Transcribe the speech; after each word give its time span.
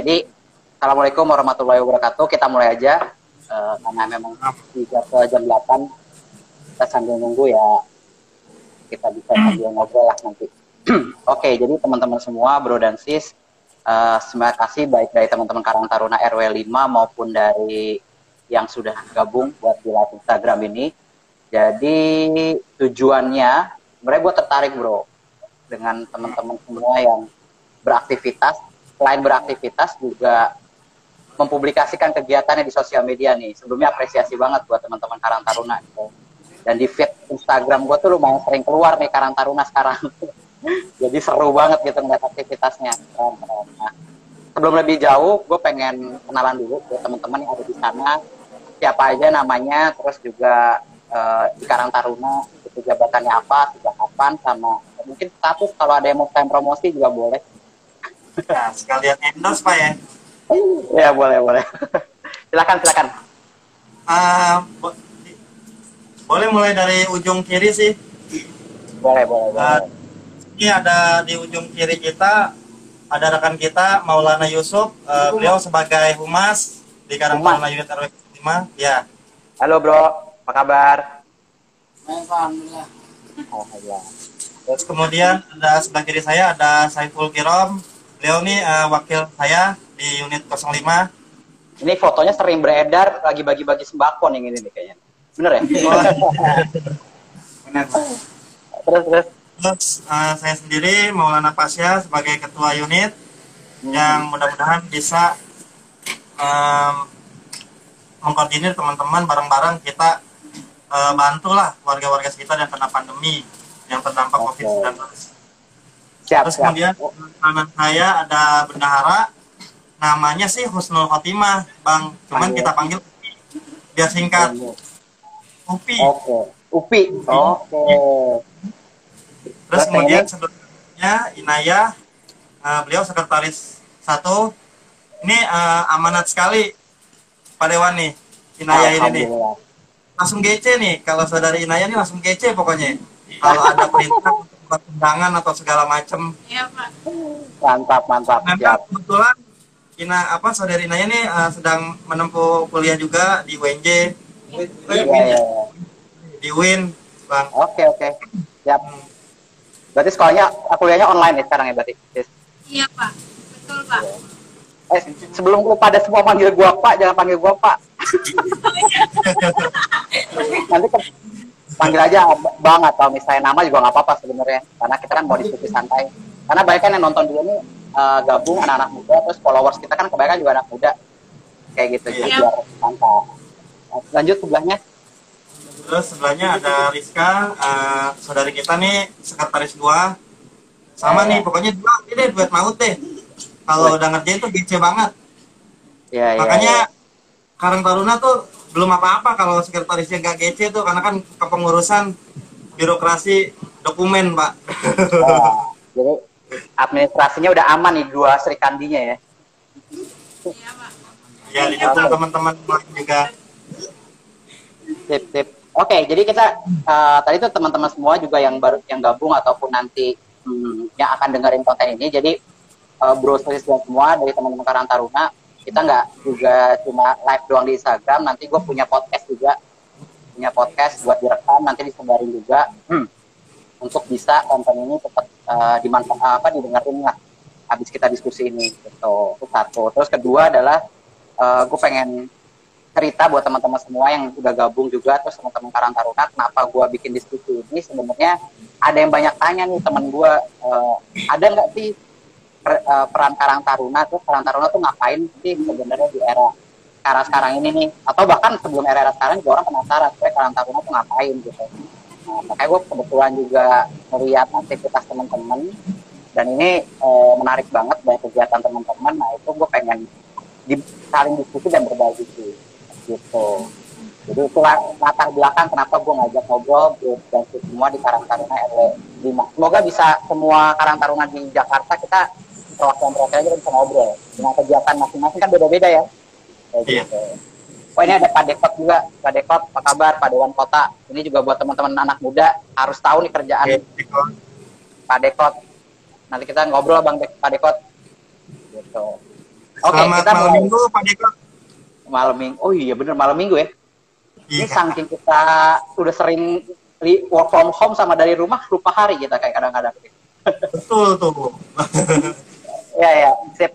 Jadi 0.00 0.24
Assalamualaikum 0.80 1.28
warahmatullahi 1.28 1.76
wabarakatuh. 1.84 2.24
Kita 2.24 2.48
mulai 2.48 2.72
aja 2.72 3.12
uh, 3.52 3.76
karena 3.84 4.16
memang 4.16 4.32
tiga 4.72 5.04
ke 5.04 5.28
jam 5.28 5.44
8 5.44 5.60
kita 6.72 6.84
sambil 6.88 7.20
nunggu 7.20 7.52
ya 7.52 7.84
kita 8.88 9.12
bisa 9.12 9.28
sambil 9.28 9.68
ngobrol 9.76 10.08
lah 10.08 10.16
nanti. 10.24 10.48
Oke, 10.88 11.04
okay, 11.28 11.52
jadi 11.60 11.76
teman-teman 11.76 12.16
semua, 12.16 12.56
bro 12.64 12.80
dan 12.80 12.96
sis, 12.96 13.36
uh, 13.84 14.16
terima 14.24 14.56
kasih 14.56 14.88
baik 14.88 15.12
dari 15.12 15.28
teman-teman 15.28 15.60
Karang 15.60 15.84
Taruna 15.84 16.16
RW 16.16 16.48
5 16.48 16.64
maupun 16.88 17.28
dari 17.36 18.00
yang 18.48 18.64
sudah 18.72 18.96
gabung 19.12 19.52
buat 19.60 19.84
di 19.84 19.92
live 19.92 20.16
Instagram 20.16 20.64
ini. 20.64 20.96
Jadi 21.52 22.00
tujuannya, 22.80 23.52
sebenarnya 24.00 24.22
gue 24.24 24.32
tertarik 24.32 24.72
bro 24.72 25.04
dengan 25.68 26.08
teman-teman 26.08 26.56
semua 26.64 26.96
yang 27.04 27.28
beraktivitas. 27.84 28.69
Selain 29.00 29.20
beraktivitas 29.24 29.96
juga 29.96 30.52
mempublikasikan 31.40 32.12
kegiatannya 32.12 32.68
di 32.68 32.72
sosial 32.72 33.00
media 33.00 33.32
nih. 33.32 33.56
Sebelumnya 33.56 33.88
apresiasi 33.96 34.36
banget 34.36 34.68
buat 34.68 34.84
teman-teman 34.84 35.16
Karang 35.16 35.40
Taruna. 35.40 35.80
Dan 36.60 36.76
di 36.76 36.84
feed 36.84 37.08
Instagram 37.32 37.88
gue 37.88 37.96
tuh 37.96 38.12
lumayan 38.12 38.44
sering 38.44 38.60
keluar 38.60 39.00
nih 39.00 39.08
Karang 39.08 39.32
Taruna 39.32 39.64
sekarang. 39.64 39.96
Jadi 41.00 41.18
seru 41.24 41.48
banget 41.56 41.80
gitu 41.80 42.04
ngeliat 42.04 42.20
aktivitasnya. 42.20 42.92
Nah, 43.16 43.92
sebelum 44.52 44.76
lebih 44.76 45.00
jauh, 45.00 45.40
gue 45.48 45.58
pengen 45.64 46.20
kenalan 46.28 46.60
dulu 46.60 46.84
buat 46.84 47.00
teman-teman 47.00 47.40
yang 47.40 47.52
ada 47.56 47.64
di 47.64 47.74
sana. 47.80 48.10
Siapa 48.76 49.16
aja 49.16 49.32
namanya, 49.32 49.96
terus 49.96 50.20
juga 50.20 50.84
uh, 51.08 51.48
di 51.56 51.64
Karang 51.64 51.88
Taruna, 51.88 52.44
itu 52.68 52.84
jabatannya 52.84 53.32
apa, 53.32 53.72
sejak 53.72 53.96
kapan, 53.96 54.36
sama 54.44 54.84
mungkin 55.00 55.32
status 55.32 55.72
kalau 55.74 55.96
ada 55.96 56.06
yang 56.06 56.20
mau 56.20 56.28
promosi 56.28 56.92
juga 56.92 57.08
boleh. 57.08 57.40
Ya, 58.48 58.72
sekalian 58.72 59.18
endorse 59.20 59.60
Pak 59.60 59.76
ya 59.76 59.90
ya 60.94 61.10
boleh 61.14 61.38
boleh. 61.38 61.64
silakan 62.50 62.76
silakan. 62.82 63.06
Uh, 64.10 64.56
bo 64.82 64.88
boleh 66.26 66.46
mulai 66.50 66.72
dari 66.74 67.06
ujung 67.10 67.42
kiri 67.42 67.70
sih. 67.70 67.92
Boleh 68.98 69.24
boleh. 69.26 69.54
Uh, 69.54 69.54
boleh. 69.54 69.98
Ini 70.60 70.68
ada 70.68 71.24
di 71.24 71.34
ujung 71.40 71.72
kiri 71.72 71.96
kita 71.96 72.52
ada 73.10 73.26
rekan 73.38 73.56
kita 73.58 74.02
Maulana 74.06 74.46
Yusuf. 74.50 74.94
Uh, 75.06 75.30
beliau 75.34 75.58
sebagai 75.58 76.18
humas 76.18 76.82
di 77.06 77.18
Karangtaruna 77.18 77.70
Unit 77.70 77.88
RW 77.88 78.06
5. 78.42 78.78
Ya. 78.78 79.06
Halo 79.58 79.76
bro, 79.82 80.30
apa 80.46 80.52
kabar? 80.52 80.96
Alhamdulillah. 82.06 82.88
Alhamdulillah. 83.50 84.04
Terus 84.64 84.82
kemudian 84.86 85.42
ada 85.58 85.82
sebelah 85.82 86.04
kiri 86.06 86.22
saya 86.22 86.54
ada 86.54 86.86
Saiful 86.92 87.32
Kirom. 87.34 87.82
Beliau 88.20 88.44
nih 88.44 88.60
uh, 88.60 88.86
wakil 88.92 89.24
saya 89.32 89.80
di 89.96 90.20
unit 90.20 90.44
05. 90.44 90.76
Ini 91.80 91.96
fotonya 91.96 92.36
sering 92.36 92.60
beredar 92.60 93.24
lagi 93.24 93.40
bagi-bagi 93.40 93.88
sembako 93.88 94.28
nih 94.28 94.40
ini 94.44 94.58
nih 94.60 94.72
kayaknya. 94.76 94.96
Bener 95.40 95.50
ya? 95.56 95.62
Bener. 97.64 97.84
Terus 98.84 99.04
terus. 99.08 99.26
Terus 99.60 99.84
uh, 100.04 100.36
saya 100.36 100.56
sendiri 100.56 101.12
Maulana 101.16 101.56
Pasya 101.56 102.04
sebagai 102.04 102.36
ketua 102.44 102.76
unit 102.76 103.16
hmm. 103.84 103.92
yang 103.92 104.28
mudah-mudahan 104.28 104.84
bisa 104.92 105.36
um, 106.36 107.08
mengkoordinir 108.20 108.76
teman-teman 108.76 109.24
bareng-bareng 109.24 109.80
kita 109.80 110.20
uh, 110.92 111.12
bantulah 111.16 111.72
warga-warga 111.88 112.28
sekitar 112.28 112.60
yang 112.60 112.68
kena 112.68 112.88
pandemi 112.88 113.44
yang 113.88 114.04
terdampak 114.04 114.40
okay. 114.44 114.64
COVID-19. 114.68 115.29
Siap, 116.30 116.46
Terus 116.46 116.56
siap. 116.62 116.70
kemudian 116.70 116.94
kanan 117.42 117.66
saya 117.74 118.22
ada 118.22 118.62
bendahara 118.70 119.34
namanya 119.98 120.46
sih 120.46 120.62
Husnul 120.70 121.10
Khotimah 121.10 121.66
bang. 121.82 122.14
Cuman 122.30 122.54
kita 122.54 122.70
panggil 122.70 123.02
biar 123.98 124.06
singkat. 124.06 124.54
Upi. 125.66 125.98
Oke. 125.98 126.38
Upi. 126.70 127.02
Oke. 127.26 127.82
Terus 129.42 129.84
kemudian 129.90 130.22
sebelumnya 130.30 131.34
Inaya 131.34 131.98
uh, 132.62 132.80
beliau 132.86 133.02
sekretaris 133.02 133.82
satu. 133.98 134.54
Ini 135.26 135.34
uh, 135.50 135.98
amanat 135.98 136.30
sekali 136.30 136.78
Pak 137.58 137.66
Dewan 137.74 137.98
nih 137.98 138.14
Inaya 138.62 139.02
ini 139.02 139.08
nih. 139.18 139.26
Langsung 140.14 140.38
GC 140.38 140.78
nih 140.78 140.94
kalau 141.02 141.26
saudari 141.26 141.66
Inaya 141.66 141.90
nih 141.90 141.98
langsung 141.98 142.22
GC 142.22 142.54
pokoknya. 142.54 143.02
Kalau 143.42 143.62
ada 143.66 143.90
perintah 143.90 144.46
undangan 144.78 145.32
atau 145.42 145.52
segala 145.56 145.82
macam 145.88 146.36
iya 146.46 146.68
Pak 146.70 146.88
mantap 147.58 148.02
mantap 148.06 148.40
nah, 148.46 148.78
kebetulan 148.86 149.34
Ina 150.00 150.32
apa 150.32 150.56
saudari 150.56 150.88
Naya 150.88 151.04
ini 151.04 151.28
uh, 151.28 151.52
sedang 151.52 151.92
menempuh 152.08 152.64
kuliah 152.72 152.96
juga 152.96 153.44
di 153.44 153.60
UNJ. 153.60 154.16
Iya, 154.48 154.64
iya, 154.96 155.36
iya. 155.36 155.40
Di 156.40 156.48
Win, 156.56 156.96
Bang. 157.28 157.52
Oke, 157.52 157.84
oke. 157.84 158.08
Siap. 158.64 158.80
Berarti 159.92 160.10
sekolahnya 160.16 160.48
kuliahnya 160.80 161.04
online 161.04 161.36
ya 161.36 161.44
sekarang 161.44 161.66
ya 161.68 161.74
berarti? 161.76 161.94
Yes. 162.16 162.28
Iya, 162.64 162.88
Pak. 162.96 163.12
Betul, 163.52 163.80
Pak. 163.92 164.02
Eh, 164.96 165.00
sebelum 165.36 165.68
lu 165.68 165.76
pada 165.76 166.00
semua 166.00 166.24
panggil 166.24 166.48
gua 166.56 166.72
Pak, 166.80 166.96
jangan 166.96 167.20
panggil 167.20 167.36
gua 167.36 167.52
Pak. 167.60 167.76
Nanti 170.72 170.86
ke, 170.88 170.98
panggil 171.80 172.00
aja 172.04 172.28
Bang 172.60 172.84
atau 172.84 173.08
misalnya 173.08 173.48
nama 173.48 173.64
juga 173.64 173.80
nggak 173.80 173.94
apa-apa 173.96 174.12
sebenarnya. 174.20 174.60
Karena 174.76 174.96
kita 175.00 175.12
kan 175.16 175.24
mau 175.24 175.40
diskusi 175.40 175.66
santai. 175.72 176.12
Karena 176.44 176.60
banyak 176.60 176.80
kan 176.84 176.92
yang 176.92 177.04
nonton 177.08 177.24
dulu 177.24 177.40
ini 177.48 177.56
uh, 177.94 178.20
gabung 178.22 178.58
anak-anak 178.62 178.90
muda 178.94 179.16
terus 179.26 179.38
followers 179.42 179.78
kita 179.78 179.94
kan 179.94 180.06
kebanyakan 180.10 180.38
juga 180.42 180.50
anak 180.58 180.66
muda 180.70 180.90
kayak 181.74 181.88
gitu 181.98 182.08
yeah. 182.10 182.18
jadi 182.18 182.30
biar 182.42 182.54
mantap 182.82 183.24
lanjut 184.14 184.36
sebelahnya 184.38 184.76
terus 185.86 186.04
sebelahnya 186.12 186.46
ada 186.60 186.74
Rizka 186.94 187.30
uh, 187.58 188.08
saudari 188.22 188.52
kita 188.54 188.78
nih 188.78 189.10
sekretaris 189.22 189.74
dua 189.74 190.14
sama 190.94 191.26
yeah. 191.26 191.30
nih 191.34 191.38
pokoknya 191.42 191.70
dua 191.74 191.92
ini 192.06 192.12
deh 192.14 192.28
buat 192.34 192.50
maut 192.52 192.76
deh 192.78 192.94
kalau 193.66 193.94
udah 193.94 194.08
ngerjain 194.18 194.38
tuh 194.42 194.50
gece 194.50 194.76
banget 194.78 195.10
yeah, 196.14 196.34
iya, 196.34 196.40
makanya 196.40 196.74
yeah, 196.86 196.86
yeah. 196.86 196.98
Karang 197.60 197.84
Taruna 197.84 198.16
tuh 198.16 198.48
belum 198.70 198.90
apa-apa 198.96 199.34
kalau 199.34 199.58
sekretarisnya 199.62 200.22
gak 200.22 200.38
gece 200.38 200.70
tuh 200.70 200.86
karena 200.86 201.02
kan 201.02 201.14
kepengurusan 201.38 202.14
birokrasi 202.78 203.50
dokumen 203.82 204.38
pak 204.38 204.54
oh, 205.18 205.74
jadi 205.96 206.12
administrasinya 206.74 207.50
udah 207.54 207.64
aman 207.76 207.92
nih 208.00 208.06
dua 208.10 208.36
Sri 208.42 208.58
Kandinya 208.58 209.14
ya. 209.14 209.16
Iya, 210.46 210.70
Pak. 210.74 210.90
Ya, 211.50 211.62
didukung 211.66 212.06
teman-teman 212.10 212.54
juga. 212.94 213.20
Sip, 215.06 215.22
sip. 215.30 215.46
Oke, 215.70 215.94
okay, 215.94 216.00
jadi 216.10 216.22
kita 216.26 216.44
uh, 216.82 217.18
tadi 217.22 217.38
tuh 217.38 217.50
teman-teman 217.54 217.90
semua 217.90 218.18
juga 218.18 218.42
yang 218.42 218.58
baru 218.58 218.82
yang 218.90 218.98
gabung 218.98 219.30
ataupun 219.30 219.70
nanti 219.70 220.18
hmm, 220.42 220.90
yang 220.98 221.14
akan 221.14 221.28
dengerin 221.30 221.62
konten 221.62 221.94
ini. 221.94 222.10
Jadi 222.10 222.32
uh, 222.98 223.14
bro 223.14 223.38
semua 223.38 224.18
dari 224.18 224.34
teman-teman 224.34 224.66
Karang 224.66 224.86
Taruna, 224.90 225.30
kita 225.64 225.80
nggak 225.84 226.04
juga 226.24 226.76
cuma 226.84 227.16
live 227.20 227.44
doang 227.46 227.64
di 227.68 227.72
Instagram. 227.76 228.20
Nanti 228.24 228.48
gue 228.48 228.60
punya 228.64 228.84
podcast 228.88 229.24
juga, 229.28 229.56
punya 230.32 230.50
podcast 230.52 231.04
buat 231.04 231.20
direkam 231.20 231.60
nanti 231.64 231.80
disebarin 231.84 232.30
juga. 232.32 232.70
Hmm. 232.88 233.06
Untuk 233.80 234.04
bisa 234.12 234.44
konten 234.44 234.76
ini 234.76 235.00
tetap 235.00 235.24
uh, 235.48 235.76
dimanfaat 235.80 236.40
apa 236.40 236.48
didengarin 236.52 237.00
lah. 237.00 237.16
Habis 237.70 237.88
kita 237.88 238.10
diskusi 238.10 238.48
ini 238.48 238.72
gitu. 238.72 238.88
Itu 239.36 239.46
satu. 239.46 239.88
Terus 239.94 240.08
kedua 240.10 240.50
adalah 240.50 240.82
uh, 241.38 241.44
eh, 241.44 241.62
gue 241.70 241.78
pengen 241.78 242.08
cerita 242.90 243.30
buat 243.30 243.46
teman-teman 243.46 243.78
semua 243.78 244.10
yang 244.10 244.34
udah 244.34 244.50
gabung 244.50 244.90
juga 244.90 245.14
terus 245.22 245.38
teman-teman 245.38 245.70
Karang 245.70 245.94
Taruna 245.94 246.26
kenapa 246.26 246.60
gue 246.66 246.84
bikin 246.98 247.14
diskusi 247.14 247.62
ini. 247.62 247.80
Sebenarnya 247.80 248.42
ada 248.82 248.98
yang 248.98 249.12
banyak 249.12 249.34
tanya 249.38 249.64
nih 249.70 249.80
teman 249.80 250.04
gue 250.10 250.32
uh, 250.66 250.94
ada 251.30 251.46
nggak 251.46 251.68
sih 251.78 251.94
per, 252.60 252.84
uh, 252.84 253.06
peran 253.08 253.32
Karang 253.36 253.60
Taruna 253.64 254.00
tuh 254.06 254.20
Karang 254.22 254.44
Taruna 254.44 254.68
tuh 254.68 254.80
ngapain 254.80 255.20
sih 255.40 255.56
sebenarnya 255.56 256.08
di 256.12 256.20
era 256.20 256.48
era 257.00 257.20
sekarang 257.24 257.64
ini 257.64 257.68
nih 257.72 257.88
atau 258.04 258.28
bahkan 258.28 258.60
sebelum 258.60 258.84
era, 258.84 259.08
era 259.08 259.12
sekarang 259.16 259.40
juga 259.40 259.50
orang 259.58 259.66
penasaran 259.72 260.10
sebenarnya 260.14 260.36
Karang 260.36 260.54
Taruna 260.54 260.80
tuh 260.84 260.92
ngapain 260.92 261.34
gitu 261.40 261.64
Nah, 262.30 262.40
makanya 262.46 262.68
gue 262.70 262.80
kebetulan 262.86 263.30
juga 263.34 263.66
melihat 264.14 264.46
aktivitas 264.54 265.04
teman-teman 265.08 265.60
dan 266.30 266.46
ini 266.46 266.86
eh, 266.86 267.32
menarik 267.40 267.66
banget 267.74 267.98
dari 268.06 268.18
kegiatan 268.22 268.60
teman-teman. 268.62 269.14
Nah 269.18 269.30
itu 269.34 269.50
gue 269.50 269.68
pengen 269.72 270.06
di, 270.68 270.74
saling 271.10 271.34
diskusi 271.40 271.66
dan 271.66 271.82
berbagi 271.88 272.22
sih, 272.38 272.54
gitu. 273.10 273.48
Jadi 274.30 274.40
itu 274.46 274.60
latar 275.00 275.32
belakang 275.32 275.66
kenapa 275.72 275.96
gue 275.98 276.14
ngajak 276.22 276.44
ngobrol 276.46 276.94
dan 277.32 277.42
semua 277.50 277.88
di 277.90 277.98
Karang 277.98 278.22
Taruna 278.28 278.56
RW 278.70 278.78
5. 279.26 279.54
Semoga 279.56 279.78
bisa 279.82 280.06
semua 280.28 280.60
Karang 280.78 280.98
Taruna 281.02 281.26
di 281.26 281.42
Jakarta 281.50 281.98
kita 281.98 282.20
perwakilan-perwakilan 282.80 283.42
bisa 283.60 283.70
ngobrol 283.70 284.10
dengan 284.34 284.52
kegiatan 284.56 284.94
masing-masing 284.96 285.40
kan 285.44 285.50
beda-beda 285.52 285.88
ya. 285.88 286.02
Kayak 286.72 286.84
yeah. 286.88 287.04
gitu. 287.04 287.20
Oh 287.98 288.02
ini 288.06 288.12
ada 288.16 288.28
Pak 288.30 288.44
Dekot 288.46 288.72
juga, 288.78 288.96
Pak 289.18 289.32
Dekot, 289.34 289.62
apa 289.74 289.80
kabar 289.82 290.12
Pak 290.22 290.28
Dewan 290.30 290.52
Kota? 290.54 290.94
Ini 291.10 291.20
juga 291.26 291.42
buat 291.42 291.58
teman-teman 291.58 291.92
anak 292.06 292.22
muda 292.22 292.54
harus 292.78 292.96
tahu 293.02 293.26
nih 293.26 293.32
kerjaan 293.34 293.66
Dekot. 293.98 294.28
Pak 295.04 295.18
Dekot. 295.20 295.54
Nanti 296.30 296.44
kita 296.46 296.70
ngobrol 296.70 297.02
Bang 297.02 297.18
Dek, 297.18 297.34
Pak 297.42 297.50
Dekot. 297.50 297.76
Gitu. 298.70 299.06
Oke, 299.80 299.96
Selamat 299.96 300.18
kita 300.22 300.30
malam 300.32 300.44
mulai. 300.46 300.58
minggu 300.62 300.80
Pak 300.92 301.02
Deko. 301.02 301.28
Malam 302.10 302.36
minggu. 302.38 302.58
Oh 302.62 302.72
iya 302.74 302.94
bener 302.94 303.14
malam 303.18 303.36
minggu 303.36 303.56
ya. 303.58 303.68
Ini 304.50 304.66
Iya. 304.66 304.70
saking 304.70 305.06
kita 305.06 305.42
udah 305.94 306.14
sering 306.14 306.42
work 307.30 307.48
from 307.50 307.70
home 307.70 307.94
sama 307.94 308.14
dari 308.18 308.34
rumah 308.34 308.60
lupa 308.70 308.90
hari 308.92 309.18
kita 309.18 309.38
kayak 309.38 309.54
kadang-kadang. 309.56 309.94
Betul 310.74 311.18
tuh. 311.18 311.54
Ya 312.98 313.10
ya, 313.26 313.30
sip. 313.58 313.72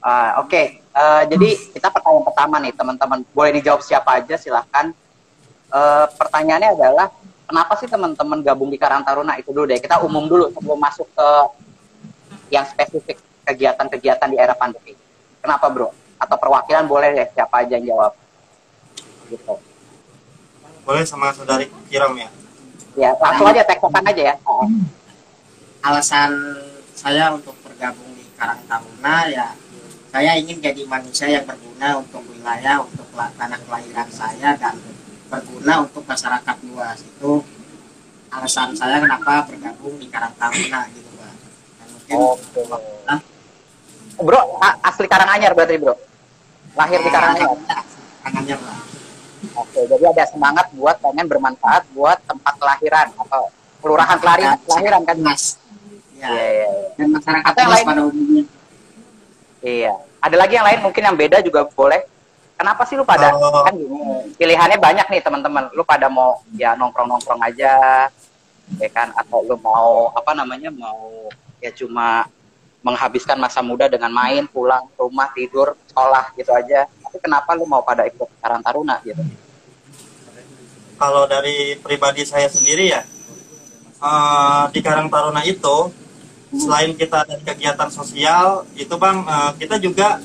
Ah, 0.00 0.40
Oke, 0.40 0.80
Eh, 0.90 1.22
jadi 1.30 1.48
kita 1.70 1.86
pertanyaan 1.86 2.26
pertama 2.26 2.56
nih 2.58 2.74
teman-teman. 2.74 3.18
Boleh 3.30 3.62
dijawab 3.62 3.80
siapa 3.86 4.18
aja 4.18 4.34
silahkan. 4.34 4.90
Eh, 5.70 6.06
pertanyaannya 6.18 6.74
adalah 6.74 7.06
kenapa 7.46 7.78
sih 7.78 7.86
teman-teman 7.86 8.42
gabung 8.42 8.74
di 8.74 8.78
Karang 8.78 9.06
Taruna 9.06 9.38
itu 9.38 9.54
dulu 9.54 9.70
deh. 9.70 9.78
Kita 9.78 10.02
umum 10.02 10.26
dulu 10.26 10.50
sebelum 10.50 10.78
masuk 10.82 11.06
ke 11.14 11.28
yang 12.50 12.66
spesifik 12.66 13.22
kegiatan-kegiatan 13.46 14.28
di 14.34 14.36
era 14.36 14.52
pandemi. 14.58 14.98
Kenapa 15.38 15.70
bro? 15.70 15.94
Atau 16.18 16.36
perwakilan 16.36 16.90
boleh 16.90 17.14
deh 17.14 17.26
siapa 17.38 17.62
aja 17.62 17.78
yang 17.78 17.94
jawab. 17.94 18.12
Gitu. 19.30 19.54
Boleh 20.82 21.06
sama 21.06 21.30
saudari 21.30 21.70
Kiram 21.86 22.18
ya. 22.18 22.28
Ya 22.98 23.14
langsung 23.14 23.46
aja 23.46 23.62
tektokan 23.62 24.02
aja 24.10 24.34
ya. 24.34 24.36
Oh, 24.42 24.66
alasan 25.86 26.34
saya 26.98 27.30
untuk 27.30 27.54
bergabung 27.62 28.09
Karang 28.40 28.64
Taruna 28.64 29.28
ya 29.28 29.52
saya 30.08 30.32
ingin 30.40 30.64
jadi 30.64 30.82
manusia 30.88 31.28
yang 31.28 31.44
berguna 31.44 32.00
untuk 32.00 32.24
wilayah 32.32 32.80
untuk 32.80 33.04
tanah 33.12 33.60
kelahiran 33.68 34.08
saya 34.08 34.56
dan 34.56 34.80
berguna 35.28 35.84
untuk 35.84 36.02
masyarakat 36.08 36.56
luas 36.72 37.04
itu 37.04 37.44
alasan 38.32 38.72
saya 38.72 38.96
kenapa 39.04 39.44
bergabung 39.44 40.00
di 40.00 40.08
Karang 40.08 40.32
Taruna 40.40 40.88
gitu 40.96 41.10
pak 41.20 41.34
dan 41.76 41.86
mungkin 41.92 42.16
Oke. 42.16 42.60
Ah, 43.04 43.20
Bro, 44.20 44.40
asli 44.84 45.06
Karanganyar 45.08 45.52
berarti 45.52 45.76
bro. 45.76 45.94
Lahir 46.76 47.00
di 47.04 47.10
Karanganyar. 47.12 47.48
Karanganyar 48.24 48.56
pak 48.56 48.76
Oke, 49.56 49.80
jadi 49.84 50.04
ada 50.16 50.24
semangat 50.32 50.66
buat 50.72 50.96
pengen 51.00 51.28
bermanfaat 51.28 51.88
buat 51.92 52.16
tempat 52.24 52.54
kelahiran 52.56 53.08
atau 53.20 53.52
kelurahan 53.84 54.16
kelahiran, 54.20 54.56
kelahiran 54.64 55.02
kan? 55.04 55.16
Mas 55.20 55.59
ya 56.20 56.28
Iya, 56.28 56.46
iya, 56.52 56.68
dan 56.94 57.08
masyarakat 57.10 57.48
Atau 57.48 57.62
luas 57.64 57.74
lain? 57.74 57.86
pada 57.88 58.02
umumnya 58.04 58.44
Iya. 59.60 59.92
Ada 60.20 60.36
lagi 60.36 60.54
yang 60.56 60.64
lain 60.64 60.80
mungkin 60.80 61.02
yang 61.04 61.16
beda 61.16 61.40
juga 61.40 61.64
boleh. 61.66 62.00
Kenapa 62.56 62.84
sih 62.84 62.96
lu 62.96 63.04
pada 63.04 63.32
Oh. 63.32 63.64
kan 63.64 63.72
gini, 63.72 63.96
pilihannya 64.36 64.76
banyak 64.76 65.06
nih 65.08 65.20
teman-teman. 65.20 65.68
Lu 65.72 65.80
pada 65.80 66.08
mau 66.08 66.40
ya 66.52 66.76
nongkrong-nongkrong 66.76 67.40
aja, 67.40 68.08
ya 68.76 68.88
kan? 68.92 69.12
Atau 69.16 69.44
lu 69.44 69.56
mau 69.56 70.12
apa 70.12 70.32
namanya 70.32 70.68
mau 70.68 71.28
ya 71.60 71.72
cuma 71.72 72.28
menghabiskan 72.80 73.36
masa 73.36 73.60
muda 73.60 73.88
dengan 73.88 74.08
main, 74.08 74.44
pulang, 74.44 74.84
rumah, 74.96 75.28
tidur, 75.32 75.76
sekolah 75.88 76.32
gitu 76.36 76.52
aja. 76.52 76.84
Tapi 76.88 77.16
kenapa 77.20 77.52
lu 77.52 77.64
mau 77.64 77.80
pada 77.80 78.04
ikut 78.04 78.28
Karang 78.40 78.60
Taruna 78.60 79.00
gitu? 79.04 79.20
Kalau 80.96 81.24
dari 81.24 81.80
pribadi 81.80 82.24
saya 82.24 82.48
sendiri 82.48 82.92
ya, 82.92 83.00
eh, 84.00 84.64
di 84.72 84.80
Karang 84.80 85.08
Taruna 85.08 85.40
itu 85.44 85.92
selain 86.50 86.92
kita 86.92 87.22
dari 87.24 87.42
kegiatan 87.46 87.90
sosial 87.90 88.66
itu 88.74 88.94
bang 88.94 89.22
eh, 89.22 89.50
kita 89.60 89.78
juga 89.78 90.18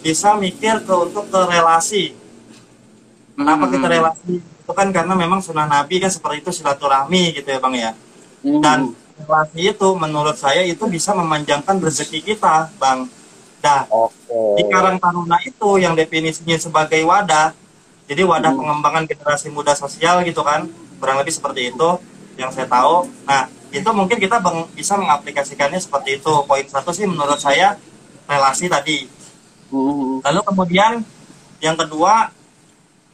bisa 0.00 0.34
mikir 0.34 0.82
ke 0.82 0.94
untuk 0.96 1.28
ke 1.28 1.40
relasi. 1.46 2.16
Kenapa 3.36 3.64
kita 3.68 3.86
Hmm. 3.86 3.94
relasi? 3.94 4.32
Itu 4.40 4.72
kan 4.72 4.88
karena 4.90 5.14
memang 5.14 5.40
sunnah 5.40 5.66
Nabi 5.66 5.98
kan 5.98 6.10
seperti 6.10 6.42
itu 6.42 6.50
silaturahmi 6.52 7.36
gitu 7.36 7.48
ya 7.48 7.58
bang 7.58 7.74
ya. 7.76 7.90
Hmm. 8.40 8.60
Dan 8.60 8.78
relasi 9.20 9.60
itu 9.70 9.88
menurut 9.94 10.36
saya 10.36 10.64
itu 10.64 10.84
bisa 10.88 11.12
memanjangkan 11.12 11.76
rezeki 11.78 12.34
kita 12.34 12.72
bang. 12.76 13.06
Nah 13.60 13.84
Oke. 13.92 14.56
di 14.56 14.64
Karang 14.66 14.96
Taruna 14.96 15.36
itu 15.44 15.76
yang 15.76 15.92
definisinya 15.92 16.56
sebagai 16.56 17.04
wadah, 17.04 17.52
jadi 18.08 18.24
wadah 18.24 18.50
Hmm. 18.50 18.60
pengembangan 18.64 19.04
generasi 19.04 19.52
muda 19.52 19.76
sosial 19.76 20.24
gitu 20.24 20.40
kan, 20.40 20.64
kurang 20.96 21.20
lebih 21.20 21.30
seperti 21.30 21.68
itu 21.70 21.88
yang 22.34 22.48
saya 22.48 22.64
tahu. 22.64 23.04
Nah 23.28 23.52
itu 23.70 23.90
mungkin 23.90 24.18
kita 24.18 24.38
beng- 24.38 24.68
bisa 24.74 24.94
mengaplikasikannya 24.94 25.78
seperti 25.78 26.18
itu. 26.18 26.32
Poin 26.44 26.66
satu 26.66 26.90
sih 26.90 27.06
menurut 27.06 27.38
saya 27.38 27.78
relasi 28.26 28.66
tadi. 28.66 29.06
Hmm. 29.70 30.18
Lalu 30.22 30.40
kemudian 30.44 30.92
yang 31.58 31.76
kedua 31.76 32.34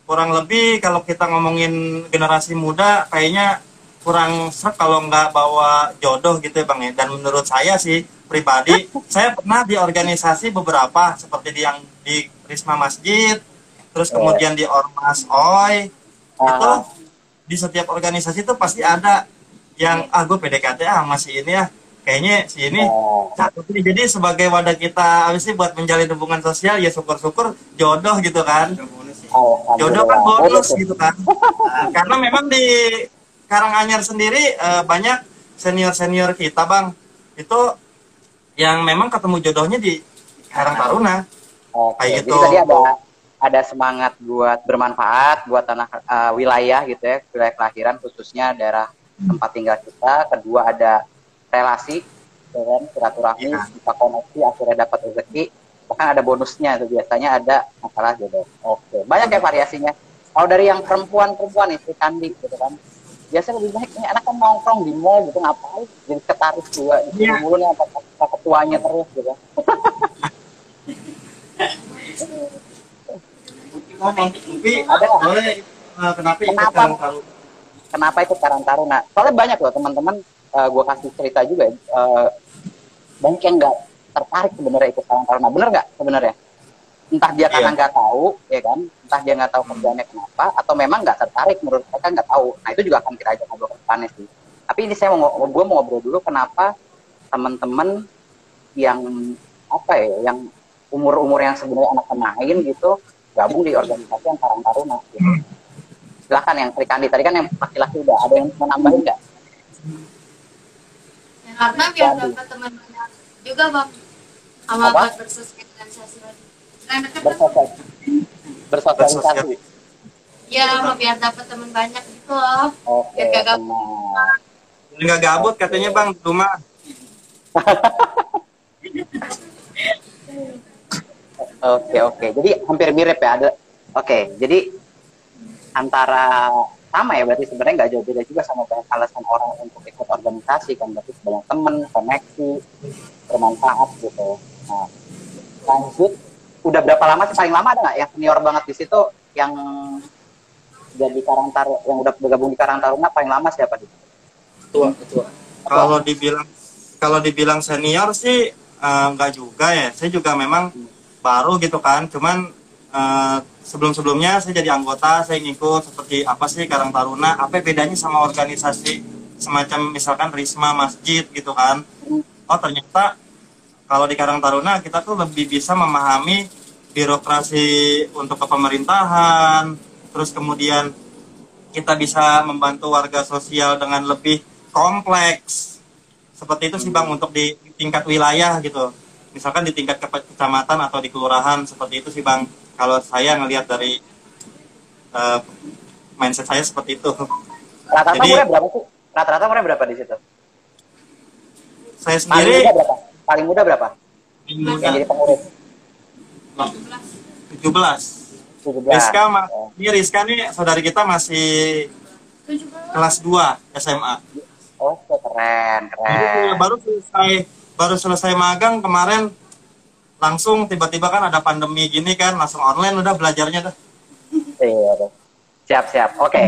kurang 0.06 0.30
lebih 0.32 0.78
kalau 0.78 1.02
kita 1.02 1.26
ngomongin 1.26 2.06
generasi 2.08 2.54
muda 2.54 3.04
kayaknya 3.10 3.60
kurang 4.00 4.54
serap 4.54 4.78
kalau 4.78 5.02
nggak 5.02 5.34
bawa 5.34 5.90
jodoh 5.98 6.38
gitu 6.38 6.62
ya 6.62 6.64
bang 6.64 6.80
ya. 6.80 6.90
Dan 6.94 7.08
menurut 7.12 7.44
saya 7.44 7.76
sih 7.76 8.06
pribadi 8.24 8.86
saya 9.12 9.34
pernah 9.34 9.62
di 9.62 9.76
organisasi 9.76 10.50
beberapa 10.50 11.14
seperti 11.14 11.52
di 11.52 11.60
yang 11.62 11.78
di 12.00 12.26
Risma 12.46 12.78
Masjid, 12.78 13.36
terus 13.90 14.08
kemudian 14.08 14.54
di 14.54 14.62
Ormas 14.62 15.26
Oi 15.26 15.90
itu 16.36 16.68
Ah. 16.68 16.84
di 17.42 17.56
setiap 17.56 17.90
organisasi 17.90 18.44
itu 18.44 18.54
pasti 18.54 18.80
ada 18.80 19.26
yang 19.76 20.08
ah 20.08 20.24
gue 20.24 20.36
PDKT 20.36 20.80
ah 20.84 21.04
masih 21.04 21.40
ini 21.40 21.52
ya 21.52 21.64
kayaknya 22.02 22.34
si 22.46 22.64
ini 22.64 22.80
Oh. 22.86 23.28
cakep 23.34 23.66
nih. 23.68 23.82
jadi 23.92 24.02
sebagai 24.06 24.46
wadah 24.48 24.72
kita 24.72 25.28
habis 25.28 25.42
sih 25.42 25.52
buat 25.52 25.74
menjalin 25.74 26.06
hubungan 26.08 26.40
sosial 26.40 26.78
ya 26.78 26.88
syukur-syukur 26.88 27.52
jodoh 27.74 28.16
gitu 28.20 28.40
kan 28.42 28.72
Oh, 29.28 29.74
jodoh 29.76 30.06
kan 30.06 30.18
bonus 30.22 30.70
Oh, 30.70 30.78
gitu 30.78 30.94
kan 30.94 31.12
Nah, 31.18 31.90
karena 31.92 32.14
memang 32.16 32.46
di 32.46 32.62
Karanganyar 33.46 34.00
sendiri 34.00 34.54
eh, 34.54 34.82
banyak 34.82 35.22
senior 35.54 35.92
senior 35.92 36.32
kita 36.32 36.64
bang 36.64 36.94
itu 37.34 37.60
yang 38.56 38.80
memang 38.80 39.06
ketemu 39.06 39.36
jodohnya 39.42 39.76
di 39.76 40.00
Karang 40.48 40.74
Taruna 40.74 41.16
Oke, 41.70 42.00
Kayak 42.00 42.12
jadi 42.16 42.22
gitu. 42.24 42.36
tadi 42.40 42.56
ada 42.56 42.80
ada 43.36 43.60
semangat 43.62 44.12
buat 44.16 44.64
bermanfaat 44.64 45.44
buat 45.44 45.62
tanah 45.62 45.86
eh, 45.90 46.30
wilayah 46.32 46.80
gitu 46.86 47.04
ya, 47.04 47.18
wilayah 47.30 47.52
kelahiran 47.52 47.96
khususnya 48.00 48.56
daerah 48.56 48.88
tempat 49.18 49.50
tinggal 49.50 49.76
kita. 49.78 50.14
Kedua 50.28 50.60
ada 50.66 50.92
relasi, 51.48 52.04
ya 52.50 52.60
kan, 52.60 52.82
silaturahmi, 52.90 53.48
Iya. 53.48 53.60
bisa 53.72 53.92
koneksi, 53.92 54.38
akhirnya 54.44 54.76
dapat 54.82 54.98
rezeki. 55.04 55.44
Bahkan 55.86 56.06
ada 56.12 56.22
bonusnya 56.22 56.76
tuh 56.76 56.88
biasanya 56.88 57.28
ada 57.34 57.56
masalah 57.78 58.12
jodoh. 58.14 58.44
Oke, 58.60 59.00
banyak 59.04 59.28
ya 59.28 59.38
variasinya. 59.38 59.92
Kalau 60.30 60.46
dari 60.46 60.66
yang 60.66 60.82
perempuan-perempuan 60.82 61.72
nih, 61.72 61.80
si 61.80 61.92
Kandi 61.94 62.28
gitu 62.28 62.56
kan, 62.56 62.76
biasanya 63.26 63.56
lebih 63.58 63.72
baik 63.72 63.90
nih 63.90 64.06
anak 64.06 64.22
kan 64.22 64.36
nongkrong 64.36 64.80
di 64.82 64.92
mall 64.94 65.18
gitu 65.24 65.42
ngapain 65.42 65.82
jadi 66.06 66.22
ketarik 66.22 66.62
juga 66.70 67.02
Iya. 67.10 67.42
mulu 67.42 67.58
nih 67.58 67.66
apa, 67.66 67.82
apa 67.90 68.26
ketuanya 68.38 68.78
terus 68.78 69.06
gitu 69.10 69.32
ngomong 73.98 74.30
tapi 74.30 74.72
Ada 74.86 75.06
boleh 75.10 75.46
eh, 75.58 76.12
kenapa 76.14 76.38
Kenapa? 76.38 76.82
Kenapa 77.86 78.18
itu 78.26 78.34
Karang 78.36 78.64
Taruna? 78.66 78.98
Soalnya 79.14 79.34
banyak 79.34 79.58
loh 79.62 79.72
teman-teman, 79.72 80.16
gue 80.56 80.84
kasih 80.88 81.10
cerita 81.14 81.40
juga, 81.44 81.68
eh, 81.70 82.28
banyak 83.20 83.40
yang 83.44 83.54
nggak 83.60 83.74
tertarik 84.16 84.52
sebenarnya 84.56 84.88
ikut 84.92 85.04
Karang 85.06 85.26
Taruna, 85.28 85.48
bener 85.52 85.68
nggak 85.70 85.86
sebenarnya? 86.00 86.34
Entah 87.06 87.30
dia 87.38 87.46
karena 87.46 87.70
Iya. 87.70 87.76
nggak 87.78 87.92
tahu, 87.94 88.24
ya 88.50 88.60
kan? 88.66 88.78
Entah 88.82 89.20
dia 89.22 89.34
nggak 89.38 89.52
tahu 89.54 89.62
kerjanya 89.70 90.04
kenapa, 90.10 90.44
atau 90.58 90.74
memang 90.74 90.98
nggak 91.06 91.18
tertarik 91.22 91.58
menurut 91.62 91.84
mereka 91.86 92.06
nggak 92.10 92.28
tahu. 92.28 92.46
Nah 92.66 92.68
itu 92.74 92.80
juga 92.82 92.96
akan 92.98 93.12
kita 93.14 93.30
ajak 93.38 93.46
ngobrol 93.46 93.68
ke 93.70 93.76
depannya 93.78 94.08
sih. 94.18 94.26
Tapi 94.66 94.80
ini 94.90 94.94
saya 94.98 95.14
mau 95.14 95.30
gue 95.30 95.64
mau 95.64 95.74
ngobrol 95.78 96.02
dulu 96.02 96.18
kenapa 96.18 96.74
teman-teman 97.30 98.02
yang 98.74 98.98
apa 99.70 99.92
ya, 99.94 100.32
yang 100.32 100.50
umur-umur 100.90 101.38
yang 101.38 101.54
sebenarnya 101.54 101.94
anak 101.94 102.06
pemain 102.10 102.56
gitu 102.66 102.90
gabung 103.38 103.62
di 103.62 103.72
organisasi 103.78 104.24
yang 104.26 104.38
Karang 104.42 104.62
Taruna. 104.66 104.98
Gitu 105.14 105.22
silakan 106.26 106.56
yang 106.56 106.70
Sri 106.70 106.84
Kandi 106.84 107.06
tadi 107.06 107.22
kan 107.22 107.34
yang 107.34 107.46
laki-laki 107.52 107.96
udah 108.02 108.16
ada 108.18 108.34
yang 108.34 108.48
mau 108.52 108.66
nambahin 108.66 109.00
nggak? 109.00 109.18
Ya, 111.40 111.52
karena 111.56 111.84
biar 111.88 112.10
dapat 112.16 112.44
teman 112.46 112.72
banyak 112.72 113.08
juga 113.42 113.64
bang 113.70 113.88
sama 114.66 114.84
Apa? 114.84 114.98
buat 114.98 115.12
bersosialisasi 115.16 116.16
dekat 116.18 116.40
kan 116.86 116.98
Bersosialisasi. 117.22 117.82
Bersosialisasi. 118.66 119.56
ya 120.46 120.66
sama 120.72 120.92
biar 120.94 121.16
dapat 121.16 121.44
teman 121.44 121.70
banyak 121.70 122.02
gitu 122.04 122.32
loh 122.32 122.70
Oke. 122.84 123.14
Biar 123.16 123.26
gak 123.32 123.44
gabut. 123.48 124.38
nggak 124.96 125.18
gabut 125.20 125.54
katanya 125.56 125.90
bang 125.90 126.08
di 126.10 126.20
rumah 126.20 126.52
Oke 131.58 131.98
oke. 132.00 132.26
Jadi 132.32 132.50
hampir 132.62 132.88
mirip 132.92 133.18
ya 133.18 133.30
ada. 133.32 133.48
Oke. 133.92 134.30
Jadi 134.36 134.70
antara 135.76 136.48
sama 136.88 137.12
ya 137.12 137.28
berarti 137.28 137.44
sebenarnya 137.44 137.74
nggak 137.84 137.90
jauh 137.92 138.04
beda 138.08 138.22
juga 138.24 138.40
sama 138.40 138.64
banyak 138.64 138.88
alasan 138.88 139.24
orang 139.28 139.52
untuk 139.60 139.84
ikut 139.84 140.08
organisasi 140.08 140.72
kan 140.80 140.88
berarti 140.96 141.12
banyak 141.20 141.44
temen 141.44 141.74
koneksi 141.92 142.50
bermanfaat 143.28 143.88
gitu. 144.00 144.28
Nah 144.72 144.88
lanjut. 145.68 146.12
Udah 146.64 146.80
berapa 146.82 147.04
lama 147.04 147.22
sih? 147.28 147.36
Paling 147.36 147.54
lama 147.54 147.68
ada 147.76 147.80
nggak 147.84 147.96
yang 148.00 148.10
senior 148.16 148.38
banget 148.40 148.64
di 148.64 148.74
situ 148.74 149.00
yang 149.36 149.52
jadi 150.96 151.20
Karang 151.20 151.52
Taruna 151.52 151.84
yang 151.84 151.98
udah 152.00 152.12
bergabung 152.16 152.50
di 152.50 152.58
Karang 152.58 152.80
Taruna 152.80 153.12
paling 153.12 153.28
lama 153.28 153.52
siapa 153.52 153.76
di 153.76 153.84
ketua 154.64 154.96
ketua 154.96 155.28
kalau 155.68 156.00
dibilang 156.00 156.48
kalau 156.96 157.20
dibilang 157.20 157.60
senior 157.60 158.16
sih 158.16 158.48
eh, 158.56 159.06
nggak 159.12 159.30
juga 159.36 159.76
ya. 159.76 159.92
Saya 159.92 160.08
juga 160.08 160.32
memang 160.32 160.72
baru 161.20 161.60
gitu 161.60 161.76
kan 161.82 162.08
cuman 162.08 162.55
uh, 162.96 163.38
sebelum-sebelumnya 163.60 164.40
saya 164.40 164.56
jadi 164.56 164.72
anggota 164.72 165.20
saya 165.26 165.38
ngikut 165.42 165.92
seperti 165.92 166.24
apa 166.24 166.44
sih 166.48 166.64
Karang 166.64 166.90
Taruna? 166.90 167.36
Apa 167.36 167.60
bedanya 167.60 167.94
sama 167.94 168.24
organisasi 168.24 169.04
semacam 169.36 169.92
misalkan 169.92 170.32
Risma 170.32 170.72
Masjid 170.72 171.28
gitu 171.28 171.52
kan? 171.52 171.84
Oh 172.46 172.58
ternyata 172.58 173.20
kalau 173.84 174.08
di 174.08 174.16
Karang 174.16 174.40
Taruna 174.40 174.80
kita 174.80 175.04
tuh 175.04 175.20
lebih 175.20 175.46
bisa 175.46 175.76
memahami 175.76 176.48
birokrasi 176.96 178.08
untuk 178.16 178.40
kepemerintahan 178.40 179.76
terus 180.16 180.32
kemudian 180.32 180.88
kita 181.76 181.92
bisa 181.92 182.40
membantu 182.48 182.88
warga 182.88 183.20
sosial 183.20 183.76
dengan 183.76 184.00
lebih 184.08 184.40
kompleks. 184.72 185.76
Seperti 186.32 186.72
itu 186.72 186.80
sih 186.80 186.88
bang 186.88 187.04
untuk 187.04 187.36
di 187.36 187.52
tingkat 187.76 188.08
wilayah 188.08 188.56
gitu. 188.64 188.96
Misalkan 189.36 189.68
di 189.68 189.76
tingkat 189.76 190.00
kecamatan 190.00 190.80
atau 190.88 191.04
di 191.04 191.12
kelurahan 191.12 191.68
seperti 191.68 192.00
itu 192.00 192.08
sih 192.08 192.24
bang 192.24 192.48
kalau 192.76 193.00
saya 193.00 193.40
ngelihat 193.40 193.64
dari 193.66 193.98
uh, 195.16 195.40
mindset 196.20 196.46
saya 196.46 196.62
seperti 196.62 197.00
itu. 197.00 197.10
Rata-rata 197.88 198.22
umurnya 198.22 198.46
berapa 198.46 198.66
sih? 198.70 198.84
Rata-rata 199.16 199.44
umurnya 199.48 199.64
berapa 199.72 199.84
di 199.88 199.94
situ? 199.96 200.16
Saya 201.96 202.18
sendiri 202.20 202.68
paling 202.68 202.68
muda 202.68 202.76
berapa? 202.76 202.96
Paling 203.26 203.46
muda 203.48 203.60
berapa? 203.64 203.88
Paling 204.46 204.58
muda 204.62 204.78
yang 204.78 204.94
jadi 205.00 205.08
pengurus 205.08 205.42
17 206.56 208.64
17 208.64 208.90
Rizka 208.90 209.22
oh. 209.52 209.70
ini 209.78 209.88
Rizka 209.92 210.24
nih 210.26 210.50
saudari 210.50 210.82
kita 210.82 211.04
masih 211.04 211.86
17. 212.48 212.94
kelas 212.94 213.16
2 213.22 213.78
SMA 213.78 214.14
oh 214.80 214.96
keren 215.08 215.82
keren. 215.92 216.56
Baru 216.56 216.76
selesai 216.80 217.46
baru 217.76 217.96
selesai 218.00 218.32
magang 218.34 218.80
kemarin 218.80 219.30
langsung 220.16 220.64
tiba-tiba 220.64 221.12
kan 221.12 221.28
ada 221.28 221.44
pandemi 221.44 221.88
gini 221.92 222.16
kan 222.16 222.36
langsung 222.40 222.64
online 222.64 222.96
udah 223.00 223.12
belajarnya 223.16 223.60
dah. 223.68 223.74
Iya, 224.60 225.12
siap 225.68 225.84
siap. 225.92 226.10
Oke. 226.16 226.32
Okay. 226.32 226.46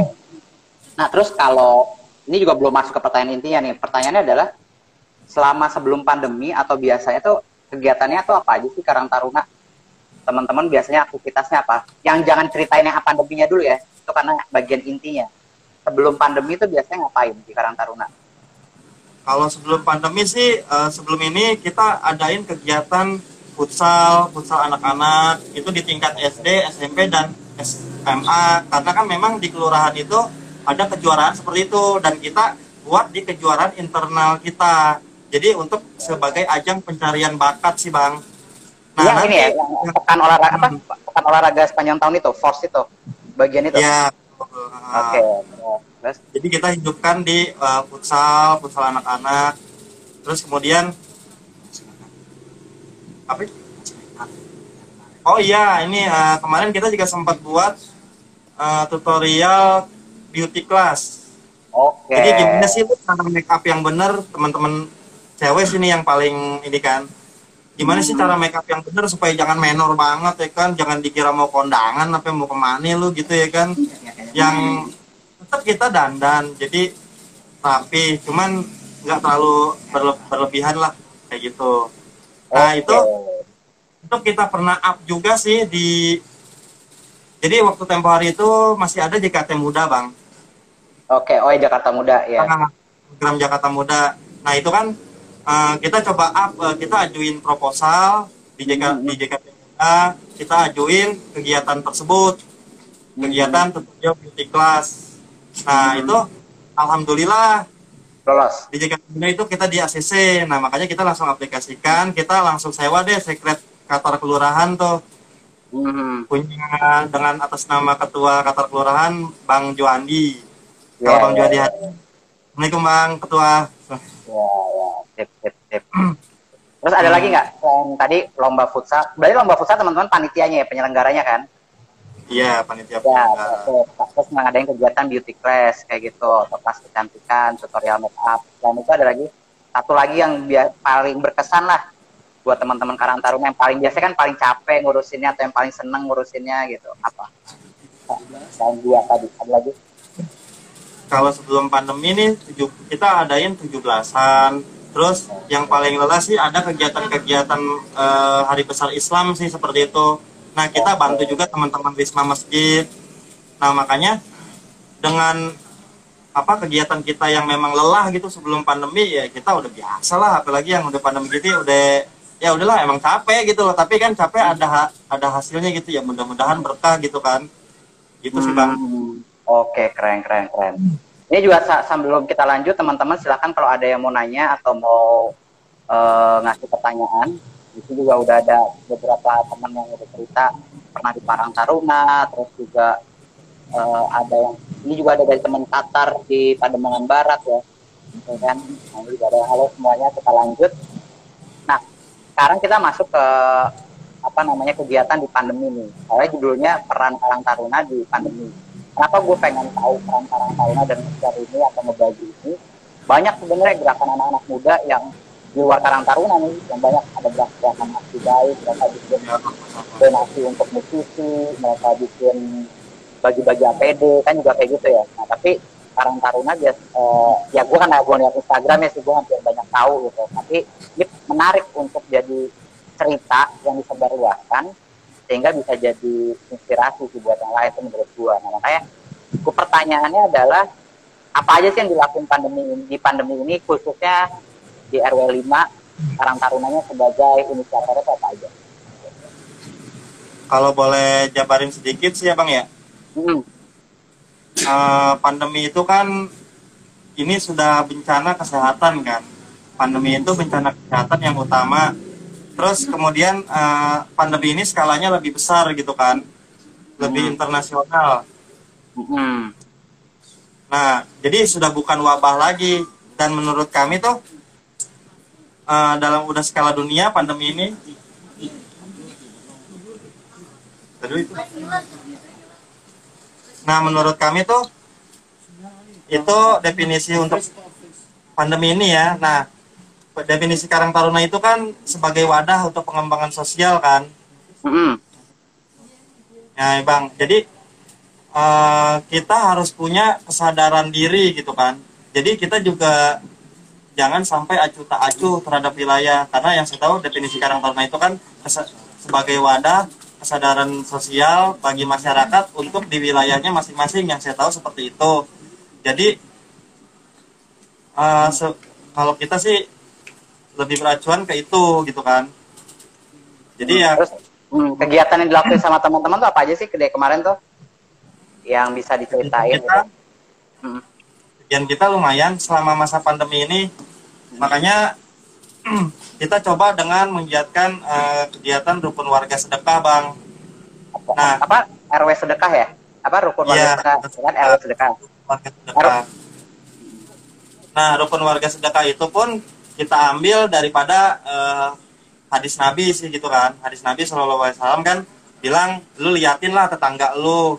Nah 0.96 1.06
terus 1.12 1.30
kalau 1.36 1.98
ini 2.28 2.40
juga 2.44 2.56
belum 2.56 2.72
masuk 2.72 2.96
ke 2.96 3.00
pertanyaan 3.00 3.40
intinya 3.40 3.58
nih. 3.68 3.74
Pertanyaannya 3.76 4.22
adalah 4.24 4.48
selama 5.28 5.68
sebelum 5.68 6.00
pandemi 6.04 6.52
atau 6.52 6.80
biasanya 6.80 7.20
tuh 7.20 7.44
kegiatannya 7.68 8.20
tuh 8.24 8.36
apa 8.40 8.56
aja 8.56 8.68
sih 8.72 8.84
Karang 8.84 9.08
Taruna? 9.08 9.44
Teman-teman 10.24 10.68
biasanya 10.68 11.08
aktivitasnya 11.08 11.64
apa? 11.64 11.88
Yang 12.04 12.28
jangan 12.28 12.46
ceritain 12.52 12.84
yang 12.84 13.00
pandeminya 13.00 13.46
dulu 13.48 13.64
ya. 13.64 13.80
Itu 13.80 14.12
karena 14.12 14.36
bagian 14.52 14.84
intinya. 14.84 15.28
Sebelum 15.84 16.20
pandemi 16.20 16.56
itu 16.56 16.68
biasanya 16.68 17.08
ngapain 17.08 17.36
di 17.44 17.52
Karang 17.56 17.76
Taruna? 17.76 18.08
Kalau 19.28 19.44
sebelum 19.52 19.84
pandemi 19.84 20.24
sih, 20.24 20.60
uh, 20.68 20.88
sebelum 20.88 21.20
ini 21.20 21.60
kita 21.60 22.00
adain 22.00 22.44
kegiatan 22.48 23.20
futsal, 23.58 24.30
futsal 24.30 24.70
anak-anak 24.70 25.42
itu 25.50 25.66
di 25.74 25.82
tingkat 25.82 26.14
SD, 26.14 26.46
SMP 26.70 27.10
dan 27.10 27.34
SMA. 27.58 28.70
Karena 28.70 28.90
kan 28.94 29.04
memang 29.10 29.42
di 29.42 29.50
kelurahan 29.50 29.90
itu 29.98 30.14
ada 30.62 30.86
kejuaraan 30.86 31.34
seperti 31.34 31.66
itu 31.66 31.84
dan 31.98 32.22
kita 32.22 32.54
buat 32.86 33.10
di 33.10 33.26
kejuaraan 33.26 33.74
internal 33.82 34.38
kita. 34.38 35.02
Jadi 35.34 35.58
untuk 35.58 35.82
sebagai 35.98 36.46
ajang 36.46 36.78
pencarian 36.86 37.34
bakat 37.34 37.82
sih 37.82 37.90
bang. 37.90 38.22
Nah, 38.94 39.02
yang 39.02 39.16
nanti, 39.18 39.28
ini 39.30 39.36
ya, 39.42 39.48
yang 39.54 39.94
pekan 39.94 40.18
olahraga 40.22 40.54
apa? 40.54 40.66
Hmm. 40.70 40.80
Pekan 41.06 41.24
olahraga 41.26 41.62
sepanjang 41.66 41.98
tahun 41.98 42.14
itu, 42.18 42.30
force 42.38 42.62
itu, 42.64 42.82
bagian 43.34 43.66
itu. 43.68 43.76
Ya. 43.78 44.10
Oke. 44.38 45.18
Okay. 45.18 45.22
Terus? 45.98 46.16
Jadi 46.30 46.46
kita 46.46 46.68
hidupkan 46.78 47.26
di 47.26 47.50
uh, 47.58 47.82
futsal, 47.90 48.62
futsal 48.62 48.90
anak-anak. 48.94 49.58
Terus 50.22 50.40
kemudian 50.46 50.94
apa? 53.28 53.44
Oh 55.28 55.36
iya, 55.36 55.84
ini 55.84 56.08
uh, 56.08 56.40
kemarin 56.40 56.72
kita 56.72 56.88
juga 56.88 57.04
sempat 57.04 57.36
buat 57.44 57.76
uh, 58.56 58.84
tutorial 58.88 59.84
beauty 60.32 60.64
class. 60.64 61.28
Oke. 61.68 62.08
Okay. 62.08 62.16
Jadi 62.16 62.30
gimana 62.40 62.66
sih 62.66 62.82
cara 63.04 63.22
make 63.28 63.50
up 63.52 63.62
yang 63.68 63.84
benar, 63.84 64.24
teman-teman 64.32 64.88
cewek 65.36 65.68
sini 65.68 65.92
yang 65.92 66.00
paling 66.00 66.64
ini 66.64 66.80
kan. 66.80 67.04
Gimana 67.76 68.00
hmm. 68.00 68.08
sih 68.08 68.16
cara 68.16 68.34
make 68.40 68.56
up 68.56 68.64
yang 68.66 68.80
benar 68.80 69.04
supaya 69.06 69.36
jangan 69.36 69.60
menor 69.60 69.92
banget 69.94 70.34
ya 70.42 70.48
kan, 70.50 70.72
jangan 70.72 70.98
dikira 71.04 71.30
mau 71.30 71.52
kondangan 71.52 72.08
apa 72.08 72.32
mau 72.32 72.48
ke 72.48 72.56
mana 72.56 72.88
lu 72.96 73.12
gitu 73.12 73.30
ya 73.36 73.52
kan. 73.52 73.76
Yang 74.32 74.56
tetap 75.44 75.60
kita 75.62 75.86
dandan 75.92 76.56
jadi 76.56 76.92
tapi 77.60 78.20
cuman 78.24 78.64
nggak 79.06 79.18
terlalu 79.22 79.76
berle 79.94 80.12
berlebihan 80.26 80.76
lah 80.76 80.92
kayak 81.30 81.52
gitu 81.52 81.90
nah 82.48 82.72
okay. 82.72 82.80
itu 82.82 82.96
itu 84.08 84.16
kita 84.32 84.44
pernah 84.48 84.76
up 84.80 84.98
juga 85.04 85.36
sih 85.36 85.68
di 85.68 86.18
jadi 87.38 87.62
waktu 87.62 87.84
tempo 87.84 88.08
hari 88.08 88.34
itu 88.34 88.48
masih 88.74 89.04
ada 89.04 89.20
JKT 89.20 89.54
Muda 89.54 89.86
bang 89.86 90.06
oke 91.12 91.28
okay. 91.28 91.38
oh 91.44 91.52
ya 91.52 91.68
Jakarta 91.68 91.92
Muda 91.92 92.24
ya 92.26 92.44
program 93.08 93.34
Jakarta 93.36 93.68
Muda 93.68 94.02
nah 94.44 94.52
itu 94.56 94.70
kan 94.72 94.96
uh, 95.44 95.74
kita 95.78 96.00
coba 96.12 96.32
up 96.32 96.52
uh, 96.56 96.74
kita 96.78 97.10
ajuin 97.10 97.38
proposal 97.44 98.32
di 98.56 98.64
JK 98.64 98.82
hmm. 98.82 99.04
di 99.04 99.14
JKT 99.16 99.46
Muda 99.76 100.16
kita 100.38 100.54
ajuin 100.72 101.08
kegiatan 101.36 101.78
tersebut 101.84 102.40
kegiatan 103.18 103.74
tutorial 103.74 104.14
beauty 104.18 104.46
class 104.48 105.08
Nah 105.66 105.98
itu 105.98 106.18
alhamdulillah 106.78 107.66
lolos. 108.28 108.68
Di 108.68 108.76
Jakarta 108.76 109.08
itu 109.08 109.42
kita 109.48 109.64
di 109.64 109.80
ACC. 109.80 110.44
Nah 110.44 110.60
makanya 110.60 110.84
kita 110.84 111.00
langsung 111.00 111.24
aplikasikan, 111.32 112.12
kita 112.12 112.44
langsung 112.44 112.76
sewa 112.76 113.00
deh 113.00 113.16
sekret 113.16 113.58
Qatar 113.88 114.20
Kelurahan 114.20 114.76
tuh. 114.76 115.00
Hmm. 115.72 116.28
Punya 116.28 117.08
dengan 117.08 117.40
atas 117.40 117.64
nama 117.64 117.96
ketua 117.96 118.44
Qatar 118.44 118.68
Kelurahan 118.68 119.16
Bang 119.48 119.72
Joandi. 119.72 120.44
Yeah, 121.00 121.16
Kalau 121.16 121.18
Bang 121.24 121.32
yeah, 121.32 121.40
Joandi 121.40 121.56
yeah. 121.56 121.68
Assalamualaikum 122.58 122.82
Bang 122.82 123.10
Ketua. 123.22 123.52
Ya, 124.28 124.46
ya, 124.74 124.88
sip, 125.14 125.28
sip, 125.40 125.54
sip. 125.70 125.82
Terus 126.78 126.94
ada 126.94 127.08
hmm. 127.10 127.16
lagi 127.16 127.26
nggak? 127.30 127.46
Tadi 127.96 128.18
lomba 128.34 128.64
futsal. 128.66 129.02
Berarti 129.14 129.34
lomba 129.38 129.54
futsal 129.54 129.78
teman-teman 129.78 130.10
panitianya 130.10 130.62
ya, 130.62 130.66
penyelenggaranya 130.66 131.22
kan? 131.22 131.40
Iya, 132.28 132.60
panitia 132.60 133.00
ya, 133.00 133.24
terus, 133.64 133.88
terus 133.88 134.28
ngadain 134.28 134.68
kegiatan 134.68 135.08
beauty 135.08 135.32
class 135.32 135.80
kayak 135.88 136.12
gitu, 136.12 136.28
atau 136.28 136.60
kelas 136.60 136.78
kecantikan, 136.84 137.56
tutorial 137.56 137.96
make 138.04 138.12
up. 138.20 138.44
Dan 138.60 138.76
itu 138.76 138.90
ada 138.92 139.04
lagi 139.08 139.26
satu 139.72 139.92
lagi 139.96 140.20
yang 140.20 140.44
paling 140.84 141.16
berkesan 141.24 141.64
lah 141.64 141.88
buat 142.44 142.60
teman-teman 142.60 143.00
Karang 143.00 143.20
Taruna 143.24 143.48
yang 143.48 143.56
paling 143.56 143.80
biasa 143.80 143.96
kan 144.00 144.12
paling 144.12 144.36
capek 144.36 144.84
ngurusinnya 144.84 145.32
atau 145.32 145.48
yang 145.48 145.54
paling 145.56 145.72
seneng 145.72 146.04
ngurusinnya 146.04 146.68
gitu. 146.68 146.88
Apa? 147.00 147.32
Dan 148.56 148.72
dua 148.84 149.04
tadi, 149.08 149.28
ada 149.40 149.50
lagi? 149.52 149.72
Kalau 151.08 151.32
sebelum 151.32 151.72
pandemi 151.72 152.12
ini 152.12 152.26
kita 152.92 153.24
adain 153.24 153.56
tujuh 153.56 153.80
belasan. 153.80 154.60
Terus 154.88 155.28
yang 155.52 155.68
paling 155.68 156.00
lelah 156.00 156.20
sih 156.20 156.40
ada 156.40 156.64
kegiatan-kegiatan 156.64 157.60
uh, 157.92 158.48
hari 158.48 158.64
besar 158.64 158.88
Islam 158.96 159.36
sih 159.36 159.52
seperti 159.52 159.92
itu 159.92 160.16
Nah, 160.58 160.66
kita 160.66 160.98
bantu 160.98 161.22
juga 161.22 161.46
teman-teman 161.46 161.94
Wisma 161.94 162.26
Masjid. 162.26 162.82
Nah, 163.62 163.70
makanya 163.70 164.18
dengan 164.98 165.54
apa 166.34 166.52
kegiatan 166.66 166.98
kita 166.98 167.30
yang 167.30 167.46
memang 167.46 167.70
lelah 167.78 168.10
gitu 168.10 168.26
sebelum 168.26 168.66
pandemi 168.66 169.06
ya 169.06 169.30
kita 169.30 169.54
udah 169.54 169.70
biasa 169.70 170.18
lah. 170.18 170.42
Apalagi 170.42 170.74
yang 170.74 170.90
udah 170.90 170.98
pandemi 170.98 171.30
gitu 171.30 171.62
udah 171.62 172.02
ya 172.42 172.58
udahlah 172.58 172.82
emang 172.82 172.98
capek 172.98 173.54
gitu 173.54 173.62
loh. 173.62 173.70
Tapi 173.70 174.02
kan 174.02 174.18
capek 174.18 174.58
ada 174.58 174.90
ada 174.90 175.26
hasilnya 175.30 175.70
gitu 175.78 175.94
ya. 175.94 176.02
Mudah-mudahan 176.02 176.58
berkah 176.58 176.98
gitu 176.98 177.22
kan. 177.22 177.46
Gitu 178.18 178.42
sih 178.42 178.50
bang. 178.50 178.74
Hmm, 178.74 179.22
oke 179.46 179.94
keren 179.94 180.26
keren 180.26 180.50
keren. 180.50 180.74
Ini 181.30 181.38
juga 181.38 181.62
sebelum 181.86 182.26
kita 182.26 182.42
lanjut 182.42 182.74
teman-teman 182.74 183.14
silakan 183.22 183.54
kalau 183.54 183.70
ada 183.70 183.86
yang 183.86 184.02
mau 184.02 184.10
nanya 184.10 184.58
atau 184.58 184.74
mau 184.74 185.30
uh, 185.86 186.42
ngasih 186.42 186.66
pertanyaan 186.66 187.38
itu 187.78 187.90
juga 187.94 188.18
udah 188.18 188.36
ada 188.42 188.58
beberapa 188.90 189.32
teman 189.46 189.70
yang 189.70 189.86
udah 189.94 190.08
cerita. 190.12 190.44
Pernah 190.90 191.12
di 191.14 191.22
Parang 191.22 191.50
Taruna 191.54 192.26
terus 192.26 192.50
juga 192.58 192.98
uh, 193.70 194.04
ada 194.10 194.36
yang 194.36 194.54
ini 194.82 194.94
juga 194.98 195.14
ada 195.14 195.24
dari 195.24 195.38
teman 195.38 195.62
Qatar 195.70 196.08
di 196.26 196.58
Pademangan 196.58 197.06
Barat 197.06 197.40
ya. 197.46 197.60
Gitu 198.18 198.32
kan. 198.42 198.56
Nah, 198.58 199.02
juga 199.06 199.24
ada. 199.30 199.40
Halo 199.46 199.70
semuanya 199.78 200.10
kita 200.10 200.30
lanjut. 200.34 200.72
Nah 201.70 201.78
sekarang 202.34 202.58
kita 202.58 202.76
masuk 202.82 203.06
ke 203.06 203.24
apa 204.18 204.40
namanya 204.42 204.74
kegiatan 204.74 205.18
di 205.22 205.28
pandemi 205.30 205.70
ini. 205.70 205.86
Soalnya 206.10 206.28
judulnya 206.34 206.72
peran 206.84 207.14
Karang 207.22 207.42
Taruna 207.46 207.78
di 207.86 208.02
pandemi. 208.10 208.50
Kenapa 208.98 209.22
gue 209.22 209.36
pengen 209.38 209.66
tahu 209.78 209.94
peran 210.02 210.24
Karang 210.26 210.52
Taruna 210.58 210.82
dan 210.82 210.98
share 211.22 211.38
ini 211.38 211.58
atau 211.62 211.80
ngebagi 211.86 212.26
ini? 212.26 212.52
Banyak 213.06 213.34
sebenarnya 213.40 213.74
gerakan 213.78 214.08
anak-anak 214.18 214.44
muda 214.50 214.74
yang 214.84 215.04
di 215.54 215.60
luar 215.64 215.80
Karang 215.80 216.04
Taruna 216.04 216.36
nih 216.44 216.54
yang 216.68 216.80
banyak 216.80 217.04
ada 217.16 217.28
gerakan 217.32 217.88
aksi 217.96 218.18
baik 218.20 218.56
mereka 218.64 218.84
bikin 218.92 219.20
donasi 219.98 220.40
untuk 220.44 220.68
musisi 220.70 221.32
mereka 221.58 221.88
bikin 221.96 222.36
bagi-bagi 223.18 223.64
APD 223.66 224.02
kan 224.22 224.34
juga 224.38 224.52
kayak 224.54 224.68
gitu 224.76 224.86
ya 224.92 225.02
nah 225.16 225.26
tapi 225.26 225.56
Karang 225.96 226.18
Taruna 226.20 226.52
dia 226.54 226.72
uh, 226.94 227.34
ya 227.50 227.64
gue 227.64 227.78
kan 227.80 227.90
gue 227.90 228.16
lihat 228.20 228.34
Instagram 228.36 228.78
ya 228.84 228.88
sih 228.92 229.02
gue 229.02 229.14
hampir 229.14 229.38
banyak 229.40 229.66
tahu 229.72 229.92
gitu 230.10 230.22
tapi 230.36 230.56
ini 231.00 231.04
menarik 231.26 231.64
untuk 231.74 232.04
jadi 232.12 232.40
cerita 232.98 233.54
yang 233.62 233.78
disebarluaskan 233.78 234.74
sehingga 235.28 235.52
bisa 235.52 235.76
jadi 235.76 236.16
inspirasi 236.48 237.04
sih 237.12 237.20
buat 237.20 237.36
yang 237.36 237.52
lain 237.52 237.70
itu 237.70 237.80
menurut 237.84 238.08
gua. 238.16 238.34
Nah, 238.40 238.50
makanya 238.56 238.80
gua 239.44 239.54
pertanyaannya 239.54 240.22
adalah 240.32 240.64
apa 241.36 241.50
aja 241.60 241.68
sih 241.70 241.80
yang 241.84 241.92
dilakukan 241.92 242.24
pandemi 242.24 242.64
ini, 242.64 242.84
di 242.88 242.96
pandemi 242.96 243.36
ini 243.44 243.54
khususnya 243.62 244.32
di 244.88 244.98
RW 245.00 245.44
5 245.44 245.78
Karang 246.18 246.38
Tarunanya 246.38 246.80
sebagai 246.86 247.36
inisiatornya 247.50 248.02
apa 248.06 248.26
aja? 248.30 248.48
Kalau 250.48 250.70
boleh 250.72 251.28
jabarin 251.34 251.74
sedikit 251.74 252.14
sih 252.14 252.30
ya 252.30 252.38
Bang 252.38 252.48
ya. 252.48 252.64
Hmm. 253.18 253.42
Eh, 254.58 255.14
pandemi 255.18 255.66
itu 255.66 255.82
kan 255.82 256.06
ini 257.18 257.34
sudah 257.42 257.82
bencana 257.82 258.38
kesehatan 258.38 259.02
kan. 259.02 259.22
Pandemi 259.74 260.18
itu 260.18 260.30
bencana 260.34 260.70
kesehatan 260.72 261.20
yang 261.20 261.36
utama. 261.36 261.92
Terus 262.54 262.86
kemudian 262.86 263.42
eh, 263.42 263.98
pandemi 264.14 264.54
ini 264.54 264.62
skalanya 264.62 265.18
lebih 265.18 265.34
besar 265.34 265.66
gitu 265.74 265.92
kan. 265.98 266.22
Lebih 266.98 267.26
Hmm. 267.26 267.32
internasional. 267.34 268.22
Hmm. 268.94 269.50
Nah, 270.68 271.06
jadi 271.22 271.42
sudah 271.46 271.70
bukan 271.74 271.98
wabah 272.02 272.34
lagi 272.38 272.82
dan 273.18 273.34
menurut 273.34 273.70
kami 273.70 273.98
tuh 273.98 274.20
eh, 275.68 275.94
dalam 276.00 276.24
udah 276.24 276.40
skala 276.40 276.72
dunia 276.72 277.12
pandemi 277.12 277.52
ini 277.52 277.68
itu. 280.98 281.32
Nah, 283.68 283.78
menurut 283.84 284.16
kami 284.16 284.42
tuh 284.48 284.64
itu 286.08 286.38
definisi 286.64 287.12
untuk 287.20 287.40
pandemi 288.32 288.72
ini 288.72 288.96
ya. 288.96 289.20
Nah, 289.20 289.44
definisi 290.24 290.66
Karang 290.66 290.90
Taruna 290.90 291.20
itu 291.20 291.36
kan 291.38 291.70
sebagai 291.84 292.24
wadah 292.24 292.72
untuk 292.72 292.82
pengembangan 292.88 293.30
sosial 293.30 293.78
kan. 293.78 294.08
Hmm. 294.64 294.96
Ya, 296.56 296.82
Bang. 296.82 297.12
Jadi 297.14 297.44
eh, 298.32 298.96
kita 299.12 299.36
harus 299.54 299.70
punya 299.70 300.18
kesadaran 300.24 300.88
diri 300.88 301.36
gitu 301.36 301.52
kan. 301.52 301.76
Jadi 302.16 302.40
kita 302.40 302.58
juga 302.64 303.20
jangan 303.98 304.22
sampai 304.22 304.56
acuh 304.62 304.86
tak 304.86 305.00
acuh 305.10 305.42
terhadap 305.42 305.74
wilayah 305.74 306.22
karena 306.30 306.62
yang 306.62 306.66
saya 306.70 306.78
tahu 306.86 307.02
definisi 307.02 307.42
Karang 307.42 307.58
Taruna 307.58 307.82
itu 307.82 307.98
kan 307.98 308.14
sebagai 309.02 309.42
wadah 309.42 309.90
kesadaran 310.22 310.70
sosial 310.86 311.58
bagi 311.58 311.82
masyarakat 311.82 312.54
untuk 312.54 312.86
di 312.86 312.98
wilayahnya 313.02 313.50
masing-masing 313.50 314.06
yang 314.06 314.22
saya 314.22 314.38
tahu 314.38 314.50
seperti 314.54 314.94
itu. 314.94 315.12
Jadi 315.82 316.14
eh, 317.98 318.28
se- 318.30 318.58
kalau 318.94 319.14
kita 319.18 319.36
sih 319.38 319.66
lebih 320.58 320.78
beracuan 320.82 321.22
ke 321.26 321.34
itu 321.38 321.64
gitu 321.86 322.00
kan. 322.02 322.26
Jadi 323.58 323.74
ya 323.82 323.98
Terus 323.98 324.14
hmm, 324.54 324.78
kegiatan 324.78 325.18
yang 325.26 325.30
dilakukan 325.34 325.58
sama 325.58 325.78
teman-teman 325.82 326.18
tuh 326.22 326.28
apa 326.30 326.40
aja 326.46 326.54
sih 326.54 326.66
kemarin 326.70 327.22
tuh? 327.22 327.38
Yang 328.46 328.68
bisa 328.82 328.92
diceritain 328.98 329.58
kita 329.58 329.62
gitu. 329.62 329.78
Hmm. 330.62 330.82
Kegiatan 331.48 331.64
kita 331.64 331.88
lumayan 331.88 332.36
selama 332.36 332.76
masa 332.76 333.00
pandemi 333.00 333.48
ini 333.48 333.60
makanya 334.36 334.92
kita 336.20 336.44
coba 336.44 336.76
dengan 336.76 337.08
menggiatkan 337.08 337.80
eh, 337.80 338.24
kegiatan 338.36 338.76
rukun 338.78 339.08
warga 339.08 339.34
sedekah 339.34 339.80
bang 339.80 340.06
Nah. 341.08 341.40
apa 341.40 341.64
RW 341.88 342.10
sedekah 342.12 342.52
ya? 342.52 342.68
Apa 343.00 343.24
rukun 343.24 343.48
warga 343.48 343.56
Iya. 343.56 343.72
sedekah? 343.80 343.96
Kan 344.12 344.34
RW 344.36 344.54
sedekah. 344.60 344.88
warga 345.24 345.48
sedekah 345.48 346.00
nah 347.72 347.90
rukun 347.96 348.20
warga 348.20 348.48
sedekah 348.50 348.84
itu 348.84 349.06
pun 349.08 349.40
kita 349.72 350.12
ambil 350.12 350.52
daripada 350.52 351.16
eh, 351.24 351.68
hadis 352.28 352.60
nabi 352.60 352.92
sih 352.92 353.08
gitu 353.08 353.24
kan 353.24 353.56
hadis 353.64 353.80
nabi 353.80 354.04
Shallallahu 354.04 354.44
Alaihi 354.44 354.56
Wasallam 354.60 354.82
kan 354.84 354.98
bilang 355.40 355.80
lu 355.96 356.12
liatin 356.12 356.52
lah 356.52 356.68
tetangga 356.68 357.16
lu 357.16 357.56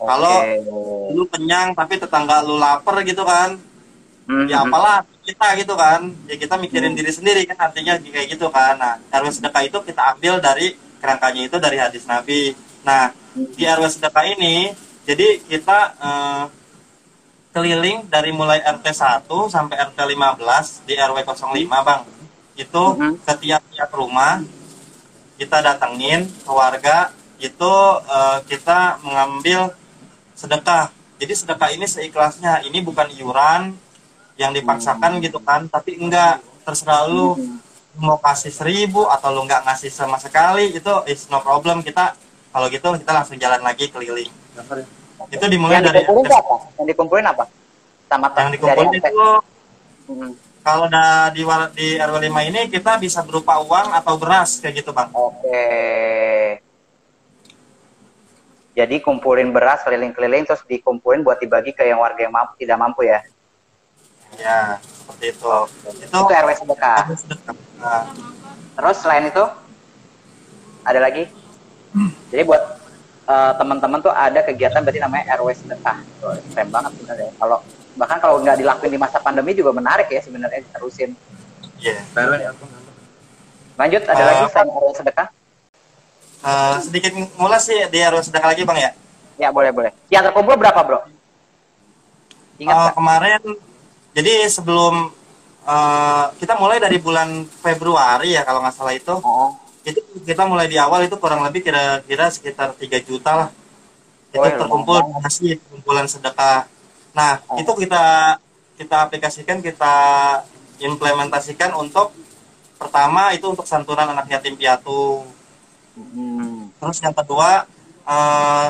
Kalau- 0.00 0.40
Oke. 0.40 1.12
lu 1.12 1.24
kenyang 1.26 1.72
tapi 1.72 1.96
tetangga 1.96 2.40
lu 2.40 2.56
lapar 2.56 3.04
gitu 3.04 3.20
kan 3.22 3.60
Hmm, 4.24 4.46
ya 4.46 4.62
hmm. 4.62 4.70
apalah 4.70 5.02
kita 5.20 5.58
gitu 5.58 5.74
kan 5.74 6.06
ya 6.24 6.38
kita 6.38 6.54
mikirin 6.54 6.94
diri 6.94 7.10
sendiri 7.10 7.42
kan 7.44 7.58
artinya 7.60 7.98
kayak 7.98 8.30
gitu 8.30 8.46
kan 8.48 8.78
nah 8.78 8.94
RW 9.10 9.26
sedekah 9.28 9.60
itu 9.60 9.74
kita 9.82 10.14
ambil 10.14 10.38
dari 10.38 10.70
kerangkanya 11.02 11.42
itu 11.44 11.56
dari 11.58 11.76
hadis 11.76 12.06
Nabi 12.06 12.54
nah 12.80 13.10
di 13.34 13.66
RW 13.66 13.90
sedekah 13.90 14.22
ini 14.24 14.70
jadi 15.02 15.42
kita 15.42 15.78
eh, 15.98 16.44
keliling 17.50 18.06
dari 18.06 18.30
mulai 18.30 18.62
RT 18.62 18.86
1 18.86 19.26
sampai 19.50 19.76
RT 19.82 19.98
15 19.98 20.86
di 20.86 20.94
RW 20.94 21.16
05 21.26 21.42
bang 21.82 22.02
itu 22.54 22.82
Mhm. 22.94 23.12
ke 23.20 23.32
tiap-tiap 23.36 23.90
rumah 23.90 24.46
kita 25.34 25.58
datengin 25.58 26.30
ke 26.30 26.50
warga 26.50 27.10
itu 27.36 27.74
eh, 28.06 28.38
kita 28.46 29.02
mengambil 29.02 29.74
sedekah. 30.40 30.88
Jadi 31.20 31.32
sedekah 31.36 31.68
ini 31.76 31.84
seikhlasnya. 31.84 32.64
Ini 32.64 32.80
bukan 32.80 33.12
iuran 33.12 33.76
yang 34.40 34.56
dipaksakan 34.56 35.20
gitu 35.20 35.36
kan 35.44 35.68
tapi 35.68 36.00
enggak. 36.00 36.40
Terserah 36.64 37.04
lu. 37.04 37.36
Mau 38.00 38.16
kasih 38.22 38.54
seribu 38.54 39.04
atau 39.10 39.34
lu 39.34 39.44
nggak 39.44 39.66
ngasih 39.66 39.90
sama 39.92 40.16
sekali 40.16 40.72
itu 40.72 40.92
is 41.10 41.28
no 41.28 41.44
problem. 41.44 41.84
Kita 41.84 42.16
kalau 42.48 42.72
gitu 42.72 42.96
kita 42.96 43.12
langsung 43.12 43.36
jalan 43.36 43.60
lagi 43.60 43.92
keliling. 43.92 44.30
Itu 45.28 45.44
dimulai 45.50 45.82
yang 45.82 45.92
dari 45.92 46.06
apa? 46.08 46.56
Yang 46.80 46.86
dikumpulin 46.96 47.26
apa? 47.28 47.44
Sama 48.08 48.32
yang 48.32 48.50
dikumpulin 48.56 48.90
itu 48.96 49.10
Hmm. 50.10 50.34
kalau 50.66 50.90
da, 50.90 51.30
di 51.30 51.46
di 51.78 51.94
RW 51.94 52.18
5 52.18 52.42
ini 52.50 52.66
kita 52.66 52.98
bisa 52.98 53.22
berupa 53.22 53.62
uang 53.62 53.94
atau 53.94 54.18
beras 54.18 54.58
kayak 54.58 54.82
gitu 54.82 54.90
bang. 54.90 55.06
Oke. 55.14 55.62
Jadi 58.80 58.96
kumpulin 58.98 59.52
beras 59.52 59.84
keliling-keliling 59.84 60.48
terus 60.48 60.64
dikumpulin 60.64 61.20
buat 61.20 61.36
dibagi 61.36 61.76
ke 61.76 61.84
yang 61.84 62.00
warga 62.00 62.16
yang 62.18 62.32
mampu, 62.32 62.56
tidak 62.56 62.80
mampu 62.80 63.04
ya. 63.04 63.20
ya 64.38 64.80
seperti 64.80 65.36
itu 65.36 65.48
itu 65.84 65.88
Itu 66.08 66.16
RW 66.24 66.50
sedekah. 66.56 67.02
RW 67.04 67.16
sedekah. 67.18 67.54
Nah, 67.76 68.02
Terus 68.72 68.96
selain 68.96 69.28
itu 69.28 69.44
ada 70.80 70.96
lagi? 70.96 71.28
Jadi 72.30 72.42
buat 72.42 72.62
eh, 73.26 73.52
teman-teman 73.54 74.00
tuh 74.00 74.14
ada 74.16 74.40
kegiatan 74.40 74.80
berarti 74.80 74.96
namanya 74.98 75.36
RW 75.36 75.52
sedekah. 75.52 76.00
Tuh, 76.16 76.40
Keren 76.48 76.72
banget 76.72 76.96
sebenarnya. 76.96 77.30
Kalau 77.36 77.58
bahkan 78.00 78.16
kalau 78.16 78.40
nggak 78.40 78.56
dilakuin 78.56 78.92
di 78.94 79.00
masa 79.02 79.20
pandemi 79.20 79.52
juga 79.52 79.76
menarik 79.76 80.08
ya 80.08 80.24
sebenarnya 80.24 80.64
terusin. 80.72 81.12
iya. 81.76 82.00
Lanjut 83.76 84.02
ada 84.04 84.16
Eh, 84.16 84.26
lagi 84.26 84.44
selain 84.48 84.68
RW 84.70 84.88
sedekah? 84.94 85.28
Eh, 86.40 86.76
sedikit 86.80 87.12
ngulas 87.36 87.62
sih 87.62 87.76
di 87.86 87.98
RW 88.00 88.20
sedekah 88.22 88.48
lagi 88.48 88.64
bang 88.64 88.78
ya 88.80 88.90
Ya 89.36 89.48
boleh 89.48 89.68
boleh. 89.70 89.92
Yang 90.08 90.22
terkumpul 90.26 90.56
berapa 90.56 90.80
bro? 90.80 91.00
Ingat 92.56 92.76
nggak? 92.76 92.92
kemarin 92.94 93.42
jadi 94.12 94.32
sebelum 94.46 95.12
eh, 95.62 96.24
kita 96.36 96.56
mulai 96.56 96.76
dari 96.76 96.96
bulan 96.96 97.28
Februari 97.46 98.32
ya 98.32 98.42
kalau 98.42 98.60
nggak 98.60 98.72
salah 98.72 98.92
itu 98.92 99.12
Oh, 99.16 99.52
itu 99.82 100.00
kita 100.22 100.44
mulai 100.44 100.64
di 100.64 100.76
awal 100.76 101.04
itu 101.04 101.16
kurang 101.16 101.40
lebih 101.40 101.60
kira-kira 101.62 102.28
sekitar 102.28 102.72
3 102.72 103.00
juta 103.00 103.32
lah 103.36 103.48
itu 104.30 104.38
Oh, 104.38 104.48
terkumpul 104.56 104.96
lumayan. 104.98 105.20
hasil 105.22 105.56
kumpulan 105.66 106.06
sedekah 106.06 106.64
nah 107.10 107.40
Oh. 107.44 107.56
itu 107.56 107.72
kita 107.78 108.02
kita 108.76 108.96
aplikasikan 109.02 109.60
kita 109.60 109.94
implementasikan 110.78 111.74
untuk 111.74 112.16
pertama 112.76 113.28
itu 113.30 113.44
untuk 113.44 113.64
santunan 113.64 114.08
anak 114.08 114.24
yatim 114.26 114.54
piatu 114.54 115.20
hmm. 115.96 116.76
terus 116.78 116.98
yang 117.00 117.14
kedua 117.14 117.64
eh, 118.04 118.68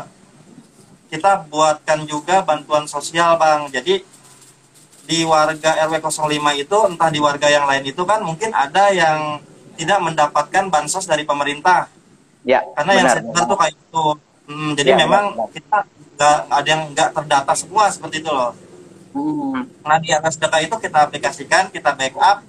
kita 1.11 1.43
buatkan 1.51 2.07
juga 2.07 2.41
bantuan 2.47 2.87
sosial 2.87 3.35
bang 3.35 3.67
jadi 3.69 3.99
di 5.05 5.27
warga 5.27 5.75
RW 5.91 5.99
05 5.99 6.63
itu 6.63 6.77
entah 6.87 7.11
di 7.11 7.19
warga 7.19 7.51
yang 7.51 7.67
lain 7.67 7.83
itu 7.83 8.03
kan 8.07 8.23
mungkin 8.23 8.55
ada 8.55 8.95
yang 8.95 9.43
tidak 9.75 9.99
mendapatkan 9.99 10.65
bansos 10.71 11.05
dari 11.05 11.27
pemerintah 11.27 11.91
Ya. 12.41 12.65
karena 12.73 12.93
yang 12.97 13.05
benar, 13.05 13.13
saya 13.13 13.23
dengar 13.29 13.45
tuh 13.45 13.59
kayak 13.61 13.75
itu 13.77 14.05
Hmm, 14.51 14.73
jadi 14.75 14.91
Ya, 14.91 15.07
memang 15.07 15.25
benar, 15.31 15.47
benar. 15.47 15.55
kita 15.55 15.79
nggak 16.17 16.39
ada 16.51 16.69
yang 16.69 16.83
nggak 16.91 17.09
terdata 17.15 17.53
semua 17.55 17.85
seperti 17.87 18.17
itu 18.19 18.31
loh 18.33 18.53
Hmm. 19.11 19.67
nah 19.83 19.99
di 19.99 20.09
atas 20.09 20.39
data 20.39 20.57
itu 20.59 20.73
kita 20.79 21.05
aplikasikan 21.05 21.69
kita 21.69 21.91
backup 21.93 22.47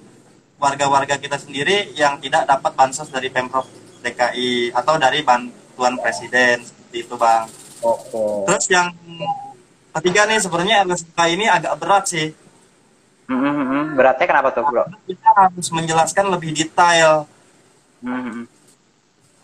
warga-warga 0.56 1.18
kita 1.18 1.34
sendiri 1.36 1.90
yang 1.92 2.22
tidak 2.22 2.46
dapat 2.46 2.72
bansos 2.72 3.10
dari 3.10 3.28
pemprov 3.28 3.66
DKI 4.02 4.74
atau 4.74 4.94
dari 4.98 5.22
bantuan 5.22 5.94
presiden 5.96 6.60
seperti 6.60 7.06
itu 7.06 7.14
bang 7.16 7.46
Oke. 7.80 8.46
terus 8.46 8.66
yang 8.68 8.90
ketiga 9.92 10.26
nih 10.26 10.38
sebenarnya 10.38 10.76
RSK 10.84 11.18
ini 11.30 11.46
agak 11.48 11.74
berat 11.78 12.06
sih 12.06 12.28
Hmm, 13.22 13.38
hmm, 13.38 13.64
hmm. 13.64 13.84
Beratnya 13.96 14.26
kenapa 14.28 14.50
tuh 14.50 14.66
bro? 14.66 14.84
kita 15.06 15.30
harus 15.32 15.68
menjelaskan 15.70 16.26
lebih 16.28 16.52
detail 16.52 17.24
Hmm, 18.02 18.18
hmm. 18.18 18.44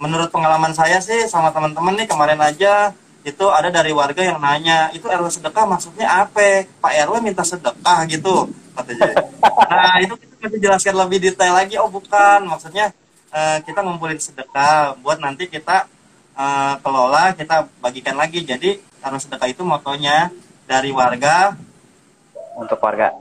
menurut 0.03 0.29
pengalaman 0.35 0.75
saya 0.75 0.99
sih 0.99 1.31
sama 1.31 1.55
teman-teman 1.55 1.95
nih 1.95 2.07
kemarin 2.11 2.43
aja 2.43 2.91
itu 3.23 3.45
ada 3.51 3.71
dari 3.71 3.95
warga 3.95 4.19
yang 4.19 4.39
nanya 4.39 4.91
itu 4.91 5.07
RW 5.07 5.27
sedekah 5.31 5.63
maksudnya 5.63 6.07
apa 6.27 6.67
Pak 6.79 6.93
RW 7.07 7.23
minta 7.23 7.43
sedekah 7.43 8.03
gitu 8.11 8.51
katanya 8.75 9.15
nah 9.71 9.95
itu 10.03 10.15
kita 10.43 10.57
jelaskan 10.59 10.95
lebih 10.99 11.19
detail 11.23 11.55
lagi 11.55 11.75
oh 11.79 11.87
bukan 11.87 12.47
maksudnya 12.47 12.91
eh, 13.33 13.59
kita 13.65 13.81
ngumpulin 13.85 14.21
sedekah 14.21 14.97
buat 15.01 15.19
nanti 15.21 15.49
kita 15.49 15.89
eh, 16.37 16.75
kelola 16.81 17.33
kita 17.37 17.69
bagikan 17.81 18.17
lagi 18.17 18.45
jadi 18.45 18.81
karena 18.99 19.19
sedekah 19.19 19.49
itu 19.49 19.63
motonya 19.63 20.33
dari 20.69 20.93
warga 20.93 21.57
Untuk 22.59 22.83
warga. 22.83 23.15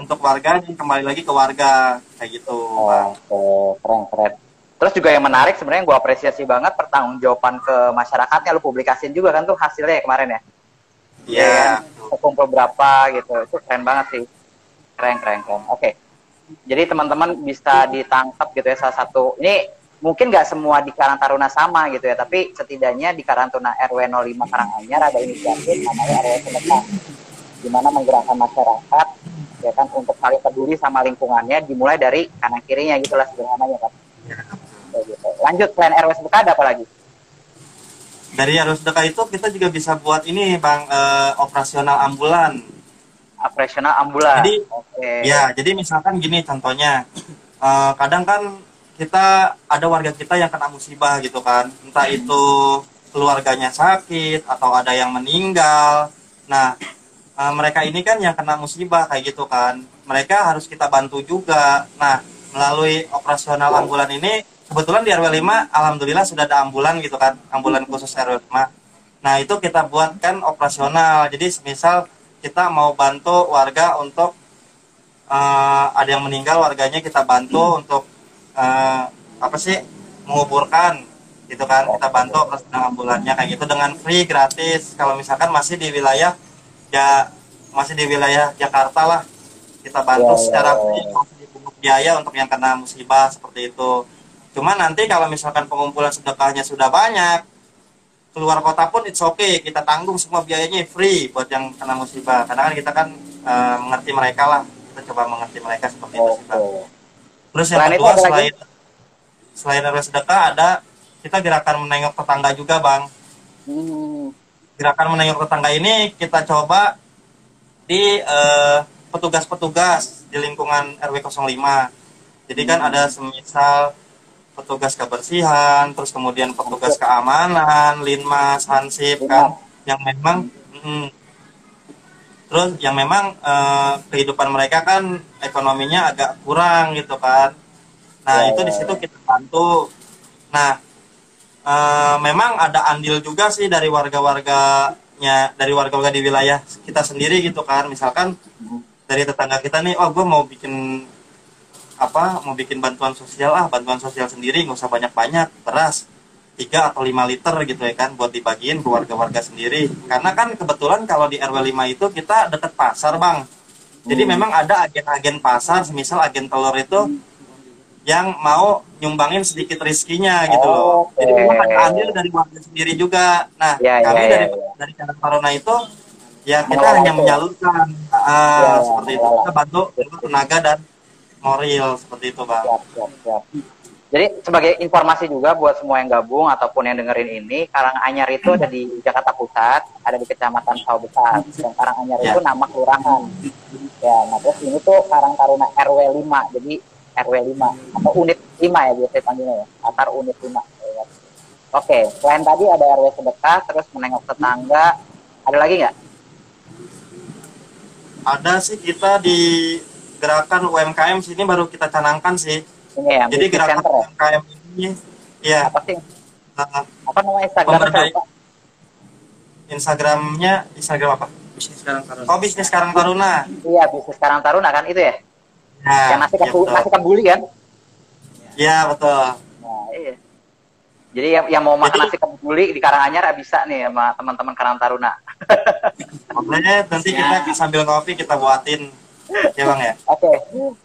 untuk 0.00 0.18
warga 0.20 0.60
dan 0.60 0.72
kembali 0.76 1.04
lagi 1.04 1.22
ke 1.24 1.32
warga 1.32 2.00
kayak 2.20 2.40
gitu. 2.40 2.56
Oke, 2.56 3.80
keren 3.80 4.02
keren. 4.12 4.32
Terus 4.76 4.92
juga 4.92 5.08
yang 5.08 5.24
menarik 5.24 5.56
sebenarnya 5.56 5.88
gue 5.88 5.96
apresiasi 5.96 6.44
banget 6.44 6.72
pertanggungjawaban 6.76 7.60
ke 7.64 7.76
masyarakatnya 7.96 8.56
lu 8.56 8.60
publikasin 8.60 9.12
juga 9.16 9.32
kan 9.32 9.48
tuh 9.48 9.56
hasilnya 9.56 10.00
ya 10.00 10.02
kemarin 10.04 10.28
ya. 10.28 10.40
Iya. 11.26 11.64
Kumpul 12.20 12.44
berapa 12.48 13.08
gitu. 13.16 13.32
Itu 13.44 13.56
keren 13.64 13.84
banget 13.88 14.06
sih. 14.12 14.24
Keren 15.00 15.16
keren 15.20 15.40
keren. 15.44 15.62
Oke. 15.72 15.96
Jadi 16.66 16.82
teman-teman 16.86 17.34
bisa 17.42 17.90
ditangkap 17.90 18.54
gitu 18.54 18.66
ya 18.66 18.76
salah 18.78 18.96
satu. 19.02 19.34
Ini 19.42 19.66
mungkin 19.98 20.30
nggak 20.30 20.46
semua 20.46 20.78
di 20.84 20.94
Karang 20.94 21.18
Taruna 21.18 21.50
sama 21.50 21.90
gitu 21.90 22.06
ya, 22.06 22.14
tapi 22.14 22.54
setidaknya 22.54 23.16
di 23.16 23.26
Karang 23.26 23.50
Taruna 23.50 23.74
RW 23.90 24.06
05 24.06 24.52
Karanganyar 24.52 25.00
ada 25.10 25.18
inisiatif 25.18 25.76
namanya 25.82 26.14
RW 26.22 26.34
Sedekah 26.46 26.82
di 27.56 27.68
mana 27.72 27.88
menggerakkan 27.90 28.36
masyarakat 28.36 29.06
ya 29.64 29.72
kan 29.72 29.88
untuk 29.96 30.14
saling 30.20 30.38
peduli 30.44 30.76
sama 30.76 31.00
lingkungannya 31.02 31.64
dimulai 31.64 31.96
dari 31.96 32.28
kanan 32.38 32.62
kirinya 32.62 32.94
gitulah 33.02 33.26
sederhananya 33.26 33.78
kan. 33.82 33.92
Gitu. 35.02 35.28
Lanjut 35.42 35.70
plan 35.74 35.92
RW 35.96 36.10
Sedekah 36.14 36.40
ada 36.46 36.52
apa 36.54 36.64
lagi? 36.66 36.84
Dari 38.36 38.60
arus 38.60 38.84
sedekah 38.84 39.08
itu 39.08 39.22
kita 39.32 39.48
juga 39.48 39.72
bisa 39.72 39.96
buat 39.96 40.28
ini 40.28 40.60
bang 40.60 40.84
eh, 40.92 41.32
operasional 41.40 42.04
ambulan. 42.04 42.60
Operasional 43.36 43.94
ambulan. 44.00 44.40
Jadi, 44.42 44.54
Oke. 44.68 45.10
Ya, 45.28 45.52
jadi 45.52 45.76
misalkan 45.76 46.16
gini 46.16 46.40
contohnya, 46.40 47.04
eh, 47.60 47.92
kadang 48.00 48.24
kan 48.24 48.42
kita 48.96 49.56
ada 49.68 49.86
warga 49.92 50.08
kita 50.12 50.40
yang 50.40 50.48
kena 50.48 50.72
musibah 50.72 51.20
gitu 51.20 51.44
kan, 51.44 51.68
entah 51.84 52.08
itu 52.08 52.42
keluarganya 53.12 53.68
sakit 53.68 54.48
atau 54.48 54.72
ada 54.72 54.96
yang 54.96 55.12
meninggal. 55.12 56.08
Nah, 56.48 56.80
eh, 57.36 57.52
mereka 57.52 57.84
ini 57.84 58.00
kan 58.00 58.16
yang 58.16 58.32
kena 58.32 58.56
musibah 58.56 59.04
kayak 59.04 59.36
gitu 59.36 59.44
kan, 59.44 59.84
mereka 60.08 60.48
harus 60.48 60.64
kita 60.64 60.88
bantu 60.88 61.20
juga. 61.20 61.84
Nah, 62.00 62.24
melalui 62.56 63.04
operasional 63.12 63.68
ambulan 63.84 64.08
ini, 64.08 64.40
kebetulan 64.72 65.04
di 65.04 65.12
RW 65.12 65.28
5, 65.28 65.68
alhamdulillah 65.68 66.24
sudah 66.24 66.48
ada 66.48 66.64
ambulan 66.64 66.96
gitu 67.04 67.20
kan, 67.20 67.36
ambulan 67.52 67.84
khusus 67.84 68.08
RW 68.16 68.40
5. 68.48 68.72
Nah, 69.20 69.34
itu 69.42 69.52
kita 69.60 69.84
buatkan 69.84 70.40
operasional. 70.40 71.28
Jadi, 71.28 71.52
semisal 71.52 72.08
kita 72.46 72.70
mau 72.70 72.94
bantu 72.94 73.50
warga 73.50 73.98
untuk 73.98 74.38
eh, 75.26 75.86
ada 75.98 76.06
yang 76.06 76.22
meninggal 76.22 76.62
warganya 76.62 77.02
kita 77.02 77.26
bantu 77.26 77.82
untuk 77.82 78.06
eh, 78.54 79.04
apa 79.42 79.56
sih 79.58 79.82
menguburkan 80.30 81.02
gitu 81.50 81.66
kan 81.66 81.90
kita 81.90 82.06
bantu 82.10 82.46
operasional 82.46 82.94
ambulannya 82.94 83.34
kayak 83.34 83.58
gitu 83.58 83.64
dengan 83.66 83.98
free 83.98 84.22
gratis 84.30 84.94
kalau 84.94 85.18
misalkan 85.18 85.50
masih 85.50 85.74
di 85.74 85.90
wilayah 85.90 86.38
ya 86.94 87.34
masih 87.74 87.98
di 87.98 88.06
wilayah 88.06 88.54
Jakarta 88.54 89.02
lah 89.02 89.22
kita 89.82 90.02
Ya, 90.02 90.06
bantu 90.06 90.34
ya, 90.34 90.42
secara 90.42 90.70
ya, 90.74 90.82
free 90.82 91.04
dipungut 91.42 91.74
biaya 91.82 92.18
untuk 92.18 92.34
yang 92.34 92.50
kena 92.50 92.74
musibah 92.74 93.30
seperti 93.30 93.70
itu. 93.70 93.92
Cuma 94.50 94.74
nanti 94.74 95.06
kalau 95.06 95.30
misalkan 95.30 95.70
pengumpulan 95.70 96.10
sedekahnya 96.10 96.66
sudah 96.66 96.90
banyak 96.90 97.46
keluar 98.36 98.60
kota 98.60 98.84
pun 98.86 99.00
it's 99.08 99.18
okay 99.18 99.64
kita 99.64 99.80
tanggung 99.80 100.20
semua 100.20 100.44
biayanya 100.44 100.84
free 100.84 101.32
buat 101.32 101.48
yang 101.48 101.72
kena 101.72 101.96
musibah 101.96 102.44
karena 102.44 102.68
kan 102.68 102.72
kita 102.76 102.90
kan 102.92 103.08
eh, 103.42 103.76
mengerti 103.80 104.10
mereka 104.12 104.44
lah 104.44 104.62
kita 104.92 105.00
coba 105.08 105.22
mengerti 105.24 105.58
mereka 105.58 105.88
seperti 105.88 106.20
itu 106.20 106.32
sih. 106.36 106.44
Bang. 106.44 106.60
terus 107.50 107.68
yang 107.72 107.80
Selain 107.80 107.96
kedua 107.96 108.04
ada 108.06 108.12
lagi? 108.12 108.24
selain 108.28 108.54
selain 109.56 109.82
RW 109.82 109.98
sedekah 110.04 110.40
ada 110.52 110.68
kita 111.24 111.36
gerakan 111.40 111.76
menengok 111.82 112.12
tetangga 112.14 112.50
juga 112.52 112.76
bang 112.78 113.02
Hmm. 113.66 114.30
gerakan 114.76 115.16
menengok 115.16 115.42
tetangga 115.42 115.70
ini 115.72 115.94
kita 116.14 116.44
coba 116.44 117.00
di 117.82 118.20
eh, 118.20 118.78
petugas-petugas 119.08 120.28
di 120.28 120.36
lingkungan 120.36 121.00
RW 121.00 121.24
05 121.24 121.88
jadi 122.46 122.62
kan 122.62 122.78
ada 122.84 123.08
semisal 123.08 123.96
petugas 124.56 124.96
kebersihan 124.96 125.92
terus 125.92 126.10
kemudian 126.10 126.56
petugas 126.56 126.96
keamanan 126.96 128.00
linmas 128.00 128.64
hansip 128.64 129.20
kan. 129.28 129.54
Yang 129.84 130.00
memang 130.02 130.36
mm, 130.80 131.06
terus 132.48 132.68
yang 132.80 132.96
memang 132.96 133.36
eh, 133.38 133.94
kehidupan 134.08 134.48
mereka 134.48 134.82
kan 134.82 135.20
ekonominya 135.44 136.10
agak 136.10 136.40
kurang 136.42 136.96
gitu 136.96 137.20
kan. 137.20 137.52
Nah 138.24 138.50
itu 138.50 138.60
di 138.64 138.72
situ 138.72 138.92
kita 138.96 139.18
bantu. 139.28 139.92
Nah 140.50 140.80
eh, 141.62 142.16
memang 142.24 142.56
ada 142.56 142.88
andil 142.90 143.20
juga 143.20 143.52
sih 143.52 143.68
dari 143.68 143.92
warga-warganya 143.92 145.52
dari 145.54 145.72
warga-warga 145.76 146.10
di 146.10 146.24
wilayah 146.24 146.64
kita 146.88 147.04
sendiri 147.04 147.44
gitu 147.44 147.60
kan. 147.62 147.92
Misalkan 147.92 148.34
dari 149.06 149.22
tetangga 149.22 149.62
kita 149.62 149.84
nih 149.86 149.94
oh 150.00 150.10
gue 150.10 150.24
mau 150.26 150.42
bikin 150.42 151.06
apa 151.96 152.44
mau 152.44 152.52
bikin 152.52 152.78
bantuan 152.78 153.12
sosial 153.12 153.52
ah 153.52 153.66
bantuan 153.66 153.96
sosial 153.96 154.28
sendiri 154.28 154.60
nggak 154.62 154.76
usah 154.76 154.88
banyak-banyak 154.88 155.48
beras 155.64 156.04
3 156.56 156.92
atau 156.92 157.04
5 157.04 157.12
liter 157.28 157.54
gitu 157.68 157.82
ya 157.84 157.92
kan 157.92 158.16
buat 158.16 158.32
dibagiin 158.32 158.80
ke 158.80 158.88
warga-warga 158.88 159.44
sendiri. 159.44 159.92
Karena 160.08 160.32
kan 160.32 160.56
kebetulan 160.56 161.04
kalau 161.04 161.28
di 161.28 161.36
RW 161.36 161.52
5 161.68 161.92
itu 161.92 162.04
kita 162.10 162.48
deket 162.48 162.72
pasar 162.72 163.20
bang. 163.20 163.44
Jadi 164.06 164.22
memang 164.24 164.48
ada 164.48 164.88
agen-agen 164.88 165.36
pasar 165.38 165.84
semisal 165.84 166.16
agen 166.16 166.48
telur 166.48 166.72
itu 166.72 167.20
yang 168.06 168.32
mau 168.38 168.86
nyumbangin 168.96 169.42
sedikit 169.42 169.82
rizkinya 169.82 170.46
gitu 170.46 170.64
loh. 170.64 171.10
Oke. 171.10 171.20
jadi 171.20 171.32
memang 171.44 171.58
ada 171.60 171.76
andil 171.90 172.08
dari 172.14 172.30
warga 172.32 172.56
sendiri 172.56 172.92
juga. 172.94 173.50
Nah 173.58 173.76
Ya, 173.76 174.00
kami 174.00 174.24
ya, 174.24 174.28
dari 174.30 174.46
ya, 174.46 174.56
ya. 174.56 174.70
dari 174.78 174.92
Karang 174.94 175.18
Taruna 175.18 175.50
itu 175.52 175.76
ya 176.46 176.58
kita 176.62 176.72
Mengelola 176.72 176.96
hanya 176.96 177.12
menyalurkan 177.12 177.86
Ya, 178.08 178.78
seperti 178.80 179.10
itu. 179.12 179.20
mengelola. 179.20 179.42
kita 179.42 179.52
bantu 179.52 179.80
untuk 179.92 180.18
tenaga 180.22 180.56
dan 180.62 180.78
moral 181.46 181.90
seperti 181.94 182.26
itu 182.34 182.42
bang 182.42 182.64
Siap, 182.66 182.82
siap, 182.92 183.10
siap. 183.22 183.42
Jadi 184.06 184.26
sebagai 184.38 184.72
informasi 184.78 185.26
juga 185.26 185.50
buat 185.58 185.82
semua 185.82 185.98
yang 185.98 186.06
gabung 186.06 186.46
ataupun 186.46 186.86
yang 186.86 186.94
dengerin 186.94 187.42
ini, 187.42 187.66
Karanganyar 187.66 188.30
itu 188.30 188.54
ada 188.54 188.70
di 188.70 188.86
Jakarta 189.02 189.34
Pusat, 189.34 189.82
ada 190.06 190.14
di 190.14 190.22
Kecamatan 190.22 190.78
Sawah 190.78 191.02
Besar. 191.02 191.42
Dan 191.42 191.74
Karanganyar 191.74 192.18
Ya. 192.22 192.30
itu 192.30 192.38
nama 192.38 192.64
kelurahan. 192.70 193.22
Ya, 193.98 194.16
nah 194.30 194.38
terus 194.38 194.62
ini 194.62 194.78
tuh 194.78 195.02
Karang 195.10 195.34
Taruna 195.34 195.66
RW 195.74 196.22
5, 196.22 196.54
jadi 196.54 196.78
RW 197.18 197.34
5 197.58 197.74
atau 197.98 198.10
unit 198.14 198.38
5 198.62 198.78
ya 198.86 198.92
biasanya 198.94 199.24
panggilnya 199.26 199.54
ya, 199.58 199.66
Atar 199.82 200.08
unit 200.14 200.36
5. 200.38 200.62
Ya. 200.86 201.04
Oke, 201.74 201.98
selain 202.22 202.46
tadi 202.46 202.64
ada 202.70 202.86
RW 202.94 203.06
sedekah, 203.10 203.58
terus 203.66 203.86
menengok 203.90 204.22
tetangga, 204.22 205.02
ada 205.42 205.56
lagi 205.58 205.82
nggak? 205.82 205.96
ada 208.26 208.58
sih 208.58 208.74
kita 208.74 209.22
di 209.22 209.38
gerakan 210.26 210.62
UMKM 210.66 211.18
sini 211.22 211.42
baru 211.42 211.64
kita 211.64 211.86
canangkan 211.86 212.34
sih 212.34 212.66
Ini 212.92 213.10
ya, 213.12 213.24
jadi 213.28 213.44
gerakan 213.46 213.76
center 213.78 213.92
ya? 213.92 213.98
UMKM 214.02 214.42
ini 214.74 214.88
ya 215.40 215.60
Apa 215.64 215.78
sih? 215.82 215.94
eh, 215.94 216.66
Apa 217.06 217.18
namanya 217.20 217.46
Instagram? 217.46 217.78
Pemberdayaan. 217.78 218.26
Instagramnya 219.66 220.54
Instagram 220.74 221.10
apa 221.12 221.26
bisnis 221.52 221.78
sekarang 221.80 222.02
taruna 222.04 222.26
oh 222.28 222.38
bisnis 222.38 222.66
sekarang 222.66 222.90
taruna 222.92 223.32
Iya, 223.62 223.82
bisnis 223.88 224.16
Karang 224.16 224.40
Taruna 224.40 224.68
kan 224.70 224.84
itu 224.86 225.00
ya? 225.00 225.14
ya 225.80 225.98
yang 226.08 226.20
nasi 226.20 226.34
ya, 226.34 226.42
kebuli, 226.44 226.62
betul. 226.64 226.74
nasi 226.74 226.88
kebuli 226.90 227.22
kan? 227.24 227.40
ya 228.56 228.76
betul 228.86 229.24
Nah, 229.58 229.86
iya. 229.92 230.14
Jadi 231.10 231.28
yang, 231.32 231.46
yang 231.48 231.62
mau 231.62 231.74
makan 231.74 231.96
Jadi- 231.96 232.02
nasi 232.04 232.16
kebuli 232.16 232.64
di 232.70 232.78
Karanganyar 232.78 233.24
bisa 233.32 233.64
nih 233.64 233.86
sama 233.86 234.12
teman-teman 234.12 234.52
Karang 234.52 234.76
Taruna. 234.76 235.12
Makanya 236.30 236.84
nanti 236.86 237.10
kita 237.10 237.36
sambil 237.50 237.82
ngopi 237.82 238.14
kita 238.14 238.36
buatin 238.36 238.92
ya 239.58 239.64
bang 239.66 239.80
ya 239.82 239.92
Oke, 240.06 240.30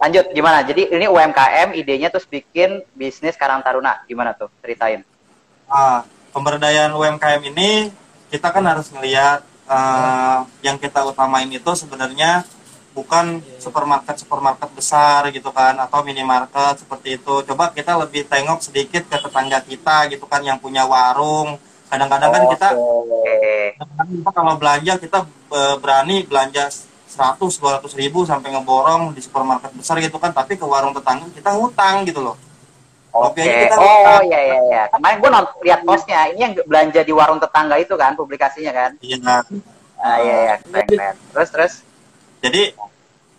lanjut 0.02 0.26
gimana? 0.34 0.66
Jadi 0.66 0.90
ini 0.90 1.06
UMKM 1.06 1.78
idenya 1.78 2.10
terus 2.10 2.26
bikin 2.26 2.82
bisnis 2.98 3.38
Karang 3.38 3.62
Taruna. 3.62 4.02
Gimana 4.10 4.34
tuh? 4.34 4.50
Ceritain. 4.60 5.06
Ah, 5.70 6.04
pemberdayaan 6.34 6.92
UMKM 6.92 7.42
ini 7.54 7.94
kita 8.34 8.50
kan 8.50 8.66
harus 8.66 8.90
melihat 8.92 9.46
eh, 9.70 10.40
yang 10.66 10.76
kita 10.82 11.06
utamain 11.06 11.48
itu 11.48 11.72
sebenarnya 11.78 12.44
bukan 12.92 13.40
supermarket 13.56 14.20
supermarket 14.20 14.68
besar 14.76 15.32
gitu 15.32 15.48
kan 15.56 15.80
atau 15.80 16.04
minimarket 16.04 16.84
seperti 16.84 17.22
itu. 17.22 17.46
Coba 17.48 17.72
kita 17.72 17.96
lebih 17.96 18.28
tengok 18.28 18.60
sedikit 18.60 19.08
ke 19.08 19.18
tetangga 19.22 19.64
kita 19.64 20.12
gitu 20.12 20.26
kan 20.28 20.44
yang 20.44 20.60
punya 20.60 20.84
warung. 20.84 21.56
Kadang-kadang 21.88 22.32
kan 22.32 22.44
kita 22.52 22.70
Oke. 22.76 23.76
kadang-kadang 23.80 24.10
kita 24.20 24.30
kalau 24.32 24.54
belanja 24.60 24.94
kita 25.00 25.20
eh, 25.56 25.76
berani 25.80 26.16
belanja 26.28 26.64
100 27.12 27.44
200 27.44 27.84
ribu 28.00 28.24
sampai 28.24 28.56
ngeborong 28.56 29.12
di 29.12 29.20
supermarket 29.20 29.76
besar 29.76 30.00
gitu 30.00 30.16
kan 30.16 30.32
tapi 30.32 30.56
ke 30.56 30.64
warung 30.64 30.96
tetangga 30.96 31.28
kita 31.36 31.52
ngutang 31.60 32.08
gitu 32.08 32.24
loh. 32.24 32.40
Oke. 33.12 33.44
Oke, 33.44 33.68
kita 33.68 33.76
Oh 33.76 34.24
iya 34.24 34.40
iya 34.40 34.60
iya. 34.72 34.84
Kemarin 34.88 35.20
gue 35.20 35.30
nonton 35.36 35.56
lihat 35.68 35.84
postnya. 35.84 36.32
Ini 36.32 36.40
yang 36.40 36.54
belanja 36.64 37.04
di 37.04 37.12
warung 37.12 37.44
tetangga 37.44 37.76
itu 37.76 38.00
kan 38.00 38.16
publikasinya 38.16 38.72
kan? 38.72 38.92
Iya. 39.04 39.44
Ah 40.00 40.18
iya 40.24 40.36
iya. 40.48 40.54
Keren 40.64 40.88
keren. 40.88 41.16
Terus 41.36 41.50
terus. 41.52 41.74
Jadi 42.40 42.72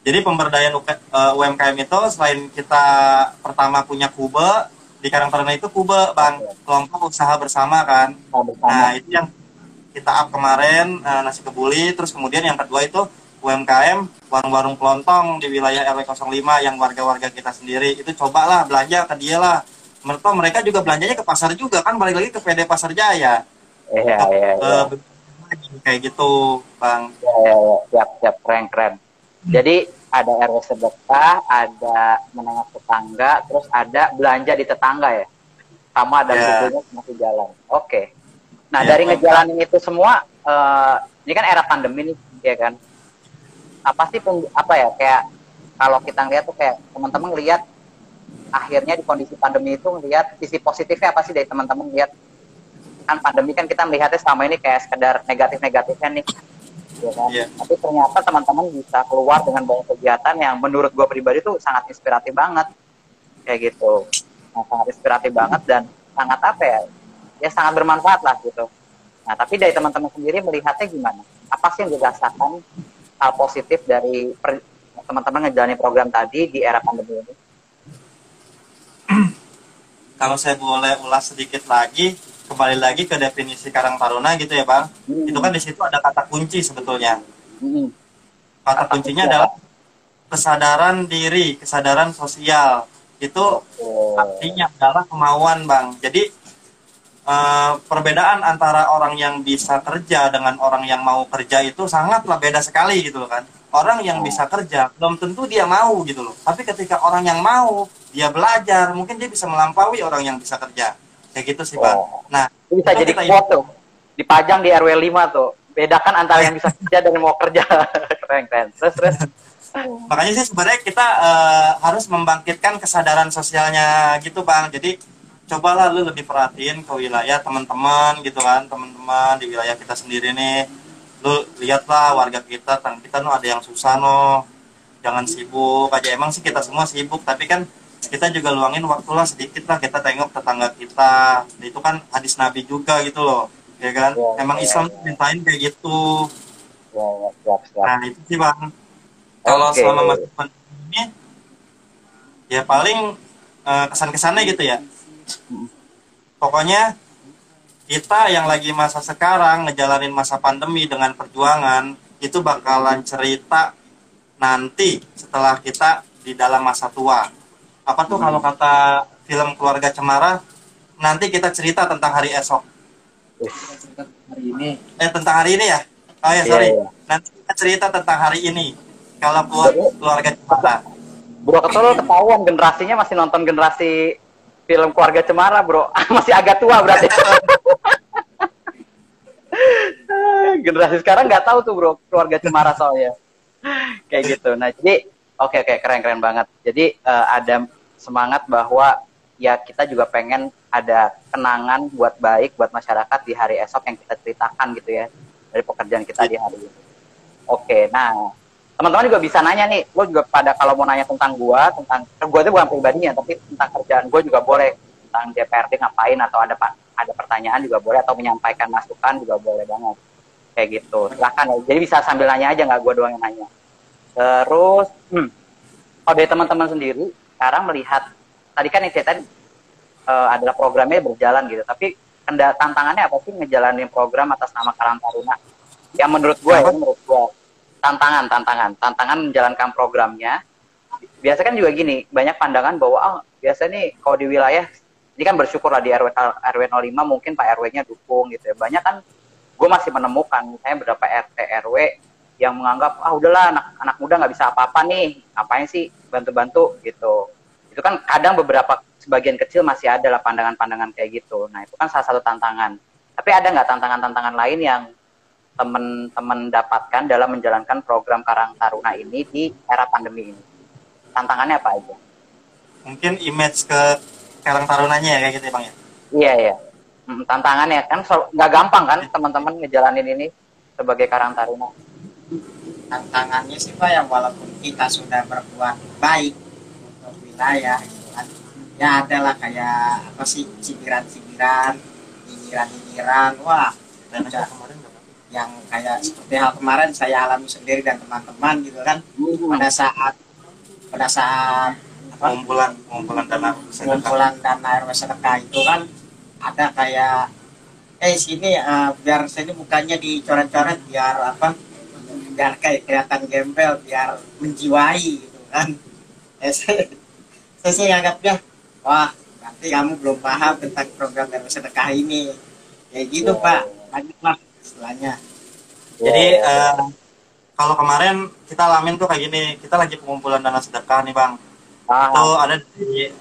jadi 0.02 0.18
pemberdayaan 0.20 0.76
UK, 0.76 0.88
eh, 0.92 1.32
UMKM 1.40 1.76
itu 1.80 1.98
selain 2.12 2.50
kita 2.52 2.84
pertama 3.40 3.86
punya 3.86 4.10
kube, 4.12 4.68
di 5.02 5.08
Karang 5.10 5.34
Taruna 5.34 5.50
itu 5.50 5.66
kube 5.66 5.98
bang 6.14 6.38
kelompok 6.62 7.10
usaha 7.10 7.34
bersama 7.34 7.82
kan 7.82 8.14
Nah, 8.14 8.42
bersama. 8.46 8.70
nah 8.70 8.90
itu 8.94 9.10
yang 9.10 9.26
kita 9.90 10.10
up 10.14 10.28
kemarin 10.30 11.02
eh, 11.02 11.20
nasi 11.26 11.42
kebuli 11.42 11.90
terus 11.98 12.14
kemudian 12.14 12.46
yang 12.46 12.54
kedua 12.54 12.86
itu 12.86 13.02
UMKM 13.42 13.98
warung-warung 14.30 14.78
kelontong 14.78 15.42
di 15.42 15.50
wilayah 15.50 15.82
RW 15.90 16.06
05 16.06 16.30
yang 16.62 16.78
warga-warga 16.78 17.26
kita 17.28 17.50
sendiri 17.50 17.98
itu 17.98 18.10
cobalah 18.14 18.62
belanja 18.64 19.04
ke 19.10 19.14
dia 19.18 19.36
lah 19.36 19.66
mereka 20.02 20.28
mereka 20.30 20.58
juga 20.62 20.80
belanjanya 20.80 21.18
ke 21.18 21.26
pasar 21.26 21.50
juga 21.52 21.82
kan 21.82 21.98
balik 21.98 22.22
lagi 22.22 22.30
ke 22.30 22.38
PD 22.38 22.64
Pasar 22.64 22.94
Jaya 22.94 23.42
Iya, 23.92 24.16
iya, 24.32 24.50
iya. 24.56 24.82
Eh, 24.88 25.68
kayak 25.84 25.98
gitu 26.08 26.62
bang 26.80 27.12
Ya, 27.20 27.34
ya, 27.44 27.52
ya. 27.52 27.76
Siap, 27.92 28.08
siap. 28.24 28.36
Keren, 28.40 28.64
keren. 28.72 28.94
Jadi 29.44 29.84
ada 30.08 30.32
RW 30.48 30.56
sedekah, 30.64 31.44
ada 31.44 31.98
menengah 32.32 32.64
tetangga, 32.72 33.32
terus 33.44 33.66
ada 33.68 34.02
belanja 34.16 34.52
di 34.56 34.64
tetangga 34.64 35.08
ya? 35.12 35.26
Sama 35.92 36.24
ada 36.24 36.32
Ya. 36.32 36.40
bukunya 36.40 36.80
masih 36.96 37.14
jalan. 37.20 37.48
Oke. 37.68 38.02
Nah, 38.72 38.80
Ya, 38.80 38.96
dari 38.96 39.02
ngejalanin 39.12 39.60
itu 39.60 39.76
semua, 39.76 40.24
eh, 40.24 40.94
ini 41.28 41.32
kan 41.36 41.44
era 41.44 41.60
pandemi 41.64 42.00
nih, 42.08 42.16
ya 42.40 42.54
kan? 42.56 42.72
Apa 43.82 44.08
sih, 44.10 44.18
pem- 44.22 44.50
apa 44.54 44.74
ya, 44.78 44.88
kayak 44.96 45.22
kalau 45.78 45.98
kita 46.02 46.20
ngeliat 46.26 46.44
tuh 46.46 46.54
kayak 46.54 46.78
teman-teman 46.94 47.28
ngeliat 47.34 47.62
akhirnya 48.52 48.94
di 49.00 49.04
kondisi 49.04 49.34
pandemi 49.34 49.74
itu 49.74 49.88
ngeliat 49.88 50.36
sisi 50.38 50.60
positifnya 50.60 51.10
apa 51.10 51.24
sih 51.24 51.32
dari 51.32 51.48
teman-teman 51.48 51.88
lihat 51.90 52.12
kan 53.02 53.18
pandemi 53.18 53.56
kan 53.56 53.66
kita 53.66 53.82
melihatnya 53.88 54.20
selama 54.20 54.46
ini 54.46 54.56
kayak 54.60 54.86
sekedar 54.86 55.14
negatif-negatifnya 55.26 56.08
nih. 56.20 56.26
Ya 57.02 57.10
kan? 57.18 57.28
Iya. 57.34 57.44
tapi 57.58 57.74
ternyata 57.82 58.18
teman-teman 58.22 58.70
bisa 58.70 59.02
keluar 59.10 59.42
dengan 59.42 59.66
banyak 59.66 59.90
kegiatan 59.90 60.34
yang 60.38 60.54
menurut 60.62 60.94
gue 60.94 61.06
pribadi 61.10 61.42
tuh 61.42 61.58
sangat 61.58 61.90
inspiratif 61.90 62.30
banget. 62.30 62.70
Kayak 63.42 63.74
gitu. 63.74 64.06
Nah, 64.54 64.62
sangat 64.70 64.86
inspiratif 64.94 65.30
banget 65.34 65.60
dan 65.66 65.82
sangat 66.14 66.38
apa 66.38 66.62
ya 66.62 66.80
ya 67.42 67.50
sangat 67.50 67.72
bermanfaat 67.74 68.22
lah 68.22 68.38
gitu. 68.46 68.70
Nah 69.26 69.34
tapi 69.34 69.58
dari 69.58 69.74
teman-teman 69.74 70.12
sendiri 70.14 70.38
melihatnya 70.46 70.86
gimana? 70.86 71.22
Apa 71.50 71.74
sih 71.74 71.82
yang 71.82 71.98
dirasakan 71.98 72.62
hal 73.22 73.32
positif 73.38 73.78
dari 73.86 74.34
teman-teman 75.06 75.46
ngejalanin 75.46 75.78
program 75.78 76.10
tadi 76.10 76.50
di 76.50 76.58
era 76.58 76.82
pandemi 76.82 77.22
ini 77.22 77.34
kalau 80.20 80.34
saya 80.34 80.58
boleh 80.58 80.98
ulas 81.02 81.30
sedikit 81.30 81.62
lagi 81.66 82.18
kembali 82.50 82.76
lagi 82.76 83.06
ke 83.06 83.14
definisi 83.16 83.70
Karang 83.70 83.94
Taruna 83.94 84.34
gitu 84.34 84.52
ya 84.52 84.66
bang 84.66 84.90
Hmm. 85.06 85.26
itu 85.28 85.38
kan 85.38 85.50
di 85.50 85.60
situ 85.62 85.78
ada 85.78 85.98
kata 85.98 86.26
kunci 86.26 86.58
sebetulnya 86.60 87.22
Mm-mm. 87.62 87.86
kata 88.62 88.90
kuncinya 88.90 89.24
adalah 89.26 89.50
kesadaran 90.26 91.06
diri 91.06 91.54
kesadaran 91.58 92.10
sosial 92.10 92.86
itu 93.18 93.44
Oh. 93.78 94.18
artinya 94.18 94.66
adalah 94.78 95.06
kemauan 95.06 95.62
bang 95.62 95.86
jadi 96.02 96.26
eh, 97.26 97.72
perbedaan 97.86 98.42
antara 98.42 98.90
orang 98.90 99.14
yang 99.18 99.40
bisa 99.40 99.78
kerja 99.82 100.30
dengan 100.30 100.58
orang 100.58 100.86
yang 100.86 101.00
mau 101.02 101.26
kerja 101.26 101.62
itu 101.62 101.86
sangatlah 101.86 102.38
beda 102.38 102.60
sekali 102.62 103.02
gitu 103.06 103.22
loh 103.22 103.30
kan 103.30 103.44
orang 103.72 104.04
yang 104.04 104.20
bisa 104.20 104.44
kerja 104.46 104.92
belum 105.00 105.16
tentu 105.16 105.48
dia 105.48 105.64
mau 105.64 106.04
gitu 106.04 106.20
loh 106.20 106.36
tapi 106.44 106.62
ketika 106.62 107.00
orang 107.00 107.24
yang 107.24 107.40
mau 107.40 107.88
dia 108.12 108.28
belajar 108.28 108.92
mungkin 108.92 109.16
dia 109.16 109.26
bisa 109.32 109.48
melampaui 109.48 110.04
orang 110.04 110.22
yang 110.22 110.36
bisa 110.36 110.60
kerja 110.60 110.92
kayak 111.32 111.44
gitu 111.56 111.62
sih 111.64 111.76
bang 111.80 111.96
Oh. 111.96 112.20
nah 112.28 112.46
Itu 112.68 112.80
bisa 112.80 112.92
Kita 112.92 113.00
jadi 113.04 113.12
kita 113.12 113.22
quote 113.28 113.48
tuh. 113.52 113.64
Dipajang 114.12 114.60
di 114.60 114.68
RW 114.72 114.88
5 115.08 115.36
tuh. 115.36 115.50
Bedakan 115.72 116.14
antara 116.24 116.40
yang 116.44 116.54
bisa 116.56 116.68
kerja 116.80 116.98
dan 117.00 117.10
yang 117.16 117.24
mau 117.24 117.36
kerja. 117.40 117.64
keren, 118.24 118.44
keren. 118.48 118.68
Terus, 118.76 118.94
terus. 118.96 119.16
makanya 120.04 120.32
sih 120.36 120.52
sebenarnya 120.52 120.84
kita 120.84 121.06
eh, 121.16 121.70
harus 121.80 122.04
membangkitkan 122.04 122.76
kesadaran 122.76 123.32
sosialnya 123.32 124.20
gitu 124.20 124.44
bang 124.44 124.68
jadi 124.68 125.00
cobalah 125.48 125.92
lu 125.92 126.06
lebih 126.06 126.24
perhatiin 126.24 126.80
ke 126.86 126.92
wilayah 126.96 127.38
teman-teman 127.42 128.22
gitu 128.24 128.40
kan 128.40 128.64
teman-teman 128.70 129.36
di 129.36 129.46
wilayah 129.52 129.76
kita 129.76 129.92
sendiri 129.92 130.32
nih 130.32 130.64
lu 131.22 131.34
lihatlah 131.62 132.16
warga 132.16 132.40
kita 132.42 132.78
tang 132.82 132.98
kita 132.98 133.22
no 133.22 133.30
ada 133.30 133.46
yang 133.46 133.62
susah 133.62 133.98
no 134.00 134.46
jangan 135.02 135.26
sibuk 135.26 135.90
aja 135.92 136.14
emang 136.14 136.30
sih 136.30 136.40
kita 136.42 136.62
semua 136.62 136.86
sibuk 136.86 137.22
tapi 137.22 137.46
kan 137.46 137.66
kita 138.02 138.30
juga 138.34 138.50
luangin 138.50 138.82
waktu 138.86 139.10
lah 139.14 139.26
sedikit 139.26 139.62
lah 139.70 139.78
kita 139.78 139.98
tengok 140.02 140.34
tetangga 140.34 140.68
kita 140.74 141.12
itu 141.62 141.78
kan 141.78 142.02
hadis 142.10 142.34
nabi 142.36 142.62
juga 142.64 143.02
gitu 143.02 143.22
loh 143.22 143.46
ya 143.78 143.90
kan 143.90 144.14
Ya, 144.14 144.28
emang 144.42 144.58
ya, 144.58 144.64
Islam 144.66 144.86
ya. 144.88 144.94
mintain 145.02 145.38
kayak 145.42 145.58
gitu 145.70 146.30
Ya, 146.92 147.00
ya, 147.08 147.28
siap, 147.40 147.60
siap. 147.72 147.84
Nah 147.88 147.98
itu 148.04 148.20
sih 148.28 148.36
bang. 148.36 148.68
Kalau 149.40 149.72
Oke. 149.72 149.80
selama 149.80 150.12
masa 150.12 150.28
pandemi 150.36 150.68
ini, 150.92 151.02
ya 152.52 152.68
paling 152.68 153.16
eh, 153.64 153.86
kesan-kesannya 153.88 154.42
gitu 154.44 154.60
ya. 154.60 154.76
Pokoknya 156.38 156.96
kita 157.86 158.30
yang 158.32 158.48
lagi 158.48 158.72
masa 158.72 158.98
sekarang 159.04 159.68
ngejalanin 159.68 160.10
masa 160.14 160.40
pandemi 160.40 160.88
dengan 160.88 161.12
perjuangan 161.12 161.94
itu 162.22 162.38
bakalan 162.40 163.02
cerita 163.02 163.74
nanti 164.38 165.02
setelah 165.14 165.58
kita 165.62 166.02
di 166.22 166.34
dalam 166.34 166.62
masa 166.62 166.90
tua. 166.90 167.26
Apa 167.82 168.02
tuh 168.06 168.18
kalau 168.18 168.38
kata 168.38 169.06
film 169.26 169.54
keluarga 169.58 169.90
Cemara, 169.90 170.38
nanti 170.98 171.30
kita 171.30 171.50
cerita 171.50 171.86
tentang 171.86 172.14
hari 172.14 172.30
esok. 172.30 172.62
hari 174.30 174.54
ini 174.54 174.78
Eh 175.02 175.10
tentang 175.10 175.42
hari 175.42 175.58
ini 175.58 175.66
ya? 175.66 175.82
Oh 176.22 176.30
ya 176.30 176.42
Iya, 176.42 176.42
sorry. 176.46 176.68
iya. 176.70 176.86
Nanti 177.10 177.28
kita 177.34 177.52
cerita 177.58 177.86
tentang 177.90 178.18
hari 178.18 178.38
ini. 178.46 178.78
Kalau 179.18 179.42
keluar 179.50 179.70
keluarga 179.98 180.30
Cemara. 180.30 180.74
Bro 181.42 181.58
Ketol 181.58 181.98
ketahuan 181.98 182.40
generasinya 182.46 182.94
masih 183.02 183.14
nonton 183.18 183.42
generasi 183.42 184.14
film 184.66 184.90
keluarga 184.94 185.20
Cemara, 185.24 185.60
bro. 185.62 185.90
masih 186.16 186.34
agak 186.34 186.58
tua 186.62 186.80
berarti. 186.82 187.08
generasi 190.64 191.00
sekarang 191.00 191.28
nggak 191.28 191.44
tahu 191.44 191.58
tuh, 191.64 191.74
bro, 191.74 191.92
keluarga 192.08 192.38
Cemara 192.38 192.72
soalnya. 192.76 193.14
Kayak 194.10 194.38
gitu. 194.38 194.50
Nah, 194.58 194.74
jadi 194.74 195.06
oke 195.38 195.56
oke 195.62 195.74
keren-keren 195.82 196.20
banget. 196.20 196.46
Jadi 196.66 196.98
eh, 196.98 197.26
ada 197.30 197.66
semangat 197.98 198.46
bahwa 198.50 198.98
ya 199.38 199.58
kita 199.58 199.86
juga 199.86 200.06
pengen 200.06 200.50
ada 200.72 201.12
kenangan 201.30 201.90
buat 201.92 202.16
baik 202.16 202.56
buat 202.56 202.70
masyarakat 202.72 203.20
di 203.26 203.32
hari 203.36 203.60
esok 203.60 203.82
yang 203.86 203.96
kita 203.98 204.14
ceritakan 204.22 204.66
gitu 204.78 204.90
ya 205.02 205.06
dari 205.52 205.62
pekerjaan 205.62 206.04
kita 206.06 206.22
di 206.26 206.36
hari 206.40 206.58
ini. 206.58 206.80
Oke, 207.46 207.90
nah 207.92 208.32
teman-teman 208.82 209.06
juga 209.06 209.22
bisa 209.22 209.38
nanya 209.46 209.70
nih, 209.70 209.86
lo 209.94 210.02
juga 210.10 210.26
pada 210.26 210.58
kalau 210.58 210.74
mau 210.74 210.82
nanya 210.82 211.06
tentang 211.06 211.38
gua, 211.38 211.70
tentang 211.70 212.02
eh, 212.02 212.26
gua 212.26 212.42
itu 212.42 212.50
bukan 212.50 212.66
pribadinya, 212.66 213.14
tapi 213.14 213.38
tentang 213.38 213.70
kerjaan 213.78 214.10
gua 214.10 214.20
juga 214.26 214.42
boleh 214.42 214.74
tentang 215.06 215.30
DPRD 215.38 215.78
ngapain 215.78 216.18
atau 216.18 216.42
ada 216.42 216.58
ada 216.98 217.12
pertanyaan 217.14 217.62
juga 217.62 217.78
boleh 217.78 218.02
atau 218.02 218.18
menyampaikan 218.18 218.66
masukan 218.66 219.22
juga 219.22 219.38
boleh 219.38 219.62
banget 219.70 219.96
kayak 220.58 220.68
gitu. 220.82 221.00
Silahkan 221.14 221.46
ya. 221.46 221.54
Jadi 221.62 221.78
bisa 221.78 222.02
sambil 222.02 222.26
nanya 222.26 222.50
aja 222.50 222.62
nggak 222.66 222.82
gua 222.82 222.92
doang 222.98 223.14
yang 223.14 223.22
nanya. 223.22 223.46
Terus, 224.18 224.90
hmm, 225.14 225.28
kalau 226.02 226.14
dari 226.18 226.26
teman-teman 226.26 226.68
sendiri 226.74 227.04
sekarang 227.38 227.62
melihat 227.70 228.02
tadi 228.50 228.66
kan 228.66 228.82
yang 228.82 228.90
saya 228.98 229.06
tadi 229.14 229.22
eh, 230.10 230.28
adalah 230.34 230.58
programnya 230.58 230.98
berjalan 230.98 231.46
gitu, 231.46 231.62
tapi 231.62 231.94
tantangannya 232.58 233.06
apa 233.06 233.14
sih 233.22 233.30
ngejalanin 233.30 233.86
program 233.94 234.34
atas 234.34 234.50
nama 234.50 234.74
Karang 234.74 234.98
Taruna? 234.98 235.38
Yang 235.94 236.10
menurut 236.10 236.38
gue 236.42 236.56
ya, 236.58 236.66
menurut 236.66 236.98
gue 236.98 237.22
tantangan, 237.82 238.30
tantangan, 238.30 238.70
tantangan 238.78 239.18
menjalankan 239.28 239.68
programnya. 239.74 240.46
Biasa 241.18 241.42
kan 241.42 241.58
juga 241.58 241.74
gini, 241.74 242.06
banyak 242.06 242.38
pandangan 242.38 242.78
bahwa 242.78 242.98
ah 243.02 243.16
biasa 243.42 243.66
nih 243.66 243.98
kalau 243.98 244.14
di 244.14 244.30
wilayah 244.30 244.70
ini 245.18 245.22
kan 245.26 245.34
bersyukur 245.34 245.68
lah 245.74 245.82
di 245.82 245.90
RW 245.90 246.14
RW 246.40 246.62
05 246.70 246.94
mungkin 247.04 247.34
Pak 247.34 247.58
RW-nya 247.58 247.82
dukung 247.82 248.30
gitu 248.30 248.54
ya. 248.54 248.56
Banyak 248.56 248.82
kan 248.82 248.96
gue 249.58 249.68
masih 249.68 249.90
menemukan 249.92 250.42
misalnya 250.46 250.76
beberapa 250.82 251.04
RT 251.04 251.38
RW 251.66 251.76
yang 252.40 252.58
menganggap 252.58 252.98
ah 253.02 253.12
udahlah 253.14 253.54
anak 253.54 253.64
anak 253.78 253.96
muda 254.02 254.14
nggak 254.18 254.32
bisa 254.32 254.50
apa-apa 254.50 254.82
nih, 254.86 255.20
apain 255.34 255.66
sih 255.66 255.90
bantu-bantu 256.10 256.78
gitu. 256.86 257.30
Itu 257.70 257.80
kan 257.82 258.00
kadang 258.06 258.38
beberapa 258.38 258.82
sebagian 258.98 259.34
kecil 259.38 259.66
masih 259.66 259.90
ada 259.90 260.06
lah 260.06 260.22
pandangan-pandangan 260.22 260.94
kayak 260.94 261.22
gitu. 261.22 261.50
Nah 261.50 261.66
itu 261.66 261.74
kan 261.74 261.90
salah 261.90 262.06
satu 262.06 262.22
tantangan. 262.22 262.78
Tapi 263.12 263.30
ada 263.30 263.46
nggak 263.52 263.68
tantangan-tantangan 263.68 264.34
lain 264.34 264.58
yang 264.58 264.82
teman-teman 265.52 266.48
dapatkan 266.48 267.02
dalam 267.06 267.28
menjalankan 267.30 267.78
program 267.82 268.20
Karang 268.22 268.56
Taruna 268.56 268.92
ini 268.94 269.20
di 269.24 269.52
era 269.64 269.84
pandemi 269.84 270.32
ini? 270.32 270.42
Tantangannya 271.12 271.56
apa 271.56 271.70
aja? 271.76 271.94
Mungkin 272.82 273.20
image 273.20 273.64
ke 273.64 273.80
Karang 274.40 274.64
Tarunanya 274.64 275.10
ya 275.14 275.18
kayak 275.20 275.34
gitu 275.36 275.46
ya 275.46 275.52
bang 275.52 275.64
ya. 275.64 275.72
Iya 276.12 276.32
iya. 276.38 276.54
Hmm, 277.02 277.22
tantangannya 277.22 277.82
kan 277.86 278.00
nggak 278.30 278.50
gampang 278.50 278.84
kan 278.86 279.00
teman-teman 279.06 279.52
ngejalanin 279.58 280.06
ini 280.08 280.26
sebagai 280.72 281.06
Karang 281.06 281.32
Taruna. 281.32 281.68
tantangannya 282.88 283.56
sih 283.56 283.72
pak 283.72 283.88
yang 283.88 284.04
walaupun 284.04 284.44
kita 284.60 284.84
sudah 284.84 285.24
berbuat 285.24 285.76
baik 285.96 286.36
untuk 287.00 287.16
wilayah 287.24 287.80
gitu 287.80 288.08
kan 288.12 288.28
ya 288.76 289.00
adalah 289.00 289.32
kayak 289.36 290.12
apa 290.12 290.24
sih 290.24 290.44
cibiran-cibiran 290.60 291.80
nyinyiran-nyinyiran 292.28 293.32
wah 293.40 293.72
Dan 294.08 294.28
Ya. 294.28 294.44
kemarin? 294.44 294.76
Yang 295.32 295.48
kayak 295.72 296.04
seperti 296.04 296.36
hal 296.36 296.52
kemarin 296.60 296.92
saya 296.92 297.24
alami 297.24 297.48
sendiri 297.48 297.80
dan 297.80 297.96
teman-teman 297.96 298.60
gitu 298.68 298.80
kan. 298.84 299.00
Pada 299.48 299.68
saat 299.72 300.14
pada 300.92 301.08
saat 301.08 301.72
apa? 302.22 302.38
Pengumpulan 302.38 302.70
pengumpulan 302.86 303.26
dana 303.26 303.50
pengumpulan 303.56 304.32
dana 304.38 304.68
RW 304.84 304.90
sedekah 304.94 305.36
itu 305.40 305.60
kan 305.64 305.80
ada 306.38 306.64
kayak 306.70 307.32
eh 307.98 308.14
sini 308.14 308.54
eh, 308.60 308.90
biar 309.02 309.26
sini 309.26 309.56
mukanya 309.56 309.96
dicoret-coret 309.98 310.78
biar 310.86 311.34
apa 311.34 311.56
biar 312.36 312.52
kayak 312.60 312.84
kelihatan 312.86 313.20
gembel 313.26 313.72
biar 313.82 314.20
menjiwai 314.38 315.18
gitu 315.18 315.40
kan. 315.50 315.68
Eh, 316.42 316.50
saya, 316.50 316.90
saya 317.62 317.70
sih 317.70 317.86
anggapnya 317.86 318.34
wah 318.82 319.14
nanti 319.38 319.70
kamu 319.70 319.94
belum 320.02 320.18
paham 320.18 320.58
tentang 320.58 320.90
program 320.98 321.30
RW 321.30 321.46
sedekah 321.46 321.94
ini. 321.94 322.34
Kayak 322.90 323.06
gitu 323.14 323.32
pak. 323.38 323.62
Lanjutlah 323.94 324.34
istilahnya. 324.62 325.12
Jadi 325.98 326.26
eh, 326.40 326.78
kalau 327.54 327.74
kemarin 327.76 328.26
kita 328.48 328.62
alamin 328.66 328.96
tuh 328.98 329.06
kayak 329.10 329.22
gini 329.28 329.42
kita 329.62 329.76
lagi 329.78 329.94
pengumpulan 330.00 330.42
dana 330.42 330.58
sedekah 330.58 331.02
nih 331.06 331.14
bang. 331.14 331.32
Itu 331.86 332.22
Ah, 332.24 332.42
ada 332.46 332.56
di 332.58 333.12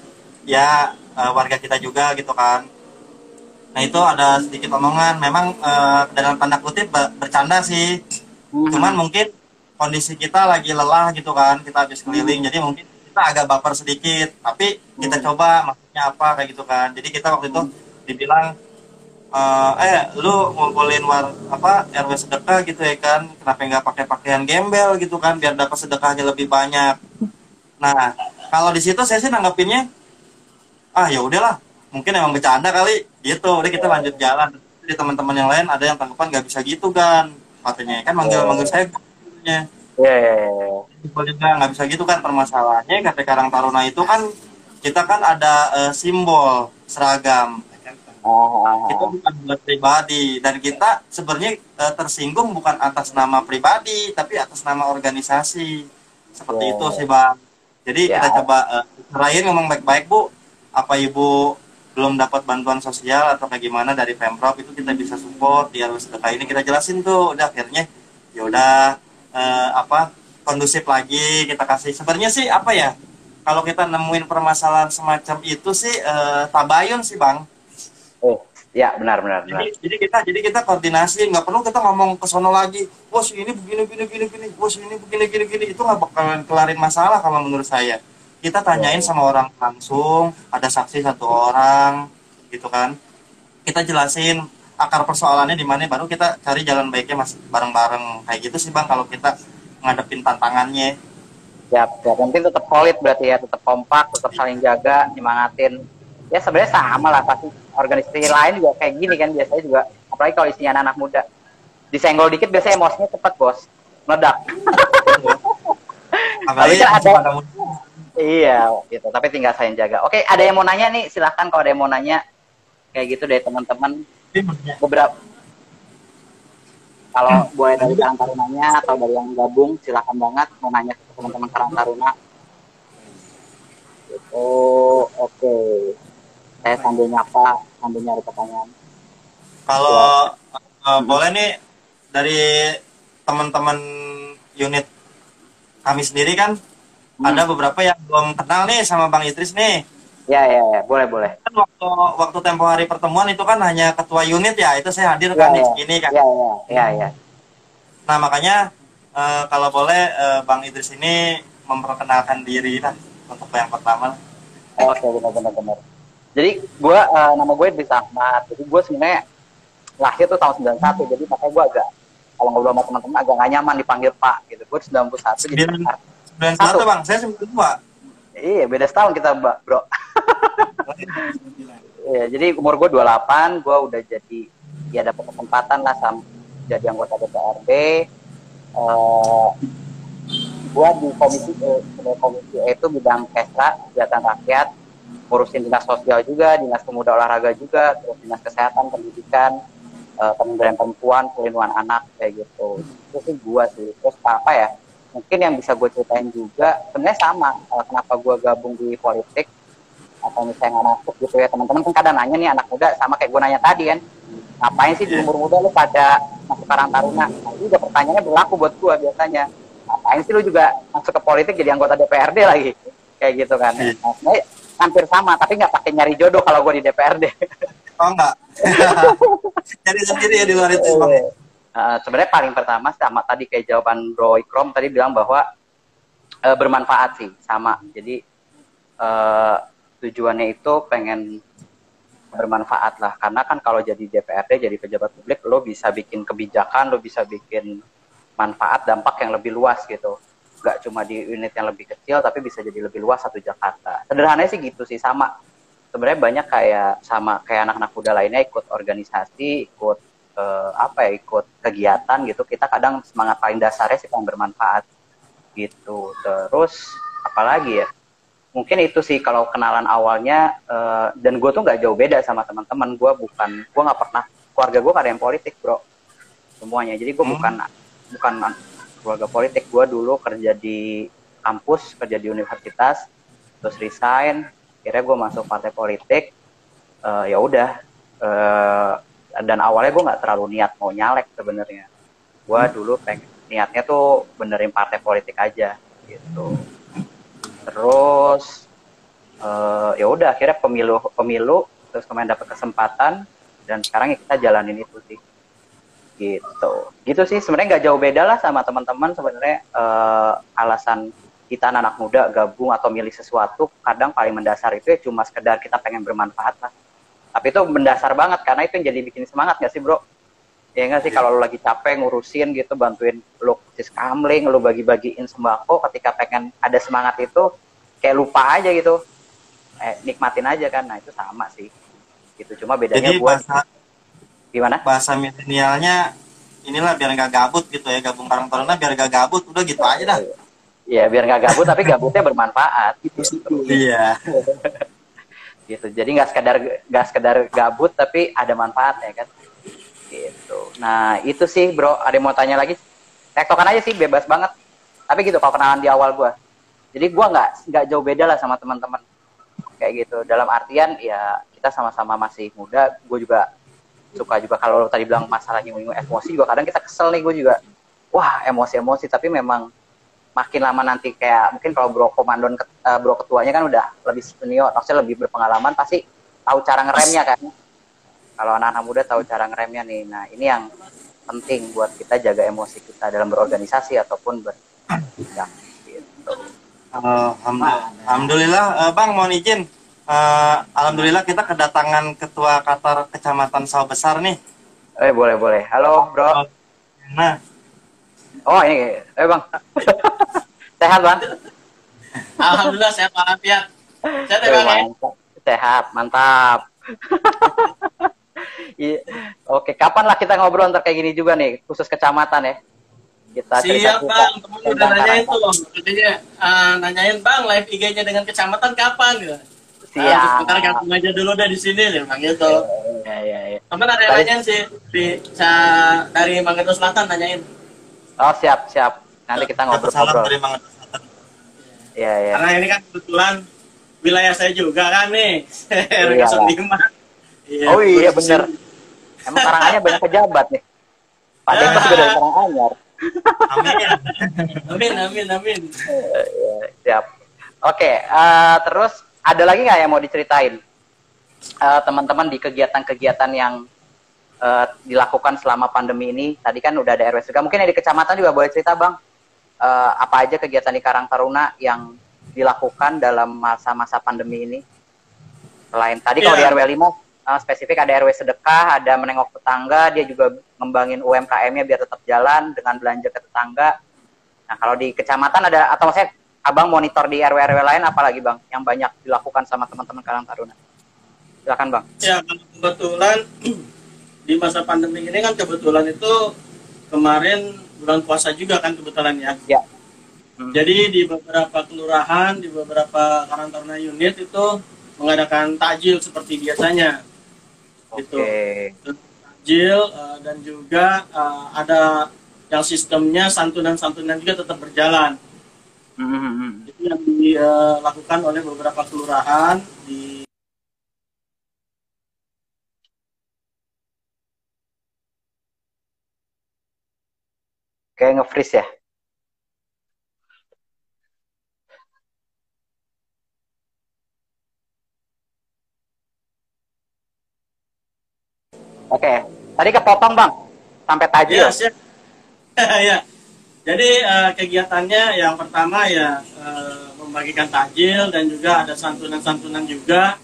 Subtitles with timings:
[0.47, 2.65] ya eh, warga kita juga gitu kan.
[3.71, 5.19] Nah itu ada sedikit omongan.
[5.19, 8.01] Memang eh, dalam tanda kutip ber- bercanda sih.
[8.51, 8.67] Mhm.
[8.75, 9.31] cuman mungkin
[9.79, 12.43] kondisi kita lagi lelah gitu kan kita habis keliling.
[12.43, 14.27] Jadi mungkin kita agak baper sedikit.
[14.43, 16.91] Tapi kita coba maksudnya apa kayak gitu kan.
[16.91, 17.61] Jadi kita waktu itu
[18.07, 18.55] dibilang
[19.31, 23.31] eh, eh lu ngumpulin war apa RW sedekah gitu ya kan?
[23.39, 25.39] Kenapa nggak pakai pakaian gembel gitu kan?
[25.39, 26.99] Biar dapat sedekahnya lebih banyak.
[27.79, 28.15] Nah
[28.51, 29.87] kalau di situ saya sih nanggapinnya
[30.91, 31.57] ah ya udahlah.
[31.91, 33.07] Mungkin emang bercanda kali.
[33.23, 33.49] Gitu.
[33.51, 34.55] Udah kita lanjut jalan.
[34.83, 38.67] Di teman-teman yang lain ada yang tanggapan nggak bisa gitu kan katanya kan manggil manggil
[38.67, 38.89] saya.
[39.45, 39.69] Iya.
[41.01, 43.05] Simpel juga nggak bisa gitu kan permasalahannya.
[43.05, 44.27] KP Karang Taruna itu kan
[44.81, 47.61] kita kan ada eh, simbol seragam
[48.21, 50.37] Ah, itu bukan buat pribadi.
[50.37, 55.89] Dan kita sebenarnya eh, tersinggung bukan atas nama pribadi tapi atas nama organisasi.
[56.31, 56.71] Seperti Ya.
[56.77, 57.35] itu sih bang.
[57.81, 58.21] Jadi Ya.
[58.21, 60.29] kita coba eh, terakhir ngomong baik-baik bu.
[60.71, 61.57] Apa ibu
[61.91, 65.99] belum dapat bantuan sosial atau kayak gimana dari pemprov itu kita bisa support di RW
[65.99, 67.33] sedekah ini kita jelasin tuh.
[67.35, 67.89] Udah akhirnya
[68.31, 68.95] ya udah
[69.33, 70.13] eh, apa
[70.45, 71.91] kondusif lagi kita kasih.
[71.91, 72.93] Sebenarnya sih apa ya
[73.41, 77.41] kalau kita nemuin permasalahan semacam itu sih eh, tabayun sih bang
[78.21, 79.65] Oh, ya benar benar benar.
[79.65, 82.85] jadi, jadi kita jadi kita koordinasi nggak perlu kita ngomong ke sono lagi.
[83.09, 84.47] Bos ini begini begini begini begini.
[84.53, 85.65] Bos ini begini begini begini.
[85.73, 87.97] Itu nggak bakalan kelarin masalah kalau menurut saya.
[88.41, 92.09] Kita tanyain sama orang langsung ada saksi satu orang
[92.53, 92.93] gitu kan.
[93.65, 94.45] Kita jelasin
[94.77, 98.25] akar persoalannya di mana baru kita cari jalan baiknya mas bareng-bareng.
[98.29, 99.33] Kayak gitu sih bang kalau kita
[99.81, 100.97] ngadepin tantangannya.
[101.71, 105.79] Ya, ya penting tetap solid berarti ya, tetap kompak, tetap saling jaga, nyemangatin.
[106.31, 109.81] Ya sebenarnya sama lah pasti organisasi lain juga kayak gini kan biasanya juga.
[110.07, 111.21] Apalagi kalau isinya anak-anak muda.
[111.91, 113.67] Disenggol dikit biasanya emosinya cepet bos,
[114.07, 114.39] meledak.
[116.49, 117.43] apalagi kan ada-
[118.15, 119.11] iya, gitu.
[119.11, 119.99] Tapi tinggal saling jaga.
[120.07, 122.23] Oke, ada yang mau nanya nih, silahkan kalau ada yang mau nanya
[122.95, 124.07] kayak gitu dari teman-teman
[124.79, 125.19] beberapa.
[127.11, 131.49] Kalau boleh dari Karang Tarunanya atau dari yang gabung, silahkan banget mau nanya ke teman-teman
[131.51, 132.11] Karang Taruna.
[134.07, 134.47] Gitu,
[135.19, 135.55] oke.
[136.61, 137.45] Saya sambil nyapa,
[137.81, 138.69] sambil nyari pertanyaan.
[139.65, 139.97] Kalau
[140.61, 141.49] eh, boleh nih
[142.11, 142.39] dari
[143.25, 143.77] teman-teman
[144.57, 144.85] unit
[145.81, 146.57] kami sendiri kan
[147.21, 147.29] Hmm.
[147.37, 149.85] ada beberapa yang belum kenal nih sama Bang Idris nih.
[150.25, 151.29] Ya, ya, ya, boleh, boleh.
[151.45, 151.85] Kan waktu
[152.17, 155.61] waktu tempo hari pertemuan itu kan hanya ketua unit ya, itu saya hadir kan di
[155.61, 156.09] Ya, sini kan.
[156.09, 157.09] Ya, ya, ya, ya.
[158.09, 158.73] Nah makanya
[159.13, 162.97] eh, kalau boleh eh, Bang Idris ini memperkenalkan diri lah
[163.29, 164.17] untuk yang pertama.
[164.81, 165.77] Oke, benar, benar, benar.
[166.31, 168.47] Jadi gue, eh, nama gue Idris Ahmad.
[168.47, 169.21] Jadi gue sebenarnya
[169.99, 171.87] lahir tuh tahun 91, jadi makanya gue agak
[172.39, 174.63] kalau ngobrol sama teman-teman agak gak nyaman dipanggil Pak gitu.
[174.65, 175.99] Gue 91 jadi Sembilan-
[176.41, 177.77] 91 Bang, saya 92.
[178.31, 179.79] Iya, beda setahun kita, Mbak, Bro.
[182.01, 184.39] Iya, jadi umur gue 28, gue udah jadi
[184.91, 186.25] ya dapat kesempatan lah sama
[186.67, 187.69] jadi anggota DPRD.
[188.73, 189.47] Eh
[190.71, 194.67] gue di komisi E, sebagai komisi E itu bidang kesra, kegiatan rakyat,
[195.27, 199.63] ngurusin dinas sosial juga, dinas pemuda olahraga juga, terus dinas kesehatan, pendidikan,
[200.17, 202.83] eh, pemberdayaan perempuan, perlindungan anak kayak gitu.
[203.09, 203.89] Itu sih gue sih.
[203.97, 204.67] Terus apa ya?
[205.11, 207.49] Mungkin yang bisa gue ceritain juga, sebenarnya sama.
[207.57, 209.47] eh, kenapa gue gabung di politik
[210.21, 213.33] atau misalnya nggak masuk gitu ya teman-teman kan kadang nanya nih anak muda sama kayak
[213.33, 213.99] gue nanya tadi kan
[214.61, 218.53] ngapain sih di umur muda lu pada masuk karang taruna nah, itu juga pertanyaannya berlaku
[218.53, 219.49] buat gue biasanya
[219.89, 222.69] ngapain sih lu juga masuk ke politik jadi anggota DPRD lagi
[223.17, 223.97] kayak gitu kan Iya.
[223.97, 224.37] nah,
[224.81, 227.25] hampir sama tapi nggak pakai nyari jodoh kalau gue di DPRD
[228.01, 228.33] Oh enggak.
[229.85, 231.13] Jadi sendiri ya di luar itu Bang.
[231.71, 235.45] Eh, sebenarnya paling pertama sama tadi kayak jawaban Bro Ikrom tadi bilang bahwa
[236.41, 238.25] eh, bermanfaat sih sama jadi
[238.99, 239.57] eh,
[240.01, 241.39] tujuannya itu pengen
[242.31, 246.97] bermanfaat lah karena kan kalau jadi DPRD jadi pejabat publik lo bisa bikin kebijakan lo
[246.99, 247.79] bisa bikin
[248.35, 250.19] manfaat dampak yang lebih luas gitu
[250.61, 254.05] nggak cuma di unit yang lebih kecil tapi bisa jadi lebih luas satu Jakarta.
[254.05, 255.41] Sederhananya sih gitu sih sama.
[255.91, 259.97] Sebenarnya banyak kayak sama kayak anak-anak muda lainnya ikut organisasi ikut
[260.39, 262.45] eh, apa ya ikut kegiatan gitu.
[262.45, 264.87] Kita kadang semangat paling dasarnya sih yang bermanfaat
[265.57, 266.15] gitu.
[266.23, 266.87] Terus
[267.25, 267.87] apalagi ya?
[268.51, 272.99] Mungkin itu sih kalau kenalan awalnya uh, dan gue tuh nggak jauh beda sama teman-teman.
[272.99, 275.79] Gue bukan gue nggak pernah keluarga gue ada yang politik bro.
[276.59, 276.99] Semuanya.
[276.99, 277.33] Jadi gue hmm.
[277.39, 277.53] bukan
[278.11, 278.33] bukan
[279.01, 281.09] keluarga politik gue dulu kerja di
[281.41, 283.09] kampus kerja di universitas
[283.61, 284.45] terus resign
[284.81, 286.33] akhirnya gue masuk partai politik.
[287.01, 287.81] Uh, ya udah
[288.21, 288.93] uh,
[289.41, 291.85] dan awalnya gue nggak terlalu niat mau nyalek sebenarnya.
[292.45, 292.73] Gue hmm.
[292.73, 296.57] dulu pengen niatnya tuh benerin partai politik aja gitu.
[297.65, 298.65] Terus
[299.41, 303.25] uh, ya udah akhirnya pemilu pemilu terus kemarin dapat kesempatan
[303.65, 305.19] dan sekarang ya kita jalanin itu sih
[306.21, 306.73] gitu.
[307.01, 311.09] Gitu sih sebenarnya nggak jauh beda lah sama teman-teman sebenarnya uh, alasan
[311.49, 315.75] kita anak, muda gabung atau milih sesuatu kadang paling mendasar itu ya cuma sekedar kita
[315.81, 316.71] pengen bermanfaat lah.
[317.35, 319.99] Tapi itu mendasar banget karena itu yang jadi bikin semangat gak sih bro?
[320.71, 325.27] Ya nggak sih kalau lu lagi capek ngurusin gitu bantuin lu sis kamling lu bagi-bagiin
[325.27, 327.51] sembako ketika pengen ada semangat itu
[327.99, 329.03] kayak lupa aja gitu.
[329.83, 331.67] Eh, nikmatin aja kan nah itu sama sih.
[332.39, 333.67] Gitu cuma bedanya Jadi buat bahasa,
[334.51, 334.83] gimana?
[334.83, 336.13] Bahasa milenialnya
[336.67, 340.03] inilah biar nggak gabut gitu ya gabung bareng taruna biar nggak gabut udah gitu aja
[340.05, 340.19] dah.
[340.85, 342.93] Iya biar nggak gabut tapi gabutnya bermanfaat.
[343.01, 343.39] Gitu.
[343.71, 344.19] Iya.
[345.65, 345.87] gitu.
[345.87, 349.27] Jadi nggak sekedar nggak sekedar gabut tapi ada manfaat ya kan?
[350.11, 350.59] Gitu.
[350.77, 352.75] Nah itu sih bro ada yang mau tanya lagi?
[353.31, 354.51] Tektokan aja sih bebas banget.
[355.07, 356.31] Tapi gitu kalau kenalan di awal gue
[356.91, 358.99] jadi gue nggak nggak jauh beda lah sama teman-teman.
[359.79, 363.49] Kayak gitu dalam artian ya kita sama-sama masih muda gue juga
[364.11, 366.51] suka juga kalau tadi bilang masalah nyinggung emosi juga.
[366.51, 367.55] Kadang kita kesel nih gue juga
[368.11, 369.07] wah emosi-emosi.
[369.07, 369.71] Tapi memang
[370.31, 374.71] makin lama nanti kayak mungkin kalau bro komandon uh, bro ketuanya kan udah lebih senior
[374.71, 376.03] maksudnya lebih berpengalaman pasti
[376.43, 377.39] tahu cara ngeremnya kan.
[378.31, 380.01] Kalau anak-anak muda tahu cara ngeremnya nih.
[380.07, 380.71] Nah ini yang
[381.27, 384.43] penting buat kita jaga emosi kita dalam berorganisasi ataupun
[385.87, 386.33] gitu.
[386.91, 389.63] Alhamdulillah, Alhamdulillah uh, Bang mohon izin
[390.11, 394.35] uh, Alhamdulillah kita kedatangan Ketua Qatar Kecamatan Sawah Besar nih.
[394.99, 395.63] Eh boleh boleh.
[395.71, 396.45] Halo bro.
[397.15, 397.39] Nah
[398.43, 399.41] Oh ini Eh bang.
[400.81, 401.19] Sehat bang?
[402.41, 403.69] Alhamdulillah sehat walafiat.
[404.01, 405.09] Sehat ya bang ya?
[405.45, 406.67] Sehat mantap.
[408.73, 409.05] Iya.
[409.45, 412.55] Oke, kapan lah kita ngobrol ntar kayak gini juga nih, khusus kecamatan ya.
[413.37, 416.09] Kita Siap bang, temen udah nanyain tuh, katanya
[416.41, 419.13] uh, nanyain bang live IG-nya dengan kecamatan kapan?
[419.21, 419.37] Ya?
[419.91, 420.07] Siap.
[420.07, 422.53] Nah, sebentar gabung aja dulu deh di sini nih, bang gitu.
[423.03, 423.39] Iya iya.
[423.55, 423.59] Ya.
[423.67, 425.03] Temen ada yang nanyain sih di
[425.35, 425.49] sa,
[426.15, 427.43] dari Manggito Selatan nanyain.
[428.15, 429.03] Oh siap siap.
[429.27, 430.23] Nanti kita ngobrol-ngobrol.
[430.23, 431.01] dari Manggito Selatan.
[431.91, 432.33] Iya iya.
[432.39, 433.33] Karena ini kan kebetulan
[433.99, 435.43] wilayah saya juga kan nih,
[436.07, 438.41] RW 05 Iya, oh iya bener.
[439.27, 440.61] Emang Karanganyar banyak pejabat nih.
[441.43, 442.71] Pak Dembas juga dari Karanganyar.
[443.51, 443.87] Amin.
[444.71, 445.61] amin, amin, amin.
[445.67, 447.05] Iya, siap.
[447.59, 450.53] Oke, uh, terus ada lagi nggak yang mau diceritain
[451.61, 453.53] uh, teman-teman di kegiatan-kegiatan yang
[454.41, 456.27] uh, dilakukan selama pandemi ini?
[456.41, 457.41] Tadi kan udah ada RW juga.
[457.45, 458.97] Mungkin di kecamatan juga boleh cerita bang.
[459.61, 461.93] Uh, apa aja kegiatan di Karang Taruna yang
[462.33, 464.59] dilakukan dalam masa-masa pandemi ini?
[465.69, 466.33] Selain tadi yeah.
[466.33, 466.49] kalau di.
[466.49, 466.81] RW 5
[467.29, 472.57] uh, spesifik ada RW sedekah, ada menengok tetangga, dia juga ngembangin UMKM-nya biar tetap jalan
[472.57, 473.77] dengan belanja ke tetangga.
[474.49, 476.11] Nah, kalau di kecamatan ada atau maksudnya
[476.41, 480.57] Abang monitor di RW-RW lain apalagi Bang yang banyak dilakukan sama teman-teman Karang Taruna?
[481.45, 481.85] Silakan Bang.
[482.01, 483.17] Ya, kebetulan
[484.27, 486.13] di masa pandemi ini kan kebetulan itu
[486.89, 489.33] kemarin bulan puasa juga kan kebetulan ya.
[489.45, 489.61] Ya.
[490.41, 490.49] Hmm.
[490.49, 494.45] Jadi di beberapa kelurahan, di beberapa Karang Taruna unit itu
[495.01, 497.01] mengadakan takjil seperti biasanya
[497.97, 498.17] gitu
[498.79, 502.07] takjil uh, dan juga uh, ada
[502.53, 505.17] yang sistemnya santunan-santunan juga tetap berjalan
[505.99, 506.51] mm-hmm.
[506.69, 510.23] itu yang dilakukan oleh beberapa kelurahan di
[517.97, 518.65] kayak nge-freeze ya
[528.91, 529.23] Oke, okay.
[529.55, 530.31] tadi kepotong bang,
[530.83, 531.47] sampai tajil.
[531.47, 531.63] Iya, yes,
[532.91, 532.97] ya.
[533.61, 540.17] Jadi uh, kegiatannya yang pertama ya uh, membagikan takjil dan juga ada santunan-santunan juga.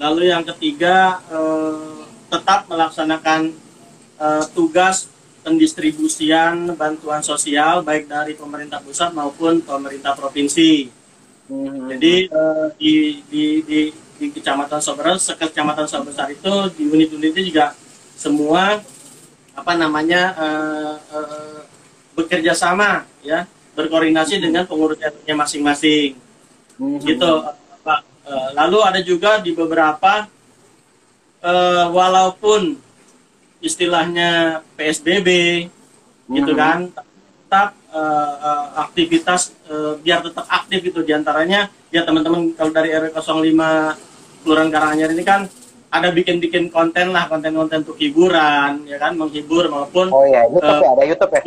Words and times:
Lalu 0.00 0.32
yang 0.32 0.40
ketiga 0.46 1.20
uh, 1.28 2.08
tetap 2.32 2.64
melaksanakan 2.64 3.52
uh, 4.16 4.44
tugas 4.56 5.12
pendistribusian 5.44 6.76
bantuan 6.76 7.20
sosial 7.20 7.84
baik 7.84 8.08
dari 8.08 8.32
pemerintah 8.32 8.80
pusat 8.80 9.12
maupun 9.12 9.60
pemerintah 9.60 10.16
provinsi. 10.16 10.88
Hmm. 11.48 11.92
Jadi 11.92 12.28
uh, 12.32 12.72
di, 12.76 13.20
di, 13.28 13.44
di, 13.64 13.80
di 14.16 14.26
kecamatan 14.32 14.80
Soberas, 14.80 15.28
kecamatan 15.36 15.88
Soberas 15.88 16.20
itu 16.32 16.52
di 16.76 16.84
unit-unitnya 16.88 17.44
juga 17.44 17.66
semua 18.16 18.80
apa 19.56 19.72
namanya 19.74 20.22
uh, 20.36 20.94
uh, 21.12 21.60
bekerja 22.18 22.52
sama 22.58 23.06
ya 23.22 23.46
berkoordinasi 23.78 24.42
dengan 24.42 24.66
pengurus 24.66 24.98
RT 24.98 25.30
masing-masing 25.38 26.18
mm-hmm. 26.82 26.98
gitu 27.06 27.32
Eh, 28.28 28.48
lalu 28.52 28.78
ada 28.84 29.00
juga 29.00 29.40
di 29.40 29.56
beberapa 29.56 30.28
eh, 31.40 31.86
walaupun 31.88 32.76
istilahnya 33.64 34.60
PSBB 34.76 35.28
gitu 36.28 36.52
Mhm. 36.52 36.60
kan 36.60 36.78
tetap 36.92 37.72
eh, 37.88 38.66
aktivitas 38.84 39.56
eh, 39.72 39.96
biar 40.04 40.20
tetap 40.20 40.44
aktif 40.44 40.92
itu 40.92 41.00
di 41.00 41.16
antaranya 41.16 41.72
ya 41.88 42.04
teman-teman 42.04 42.52
kalau 42.52 42.68
dari 42.68 42.92
RW 42.92 43.16
05 43.16 44.44
Kelurahan 44.44 44.70
Karanganyar 44.70 45.10
ini 45.16 45.24
kan 45.24 45.48
ada 45.88 46.12
bikin-bikin 46.12 46.68
konten 46.68 47.16
lah 47.16 47.32
konten-konten 47.32 47.80
untuk 47.80 47.96
hiburan 47.96 48.84
ya 48.84 49.00
kan 49.00 49.16
menghibur 49.16 49.72
maupun 49.72 50.12
Oh 50.12 50.28
iya, 50.28 50.44
YouTube 50.52 50.68
Eh, 50.68 50.84
ya, 50.84 50.88
ada 50.92 51.04
YouTube 51.08 51.32
ya. 51.32 51.42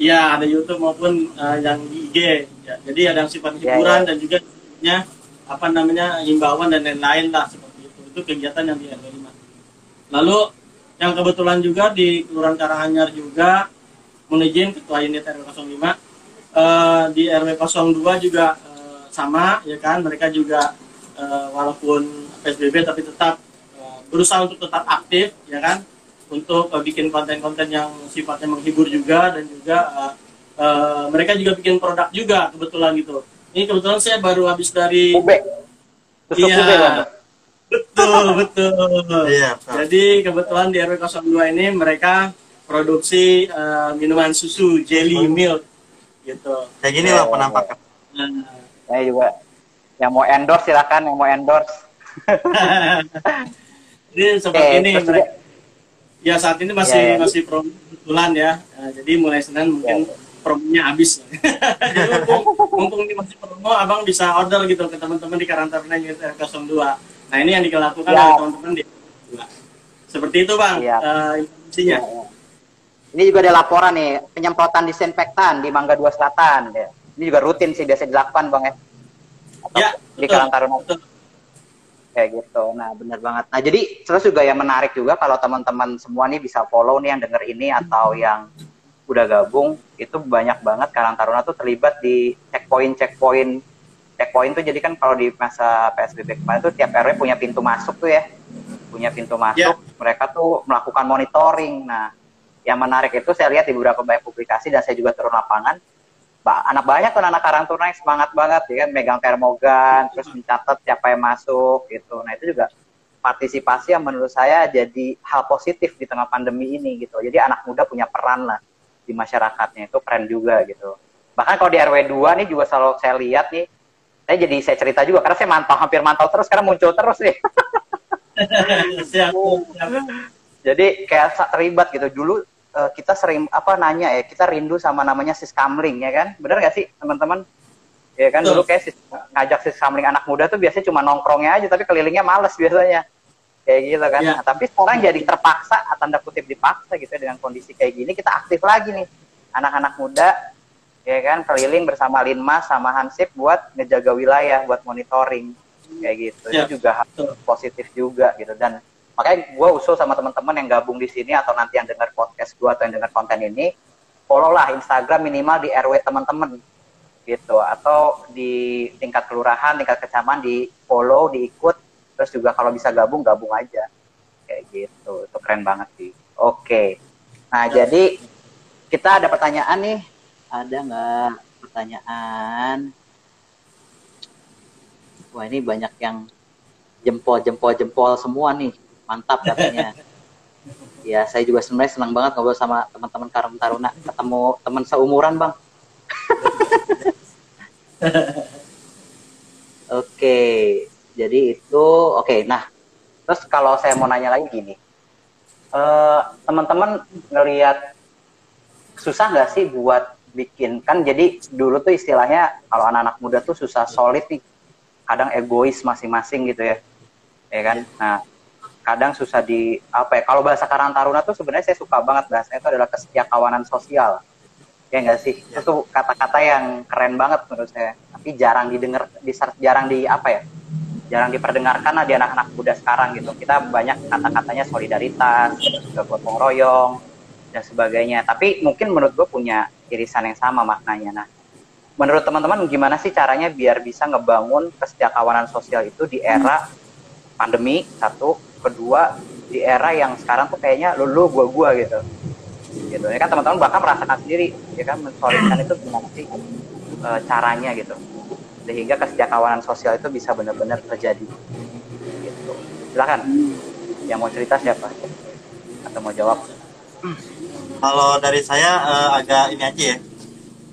Ya 0.00 0.34
ada 0.34 0.48
YouTube 0.48 0.80
maupun 0.80 1.28
eh, 1.30 1.56
yang 1.60 1.76
di 1.86 2.08
IG 2.08 2.16
ya. 2.64 2.74
jadi 2.82 3.00
ada 3.12 3.18
yang 3.26 3.30
sifat 3.30 3.60
Ya, 3.60 3.76
hiburan 3.76 4.00
ya. 4.00 4.06
dan 4.08 4.16
juga 4.16 4.36
nya 4.80 4.96
apa 5.44 5.66
namanya 5.68 6.24
himbauan 6.24 6.72
dan 6.72 6.80
lain-lain 6.80 7.28
lah 7.28 7.44
seperti 7.44 7.84
itu 7.84 8.00
itu 8.08 8.20
kegiatan 8.24 8.64
yang 8.64 8.78
di 8.80 8.88
RW 8.88 9.04
5 9.12 10.16
lalu 10.16 10.38
yang 10.96 11.12
kebetulan 11.12 11.58
juga 11.60 11.84
di 11.92 12.24
Kelurahan 12.24 12.56
Karanganyar 12.56 13.08
juga 13.12 13.68
mohon 14.26 14.42
izin 14.42 14.72
ketua 14.72 15.04
unit 15.04 15.20
RW 15.20 15.44
05 15.44 15.60
eh, 16.56 17.04
di 17.12 17.22
RW 17.28 17.48
02 17.60 18.24
juga 18.24 18.46
eh, 18.56 19.00
sama 19.12 19.60
ya 19.62 19.76
kan 19.76 20.00
mereka 20.00 20.32
juga 20.32 20.72
eh, 21.14 21.46
walaupun 21.52 22.08
PSBB 22.40 22.88
tapi 22.88 23.04
tetap 23.04 23.36
eh, 23.76 23.98
berusaha 24.08 24.48
untuk 24.48 24.56
tetap 24.58 24.80
aktif 24.88 25.36
ya 25.44 25.60
kan 25.60 25.84
untuk 26.30 26.70
eh, 26.70 26.82
bikin 26.82 27.06
konten-konten 27.08 27.68
yang 27.68 27.90
sifatnya 28.06 28.46
menghibur 28.48 28.86
juga 28.86 29.34
dan 29.34 29.44
juga 29.44 29.78
eh, 29.90 30.12
eh, 30.56 31.04
mereka 31.08 31.34
juga 31.34 31.52
bikin 31.54 31.76
produk 31.76 32.08
juga 32.10 32.48
kebetulan 32.50 32.94
gitu 32.96 33.20
ini 33.50 33.66
kebetulan 33.66 33.98
saya 33.98 34.16
baru 34.18 34.46
habis 34.46 34.70
dari 34.70 35.18
Iya. 36.30 37.06
betul 37.66 38.22
betul 38.38 38.70
Iya, 39.26 39.50
betul. 39.56 39.74
jadi 39.82 40.04
kebetulan 40.22 40.68
di 40.70 40.78
RW 40.78 40.94
02 40.96 41.26
ini 41.50 41.64
mereka 41.72 42.30
produksi 42.64 43.46
eh, 43.46 43.90
minuman 43.94 44.30
susu 44.30 44.78
jelly 44.80 45.26
milk 45.26 45.66
gitu 46.22 46.70
Kayak 46.78 46.94
gini 46.94 47.08
loh 47.10 47.26
iya, 47.26 47.32
penampakan. 47.32 47.76
Nah, 48.10 48.28
Saya 48.86 49.02
juga 49.04 49.26
yang 49.98 50.10
mau 50.10 50.22
endorse 50.22 50.64
silakan 50.64 51.02
yang 51.04 51.16
mau 51.16 51.26
endorse. 51.26 51.74
jadi 54.10 54.38
seperti 54.38 54.62
Eh, 54.64 54.78
ini 54.80 54.90
juga- 54.92 55.06
mereka 55.08 55.30
ya 56.20 56.36
saat 56.36 56.56
ini 56.58 56.70
masih 56.70 56.96
Ya, 56.96 57.10
ya. 57.10 57.18
masih 57.18 57.40
promo 57.42 57.70
kebetulan 57.70 58.30
ya 58.32 58.50
Eh, 58.74 58.90
jadi 58.96 59.12
mulai 59.16 59.40
senin 59.40 59.72
mungkin 59.72 60.04
Ya. 60.04 60.14
promonya 60.40 60.82
habis 60.86 61.20
jadi 61.96 62.20
mumpung, 62.26 62.68
mumpung 62.70 63.00
ini 63.04 63.14
masih 63.14 63.36
promo 63.36 63.70
abang 63.70 64.00
bisa 64.02 64.32
order 64.34 64.64
gitu 64.64 64.84
ke 64.86 64.96
teman-teman 64.96 65.36
di 65.36 65.44
karantina 65.44 65.96
unit 65.96 66.16
R02 66.16 66.72
nah 67.26 67.36
ini 67.36 67.50
yang 67.52 67.62
dilakukan 67.62 68.08
Ya. 68.08 68.20
oleh 68.20 68.34
teman-teman 68.36 68.70
di 68.72 68.82
R02. 68.82 69.36
seperti 70.06 70.36
itu 70.44 70.54
bang 70.54 70.76
Ya. 70.80 70.96
eh, 70.98 71.34
informasinya 71.42 71.98
Ini 73.10 73.26
juga 73.26 73.42
ada 73.42 73.58
laporan 73.58 73.90
nih, 73.90 74.22
penyemprotan 74.30 74.86
disinfektan 74.86 75.58
di 75.58 75.74
Mangga 75.74 75.98
Dua 75.98 76.14
Selatan. 76.14 76.70
Ya. 76.70 76.86
Ini 77.18 77.26
juga 77.26 77.42
rutin 77.42 77.74
sih 77.74 77.82
biasa 77.82 78.06
dilakukan 78.06 78.46
bang 78.46 78.62
ya. 78.62 78.74
Atau 79.66 79.78
ya 79.82 79.90
di 80.14 80.22
betul, 80.22 80.30
Karang 80.30 80.46
Taruna 80.46 80.76
betul. 80.78 80.98
Kayak 82.10 82.28
gitu. 82.42 82.64
Nah 82.74 82.92
benar 82.94 83.18
banget. 83.22 83.44
Nah 83.50 83.60
jadi 83.62 83.80
terus 84.02 84.22
juga 84.26 84.42
yang 84.42 84.58
menarik 84.58 84.92
juga 84.94 85.14
kalau 85.14 85.38
teman-teman 85.38 85.96
semua 85.96 86.26
nih 86.26 86.42
bisa 86.42 86.66
follow 86.66 86.98
nih 86.98 87.16
yang 87.16 87.20
denger 87.22 87.42
ini 87.46 87.66
atau 87.70 88.12
yang 88.14 88.50
udah 89.10 89.24
gabung 89.26 89.74
itu 89.98 90.16
banyak 90.18 90.62
banget. 90.62 90.88
Karang 90.94 91.18
Taruna 91.18 91.42
tuh 91.42 91.54
terlibat 91.54 91.98
di 92.02 92.34
checkpoint 92.50 92.94
checkpoint. 92.98 93.62
Checkpoint 94.20 94.52
tuh 94.52 94.64
jadi 94.66 94.78
kan 94.78 94.92
kalau 94.98 95.16
di 95.16 95.32
masa 95.34 95.90
PSBB 95.96 96.44
kemarin 96.44 96.60
tuh 96.60 96.74
tiap 96.74 96.92
RW 96.92 97.16
punya 97.16 97.34
pintu 97.38 97.62
masuk 97.62 97.96
tuh 97.98 98.10
ya. 98.10 98.26
Punya 98.90 99.10
pintu 99.14 99.38
masuk. 99.38 99.78
Mereka 99.98 100.34
tuh 100.34 100.66
melakukan 100.66 101.04
monitoring. 101.06 101.86
Nah 101.86 102.14
yang 102.66 102.76
menarik 102.76 103.10
itu 103.16 103.30
saya 103.32 103.48
lihat 103.48 103.64
di 103.64 103.72
beberapa 103.72 104.04
banyak 104.04 104.20
publikasi 104.20 104.68
dan 104.68 104.84
saya 104.84 104.92
juga 104.92 105.16
turun 105.16 105.32
lapangan 105.32 105.80
anak 106.44 106.84
banyak 106.88 107.10
tuh 107.12 107.20
anak 107.20 107.42
karang 107.44 107.64
yang 107.68 107.96
semangat 107.96 108.30
banget 108.32 108.62
ya 108.72 108.76
kan? 108.86 108.88
Megang 108.90 109.20
termogan 109.20 110.08
terus 110.14 110.28
mencatat 110.32 110.76
siapa 110.80 111.12
yang 111.12 111.20
masuk 111.20 111.84
gitu. 111.92 112.24
Nah 112.24 112.32
itu 112.36 112.56
juga 112.56 112.72
partisipasi 113.20 113.92
yang 113.92 114.00
menurut 114.00 114.32
saya 114.32 114.64
jadi 114.64 115.20
hal 115.20 115.44
positif 115.44 115.92
di 116.00 116.08
tengah 116.08 116.24
pandemi 116.32 116.80
ini 116.80 116.96
gitu. 116.96 117.20
Jadi 117.20 117.36
anak 117.36 117.68
muda 117.68 117.84
punya 117.84 118.08
peran 118.08 118.48
lah 118.48 118.58
di 119.04 119.12
masyarakatnya. 119.12 119.92
Itu 119.92 120.00
keren 120.00 120.24
juga 120.24 120.64
gitu. 120.64 120.96
Bahkan 121.36 121.54
kalau 121.60 121.70
di 121.70 121.78
RW 121.78 121.96
2 122.08 122.38
nih 122.42 122.46
juga 122.48 122.64
selalu 122.64 122.96
saya 123.00 123.14
lihat 123.20 123.52
nih 123.52 123.68
saya 124.30 124.46
jadi 124.46 124.56
saya 124.62 124.76
cerita 124.78 125.02
juga 125.02 125.26
karena 125.26 125.36
saya 125.36 125.50
mantau 125.50 125.74
hampir 125.74 126.00
mantau 126.06 126.30
terus 126.30 126.46
karena 126.46 126.62
muncul 126.62 126.94
terus 126.94 127.18
nih. 127.18 127.34
Jadi 130.60 131.08
kayak 131.08 131.40
terlibat 131.50 131.88
gitu. 131.90 132.06
Dulu 132.12 132.44
eh, 132.76 132.90
kita 132.94 133.12
sering 133.18 133.50
apa 133.50 133.74
nanya 133.74 134.14
ya 134.14 134.22
kita 134.22 134.46
rindu 134.46 134.78
sama 134.78 135.02
namanya 135.02 135.34
siskamling 135.34 136.02
ya 136.02 136.10
kan? 136.10 136.28
Bener 136.38 136.62
gak 136.62 136.74
sih 136.74 136.86
teman-teman? 136.98 137.42
Ya 138.20 138.28
kan 138.28 138.44
dulu 138.44 138.60
kayak 138.68 138.84
sis, 138.84 138.96
ngajak 139.32 139.64
siskamling 139.64 140.04
anak 140.04 140.28
muda 140.28 140.44
tuh 140.44 140.60
biasanya 140.60 140.92
cuma 140.92 141.00
nongkrongnya 141.00 141.56
aja 141.56 141.66
tapi 141.72 141.88
kelilingnya 141.88 142.20
males 142.20 142.52
biasanya. 142.52 143.08
Kayak 143.64 143.80
gitu 143.86 144.06
kan. 144.12 144.20
Iya. 144.20 144.32
Nah, 144.36 144.42
tapi 144.44 144.64
sekarang 144.68 144.98
jadi 145.00 145.20
terpaksa 145.24 145.76
tanda 145.96 146.18
kutip 146.20 146.44
dipaksa 146.48 146.96
gitu 146.96 147.12
ya, 147.12 147.20
dengan 147.28 147.36
kondisi 147.40 147.72
kayak 147.76 147.92
gini 147.96 148.12
kita 148.12 148.44
aktif 148.44 148.60
lagi 148.60 148.92
nih. 148.92 149.06
Anak-anak 149.56 149.92
muda 149.96 150.28
ya 151.00 151.18
kan 151.24 151.48
keliling 151.48 151.88
bersama 151.88 152.20
Linmas 152.20 152.68
sama 152.68 152.92
Hansip 152.92 153.32
buat 153.32 153.72
ngejaga 153.72 154.12
wilayah 154.12 154.60
buat 154.68 154.84
monitoring. 154.84 155.56
Kayak 155.98 156.16
gitu. 156.20 156.46
Iya. 156.52 156.64
itu 156.68 156.78
juga 156.78 157.02
hal 157.02 157.06
Betul. 157.08 157.34
positif 157.42 157.86
juga 157.96 158.36
gitu. 158.36 158.52
Dan 158.54 158.78
makanya 159.20 159.52
gue 159.52 159.68
usul 159.76 160.00
sama 160.00 160.16
teman-teman 160.16 160.64
yang 160.64 160.80
gabung 160.80 160.96
di 160.96 161.04
sini 161.04 161.36
atau 161.36 161.52
nanti 161.52 161.76
yang 161.76 161.84
dengar 161.84 162.08
podcast 162.16 162.56
gue 162.56 162.64
atau 162.72 162.88
yang 162.88 162.96
dengar 162.96 163.12
konten 163.12 163.36
ini 163.44 163.76
follow 164.24 164.48
lah 164.48 164.72
Instagram 164.72 165.28
minimal 165.28 165.60
di 165.60 165.68
RW 165.68 166.00
teman-teman 166.00 166.56
gitu. 167.28 167.60
Atau 167.60 168.24
di 168.32 168.88
tingkat 168.96 169.28
kelurahan 169.28 169.76
tingkat 169.76 170.00
kecamatan 170.00 170.40
di 170.40 170.72
follow 170.88 171.28
diikut. 171.28 171.76
Terus 172.16 172.30
juga 172.32 172.56
kalau 172.56 172.72
bisa 172.72 172.88
gabung 172.88 173.20
gabung 173.20 173.52
aja. 173.52 173.92
Kayak 174.48 174.62
gitu. 174.72 175.28
Itu 175.28 175.38
keren 175.44 175.60
banget 175.60 175.88
sih. 176.00 176.10
Oke. 176.40 176.96
Nah 177.52 177.68
jadi 177.68 178.16
kita 178.88 179.20
ada 179.20 179.28
pertanyaan 179.28 179.78
nih. 179.84 180.00
Ada 180.48 180.76
nggak 180.80 181.30
pertanyaan? 181.68 182.78
Wah 185.30 185.44
ini 185.46 185.58
banyak 185.62 185.92
yang 186.00 186.26
jempol 187.06 187.38
jempol 187.38 187.70
jempol 187.78 188.18
semua 188.18 188.50
nih 188.50 188.74
mantap 189.10 189.42
katanya. 189.42 189.90
Ya 191.02 191.26
saya 191.26 191.42
juga 191.42 191.58
sebenarnya 191.66 191.98
senang 191.98 192.14
banget 192.14 192.38
ngobrol 192.38 192.54
sama 192.54 192.86
teman-teman 192.94 193.26
Karang 193.34 193.58
Taruna. 193.58 193.90
Ketemu 194.06 194.42
teman 194.62 194.86
seumuran 194.86 195.34
bang. 195.34 195.52
Oke 199.90 200.38
jadi 201.18 201.58
itu 201.58 201.86
oke 202.16 202.46
nah 202.46 202.70
terus 203.26 203.44
kalau 203.46 203.76
saya 203.78 203.94
mau 203.94 204.10
nanya 204.10 204.34
lagi 204.34 204.50
gini. 204.50 204.74
Eh, 205.70 206.20
teman-teman 206.42 207.06
ngelihat 207.30 207.94
susah 208.98 209.30
nggak 209.30 209.50
sih 209.54 209.70
buat 209.70 210.18
bikin? 210.34 210.82
Kan 210.82 211.06
jadi 211.06 211.38
dulu 211.54 211.78
tuh 211.78 211.94
istilahnya 211.94 212.58
kalau 212.66 212.90
anak-anak 212.90 213.16
muda 213.22 213.38
tuh 213.38 213.54
susah 213.54 213.86
solid 213.86 214.26
nih. 214.26 214.42
Kadang 215.06 215.30
egois 215.30 215.78
masing-masing 215.86 216.50
gitu 216.50 216.74
ya. 216.74 216.76
Ya 217.54 217.62
kan? 217.62 217.78
Nah 218.02 218.26
kadang 218.90 219.14
susah 219.14 219.38
di 219.38 219.78
apa 219.94 220.18
ya 220.18 220.22
kalau 220.26 220.42
bahasa 220.42 220.66
Karang 220.66 220.90
Taruna 220.90 221.22
tuh 221.22 221.38
sebenarnya 221.38 221.70
saya 221.70 221.78
suka 221.78 222.02
banget 222.02 222.26
bahasanya 222.26 222.58
itu 222.58 222.68
adalah 222.74 222.88
kesetiakawanan 222.90 223.62
sosial. 223.62 224.18
Ya 224.90 224.98
enggak 225.06 225.22
sih? 225.22 225.38
Itu 225.46 225.86
kata-kata 225.86 226.38
yang 226.42 226.82
keren 226.90 227.14
banget 227.14 227.46
menurut 227.46 227.70
saya. 227.70 227.94
Tapi 228.10 228.34
jarang 228.34 228.74
didengar 228.74 229.06
di 229.22 229.30
jarang 229.62 229.86
di 229.86 230.02
apa 230.10 230.28
ya 230.34 230.42
jarang 231.06 231.30
diperdengarkan 231.30 231.92
lah 231.94 232.04
di 232.06 232.14
anak-anak 232.18 232.50
muda 232.58 232.74
sekarang 232.74 233.14
gitu. 233.14 233.30
Kita 233.38 233.62
banyak 233.70 234.10
kata-katanya 234.10 234.64
solidaritas 234.66 235.54
juga 235.86 236.02
gotong 236.02 236.36
royong 236.42 236.90
dan 237.54 237.62
sebagainya. 237.62 238.26
Tapi 238.26 238.66
mungkin 238.66 238.90
menurut 238.90 239.14
gue 239.14 239.26
punya 239.30 239.70
irisan 239.86 240.26
yang 240.26 240.38
sama 240.38 240.66
maknanya. 240.66 241.22
Nah 241.22 241.26
menurut 241.94 242.26
teman-teman 242.26 242.66
gimana 242.66 242.98
sih 242.98 243.14
caranya 243.14 243.46
biar 243.46 243.78
bisa 243.86 244.10
ngebangun 244.10 244.74
kesetiakawanan 244.74 245.46
sosial 245.46 245.86
itu 245.86 246.10
di 246.10 246.18
era 246.18 246.66
pandemi 247.38 247.86
satu 248.00 248.49
kedua 248.62 249.18
di 249.50 249.64
era 249.64 249.90
yang 249.90 250.14
sekarang 250.14 250.46
tuh 250.46 250.58
kayaknya 250.60 250.94
lu 250.94 251.08
lu 251.10 251.26
gua 251.26 251.46
gua 251.48 251.68
gitu. 251.74 251.98
Gitu. 252.70 253.06
Ya 253.06 253.18
kan 253.18 253.28
teman-teman 253.32 253.58
bahkan 253.58 253.82
merasakan 253.82 254.18
sendiri 254.22 254.54
ya 254.78 254.84
kan 254.86 255.02
mensolidkan 255.02 255.58
itu 255.58 255.74
gimana 255.82 256.06
sih 256.14 256.24
e, 257.02 257.08
caranya 257.26 257.70
gitu. 257.74 257.94
Sehingga 258.68 258.94
kesetiakawanan 259.00 259.60
sosial 259.66 259.98
itu 259.98 260.06
bisa 260.12 260.30
benar-benar 260.36 260.78
terjadi. 260.86 261.26
Gitu. 262.22 262.52
Silakan. 262.94 263.20
Yang 264.06 264.18
mau 264.18 264.30
cerita 264.30 264.54
siapa? 264.58 264.90
Atau 265.86 265.98
mau 266.02 266.14
jawab? 266.14 266.38
Kalau 267.80 268.10
dari 268.20 268.42
saya 268.42 268.70
eh, 268.84 269.10
agak 269.22 269.44
ini 269.54 269.62
aja 269.64 269.84
ya, 269.94 269.96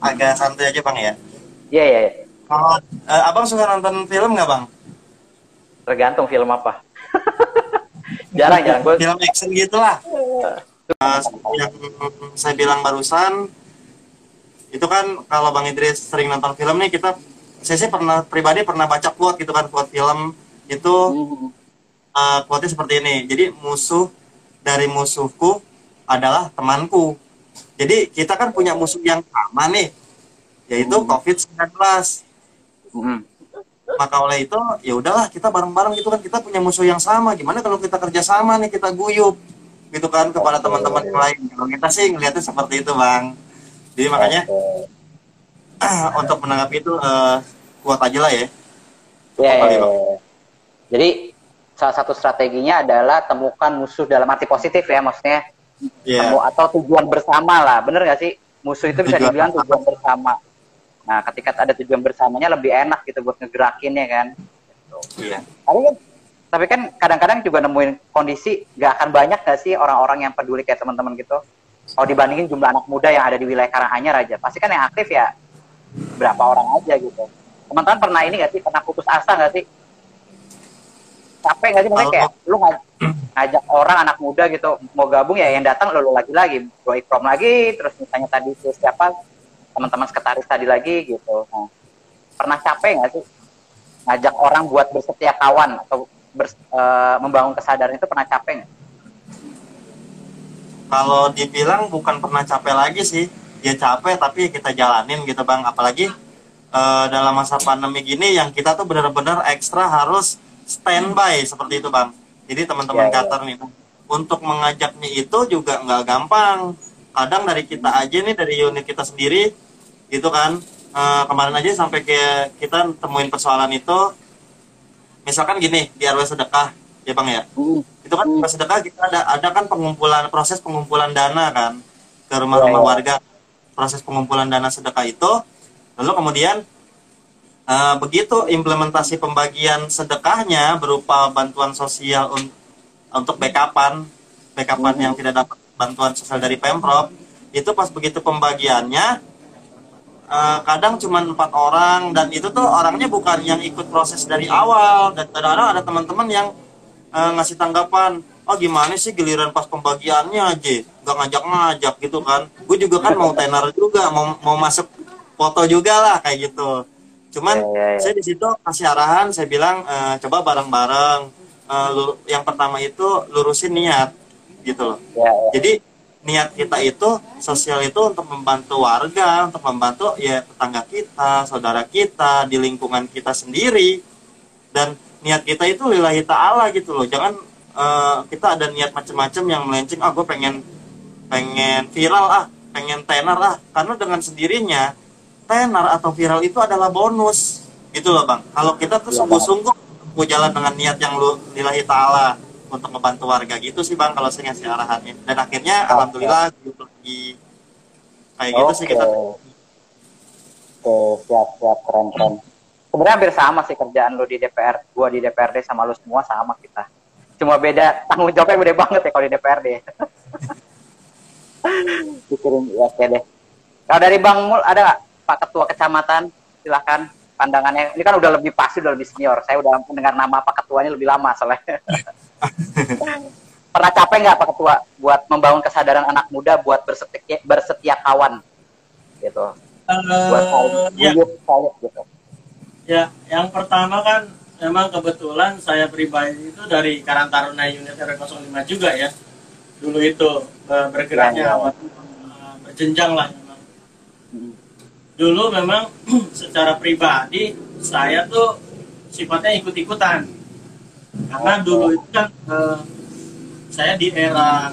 agak 0.04 0.32
santai 0.36 0.74
aja 0.74 0.82
bang 0.84 0.98
ya. 0.98 1.14
iya 1.72 1.84
iya 1.86 2.00
iya. 2.04 2.14
Kalau 2.50 2.82
eh, 2.84 3.24
abang 3.30 3.46
suka 3.46 3.64
nonton 3.64 4.10
film 4.10 4.34
nggak 4.36 4.50
bang? 4.50 4.64
tergantung 5.88 6.28
film 6.28 6.52
apa 6.52 6.84
jarang 8.38 8.62
jarang. 8.64 8.82
Gue 8.86 8.96
film 9.02 9.18
action 9.20 9.50
gitulah. 9.52 9.98
Uh, 10.88 11.20
yang 11.60 11.72
saya 12.40 12.56
bilang 12.56 12.80
barusan 12.80 13.52
itu 14.72 14.86
kan 14.88 15.20
kalau 15.28 15.52
bang 15.52 15.76
Idris 15.76 16.00
sering 16.00 16.32
nonton 16.32 16.56
film 16.56 16.80
nih 16.80 16.88
kita 16.88 17.20
saya 17.60 17.76
sih 17.76 17.92
pernah 17.92 18.24
pribadi 18.24 18.64
pernah 18.64 18.88
baca 18.88 19.12
quote 19.12 19.36
gitu 19.44 19.52
kan 19.52 19.68
quote 19.68 19.92
film 19.92 20.32
itu 20.72 20.96
uh, 22.16 22.40
quote 22.48 22.70
seperti 22.70 23.04
ini. 23.04 23.28
Jadi 23.28 23.52
musuh 23.52 24.08
dari 24.64 24.88
musuhku 24.88 25.60
adalah 26.08 26.48
temanku. 26.56 27.20
Jadi 27.76 28.08
kita 28.14 28.40
kan 28.40 28.56
punya 28.56 28.72
musuh 28.78 29.04
yang 29.04 29.20
sama 29.28 29.68
nih 29.68 29.92
yaitu 30.68 30.96
COVID-19 31.04 31.72
Hmm. 32.98 33.22
Maka 33.96 34.20
oleh 34.20 34.44
itu 34.44 34.60
ya 34.84 35.00
udahlah 35.00 35.32
kita 35.32 35.48
bareng-bareng 35.48 35.96
gitu 35.96 36.12
kan 36.12 36.20
kita 36.20 36.38
punya 36.44 36.60
musuh 36.60 36.84
yang 36.84 37.00
sama. 37.00 37.32
Gimana 37.40 37.64
kalau 37.64 37.80
kita 37.80 37.96
kerjasama 37.96 38.60
nih 38.60 38.68
kita 38.68 38.92
guyup? 38.92 39.40
Gitu 39.88 40.08
kan 40.12 40.36
kepada 40.36 40.60
teman-teman 40.60 41.04
yang 41.08 41.16
lain. 41.16 41.40
Kalau 41.56 41.68
kita 41.72 41.88
sih 41.88 42.12
ngelihatnya 42.12 42.44
seperti 42.44 42.84
itu 42.84 42.92
bang. 42.92 43.32
Jadi 43.96 44.08
makanya 44.12 44.42
untuk 46.20 46.38
menanggapi 46.44 46.76
itu 46.84 46.94
eh, 47.00 47.36
kuat 47.80 48.00
aja 48.04 48.20
lah 48.20 48.32
ya. 48.36 48.46
Ya, 49.40 49.52
Apa 49.56 49.66
ya, 49.72 49.80
Bang? 49.80 49.94
ya. 49.96 50.16
Jadi 50.92 51.10
salah 51.78 51.96
satu 51.96 52.12
strateginya 52.12 52.84
adalah 52.84 53.24
temukan 53.24 53.72
musuh 53.72 54.04
dalam 54.04 54.28
arti 54.28 54.44
positif 54.44 54.84
ya 54.84 55.00
maksudnya. 55.00 55.48
Iya. 56.02 56.26
temu 56.26 56.42
atau 56.42 56.66
tujuan 56.82 57.06
bersama 57.06 57.62
lah. 57.62 57.86
Bener 57.86 58.02
gak 58.02 58.18
sih? 58.18 58.34
Musuh 58.66 58.90
itu 58.90 59.06
bisa 59.06 59.22
Tujuan 59.22 59.30
dibilang 59.30 59.52
tujuan 59.54 59.82
bersama 59.86 60.42
nah 61.08 61.24
ketika 61.24 61.56
ada 61.56 61.72
tujuan 61.72 62.04
bersamanya 62.04 62.52
lebih 62.52 62.68
enak 62.68 63.08
gitu 63.08 63.24
buat 63.24 63.40
ngegerakin 63.40 63.96
ya 63.96 64.08
kan? 64.12 64.28
Iya. 65.16 65.40
Tapi 65.64 65.80
kan 65.88 65.96
tapi 66.48 66.66
kan 66.68 66.82
kadang-kadang 67.00 67.40
juga 67.48 67.64
nemuin 67.64 68.12
kondisi 68.12 68.68
gak 68.76 69.00
akan 69.00 69.10
banyak 69.16 69.40
gak 69.40 69.60
sih 69.64 69.80
orang-orang 69.80 70.28
yang 70.28 70.34
peduli 70.36 70.68
kayak 70.68 70.84
teman-teman 70.84 71.16
gitu? 71.16 71.40
Kalau 71.88 72.08
dibandingin 72.08 72.52
jumlah 72.52 72.68
anak 72.76 72.86
muda 72.92 73.08
yang 73.08 73.24
ada 73.24 73.40
di 73.40 73.48
wilayah 73.48 73.72
Karanganyar 73.72 74.28
aja 74.28 74.36
pasti 74.36 74.60
kan 74.60 74.68
yang 74.68 74.84
aktif 74.84 75.08
ya 75.08 75.32
berapa 76.20 76.44
orang 76.44 76.68
aja 76.84 77.00
gitu. 77.00 77.24
Teman-teman 77.72 78.00
pernah 78.04 78.22
ini 78.28 78.44
gak 78.44 78.52
sih? 78.52 78.60
Pernah 78.60 78.84
putus 78.84 79.08
asa 79.08 79.32
gak 79.32 79.56
sih? 79.56 79.64
Capek 81.40 81.70
gak 81.72 81.84
sih? 81.88 81.90
Maksudnya 81.92 82.12
kayak 82.12 82.32
lu 82.52 82.58
ngaj- 82.60 82.84
ngajak 83.38 83.64
orang 83.70 83.98
anak 84.04 84.18
muda 84.18 84.44
gitu 84.50 84.82
mau 84.98 85.06
gabung 85.08 85.38
ya 85.38 85.48
yang 85.54 85.62
datang 85.62 85.94
lu 85.94 86.10
lagi-lagi 86.10 86.66
bro 86.82 86.98
Ikrom 86.98 87.22
lagi 87.22 87.78
terus 87.78 87.94
misalnya 88.02 88.28
tadi 88.34 88.50
siapa 88.58 89.14
teman-teman 89.78 90.10
sekretaris 90.10 90.50
tadi 90.50 90.66
lagi 90.66 91.06
gitu. 91.06 91.46
Nah, 91.54 91.70
pernah 92.34 92.58
capek 92.58 92.98
nggak 92.98 93.12
sih? 93.14 93.24
Ngajak 94.10 94.34
orang 94.34 94.64
buat 94.66 94.88
bersetia 94.90 95.38
kawan 95.38 95.78
atau 95.86 96.10
bers- 96.34 96.58
eh, 96.58 97.16
membangun 97.22 97.54
kesadaran 97.54 97.94
itu 97.94 98.10
pernah 98.10 98.26
capek 98.26 98.66
nggak? 98.66 98.72
kalau 100.88 101.28
dibilang 101.36 101.92
bukan 101.92 102.24
pernah 102.24 102.48
capek 102.48 102.74
lagi 102.74 103.04
sih. 103.04 103.28
Ya 103.60 103.76
capek 103.76 104.16
tapi 104.16 104.48
kita 104.48 104.72
jalanin 104.72 105.28
gitu 105.28 105.44
bang. 105.44 105.62
Apalagi 105.68 106.08
eh, 106.72 107.06
dalam 107.12 107.36
masa 107.36 107.60
pandemi 107.60 108.02
gini 108.02 108.34
yang 108.34 108.56
kita 108.56 108.74
tuh 108.74 108.88
benar-benar 108.88 109.44
ekstra 109.52 109.84
harus 109.84 110.40
standby 110.64 111.44
seperti 111.44 111.84
itu 111.84 111.92
bang. 111.92 112.16
Jadi 112.48 112.62
teman-teman 112.64 113.12
Ya, 113.12 113.14
ya. 113.14 113.16
Qatar 113.28 113.44
nih 113.44 113.60
untuk 114.08 114.40
mengajaknya 114.40 115.10
itu 115.12 115.38
juga 115.52 115.84
nggak 115.84 116.02
gampang. 116.08 116.80
Kadang 117.12 117.44
dari 117.44 117.68
kita 117.68 117.90
aja 117.92 118.18
nih 118.24 118.36
dari 118.38 118.56
unit 118.64 118.88
kita 118.88 119.04
sendiri 119.04 119.52
gitu 120.08 120.28
kan. 120.30 120.60
Eh, 120.92 121.24
kemarin 121.30 121.54
aja 121.54 121.70
sampai 121.78 122.02
ke 122.02 122.18
kita 122.58 122.90
temuin 122.98 123.30
persoalan 123.30 123.70
itu. 123.70 124.00
Misalkan 125.22 125.60
gini 125.60 125.92
di 125.94 126.04
RW 126.04 126.24
sedekah 126.24 126.72
ya 127.04 127.12
bang 127.12 127.28
ya? 127.28 127.42
Itu 128.02 128.16
kan 128.16 128.28
pas 128.40 128.48
sedekah 128.48 128.80
kita 128.80 129.02
ada 129.04 129.20
ada 129.28 129.48
kan 129.52 129.68
pengumpulan 129.68 130.32
proses 130.32 130.58
pengumpulan 130.58 131.12
dana 131.12 131.52
kan 131.52 131.74
ke 132.28 132.36
rumah-rumah 132.36 132.80
Ya, 132.80 132.84
ya. 132.84 132.88
warga 132.88 133.14
proses 133.76 134.00
pengumpulan 134.02 134.48
dana 134.48 134.72
sedekah 134.72 135.04
itu 135.04 135.32
lalu 136.00 136.12
kemudian 136.16 136.56
eh, 137.68 137.96
begitu 138.00 138.48
implementasi 138.48 139.20
pembagian 139.20 139.92
sedekahnya 139.92 140.80
berupa 140.80 141.28
bantuan 141.30 141.76
sosial 141.76 142.32
un- 142.32 142.52
untuk 143.12 143.36
backupan 143.36 144.08
backupan 144.56 144.96
yang 144.98 145.14
tidak 145.14 145.44
dapat 145.44 145.60
bantuan 145.76 146.16
sosial 146.16 146.40
dari 146.40 146.56
pemprov 146.56 147.12
itu 147.52 147.70
pas 147.72 147.92
begitu 147.92 148.24
pembagiannya 148.24 149.20
eh, 150.28 150.60
kadang 150.68 151.00
cuma 151.00 151.24
empat 151.24 151.52
orang 151.56 152.12
dan 152.16 152.28
itu 152.32 152.48
tuh 152.52 152.64
orangnya 152.64 153.08
bukan 153.08 153.40
yang 153.44 153.60
ikut 153.64 153.88
proses 153.88 154.24
dari 154.28 154.48
awal. 154.52 155.16
Dan 155.16 155.28
kadang-kadang 155.32 155.68
ada 155.76 155.82
teman-teman 155.84 156.28
yang 156.28 156.48
eh, 157.16 157.32
ngasih 157.40 157.56
tanggapan 157.56 158.20
oh 158.48 158.56
gimana 158.56 158.96
sih 158.96 159.12
giliran 159.12 159.52
pas 159.52 159.68
pembagiannya 159.68 160.40
aja 160.40 160.76
nggak 161.04 161.16
ngajak-ngajak 161.20 161.94
gitu 162.04 162.20
kan. 162.24 162.48
Gue 162.68 162.78
juga 162.80 162.98
kan 163.04 163.14
mau 163.20 163.32
tenar 163.36 163.72
juga 163.76 164.08
mau 164.12 164.40
mau 164.40 164.56
masuk 164.56 164.88
foto 165.36 165.62
juga 165.68 165.94
lah 166.00 166.16
kayak 166.24 166.52
gitu. 166.52 166.84
Cuman 167.36 167.60
Ya, 167.60 167.68
ya, 167.76 167.88
ya. 167.96 168.00
saya 168.00 168.14
di 168.16 168.24
situ 168.24 168.48
kasih 168.64 168.86
arahan 168.88 169.28
saya 169.36 169.48
bilang 169.52 169.84
eh, 169.84 170.16
coba 170.24 170.44
bareng-bareng. 170.44 171.22
Lu- 171.68 172.16
yang 172.32 172.48
pertama 172.48 172.80
itu 172.80 173.04
lurusin 173.28 173.76
niat 173.76 174.16
gitu 174.64 174.96
loh. 174.96 175.00
Ya, 175.12 175.28
ya. 175.28 175.50
jadi 175.60 175.72
niat 176.28 176.52
kita 176.60 176.84
itu 176.84 177.10
sosial 177.40 177.80
itu 177.88 177.96
untuk 178.04 178.28
membantu 178.28 178.84
warga, 178.84 179.48
untuk 179.48 179.64
membantu 179.64 180.12
ya 180.20 180.44
tetangga 180.44 180.84
kita, 180.84 181.48
saudara 181.48 181.88
kita, 181.88 182.44
di 182.52 182.60
lingkungan 182.60 183.08
kita 183.08 183.32
sendiri. 183.32 184.04
Dan 184.76 185.00
niat 185.24 185.48
kita 185.48 185.64
itu 185.72 185.88
lillahi 185.88 186.28
ta'ala 186.28 186.68
gitu 186.76 186.92
loh. 186.92 187.08
Jangan 187.08 187.32
eh, 187.80 188.18
kita 188.28 188.60
ada 188.60 188.68
niat 188.68 188.92
macam-macam 188.92 189.44
yang 189.48 189.64
melenceng, 189.64 190.04
ah 190.04 190.12
gue 190.12 190.26
pengen 190.28 190.60
pengen 191.32 191.88
viral 191.96 192.28
ah, 192.28 192.46
pengen 192.76 193.08
tenar 193.08 193.40
ah. 193.40 193.56
Karena 193.72 193.96
dengan 193.96 194.20
sendirinya 194.20 194.92
tenar 195.48 195.96
atau 195.96 196.12
viral 196.12 196.44
itu 196.44 196.60
adalah 196.60 196.92
bonus 196.92 197.64
gitu 197.96 198.12
loh 198.12 198.28
bang. 198.28 198.44
Kalau 198.52 198.76
kita 198.76 199.00
tuh 199.00 199.16
sungguh-sungguh 199.16 199.74
mau 200.12 200.26
jalan 200.28 200.52
dengan 200.52 200.74
niat 200.76 200.98
yang 201.00 201.16
lu 201.16 201.40
lillahi 201.56 201.88
ta'ala 201.88 202.47
untuk 202.68 202.90
membantu 202.92 203.26
warga 203.28 203.56
gitu 203.58 203.82
sih 203.82 203.96
bang 203.96 204.12
kalau 204.14 204.30
saya 204.32 204.52
ngasih 204.52 204.68
arahannya 204.68 205.16
dan 205.24 205.38
akhirnya 205.40 205.76
alhamdulillah 205.88 206.52
gitu 206.62 206.84
lagi 206.84 207.22
kayak 208.38 208.52
gitu 208.54 208.74
sih 208.78 208.88
kita 208.88 209.06
Oke, 210.88 211.28
siap, 211.28 211.60
siap, 211.60 211.84
keren, 211.84 212.08
keren. 212.16 212.34
Sebenarnya 212.88 213.14
hampir 213.20 213.32
sama 213.36 213.60
sih 213.68 213.76
kerjaan 213.76 214.16
lu 214.16 214.24
di 214.24 214.40
DPR, 214.40 214.88
gua 214.96 215.12
di 215.12 215.20
DPRD 215.20 215.60
sama 215.60 215.84
lu 215.84 215.92
semua 215.92 216.24
sama 216.24 216.56
kita. 216.64 216.88
Cuma 217.36 217.60
beda 217.60 218.08
tanggung 218.08 218.32
jawabnya 218.32 218.56
beda 218.56 218.74
banget 218.78 219.02
ya 219.04 219.12
kalau 219.12 219.26
di 219.28 219.32
DPRD. 219.36 219.68
Pikirin, 222.32 222.72
ya, 222.72 222.88
oke 222.88 223.04
deh. 223.04 223.24
Kalau 223.84 224.00
dari 224.00 224.18
Bang 224.24 224.48
Mul 224.48 224.62
ada 224.64 224.80
nggak 224.80 225.00
Pak 225.28 225.38
Ketua 225.44 225.66
Kecamatan? 225.68 226.32
Silahkan 226.64 227.12
pandangannya. 227.36 227.92
Ini 228.00 228.04
kan 228.08 228.16
udah 228.16 228.40
lebih 228.40 228.56
pasti, 228.56 228.80
udah 228.80 228.96
lebih 228.96 229.08
senior. 229.12 229.44
Saya 229.44 229.60
udah 229.60 229.84
mendengar 229.92 230.16
nama 230.16 230.40
Pak 230.40 230.64
Ketuanya 230.64 230.96
lebih 230.96 231.08
lama 231.08 231.36
soalnya. 231.36 231.60
Pernah 233.74 233.92
capek 233.94 234.18
nggak 234.26 234.38
Pak 234.42 234.48
Ketua 234.54 234.76
buat 234.98 235.22
membangun 235.30 235.62
kesadaran 235.62 236.06
anak 236.10 236.26
muda 236.34 236.58
buat 236.58 236.82
bersetia, 236.82 237.38
bersetia 237.46 237.94
kawan? 238.02 238.42
Gitu 239.22 239.46
buat 239.88 240.44
saling 240.52 240.76
Eh, 241.00 241.08
ya, 241.08 241.12
saling 241.16 241.74
gitu. 241.80 242.02
ya, 242.84 243.04
yang 243.32 243.48
pertama 243.48 244.04
kan 244.04 244.28
memang 244.60 244.92
kebetulan 244.92 245.56
saya 245.64 245.88
pribadi 245.88 246.52
itu 246.52 246.64
dari 246.68 247.00
Karang 247.00 247.32
Taruna 247.32 247.64
Unit 247.72 247.96
RW 247.96 248.20
05 248.20 248.68
juga 248.68 248.92
ya. 248.92 249.08
Dulu 249.80 250.00
itu 250.02 250.30
bergeraknya 250.68 251.40
Ya, 251.40 251.48
ya. 251.48 251.56
awal 251.56 251.72
eh, 251.72 252.54
berjenjang 252.68 253.12
lah 253.16 253.28
memang. 253.32 253.60
Hmm. 254.34 254.52
Dulu 255.16 255.44
memang 255.56 255.84
secara 256.40 256.76
pribadi 256.76 257.56
saya 257.80 258.28
tuh 258.28 258.60
sifatnya 259.08 259.56
ikut-ikutan. 259.56 260.28
Karena 261.26 261.54
dulu 261.66 261.98
itu 261.98 262.08
kan 262.14 262.28
eh, 262.30 262.80
saya 263.74 263.94
di 263.98 264.14
era 264.14 264.70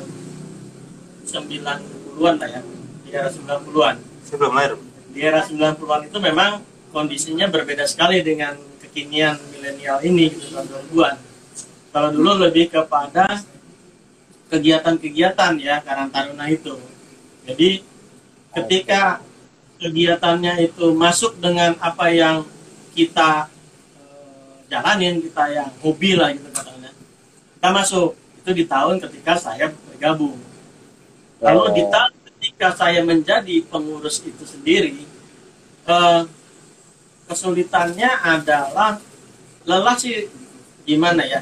90-an 1.25 2.35
lah 2.39 2.49
ya. 2.49 2.61
Di 3.05 3.11
era 3.11 3.29
90-an 3.33 4.15
sebelum 4.25 4.53
lahir 4.57 4.75
di 5.15 5.23
era 5.23 5.47
90-an 5.47 6.11
itu 6.11 6.19
memang 6.19 6.59
kondisinya 6.91 7.47
berbeda 7.47 7.87
sekali 7.87 8.19
dengan 8.27 8.59
kekinian 8.83 9.39
milenial 9.55 10.03
ini 10.03 10.27
gitu 10.35 10.51
tahun 10.51 10.67
2000-an. 10.91 11.17
Kalau 11.95 12.09
dulu 12.11 12.31
lebih 12.51 12.75
kepada 12.75 13.39
kegiatan-kegiatan 14.51 15.53
ya 15.63 15.79
Karang 15.87 16.11
Taruna 16.11 16.51
itu. 16.51 16.75
Jadi 17.47 17.87
ketika 18.59 19.23
kegiatannya 19.79 20.67
itu 20.67 20.91
masuk 20.95 21.39
dengan 21.39 21.79
apa 21.79 22.11
yang 22.11 22.43
kita 22.99 23.47
jalanin, 24.75 25.23
kita 25.23 25.45
yang 25.55 25.71
hobi 25.79 26.19
lah 26.19 26.35
gitu 26.35 26.49
katanya. 26.51 26.91
Kita 27.59 27.69
masuk 27.71 28.19
itu 28.43 28.51
di 28.53 28.65
tahun 28.67 28.99
ketika 28.99 29.39
saya 29.39 29.71
bergabung. 29.71 30.37
Lalu 31.39 31.63
di 31.79 31.83
tahun 31.87 32.13
ketika 32.35 32.69
saya 32.75 33.01
menjadi 33.07 33.63
pengurus 33.71 34.21
itu 34.21 34.45
sendiri, 34.45 35.07
eh, 35.87 36.23
kesulitannya 37.25 38.11
adalah 38.21 39.01
lelah 39.65 39.97
sih 39.97 40.29
gimana 40.85 41.25
ya 41.25 41.41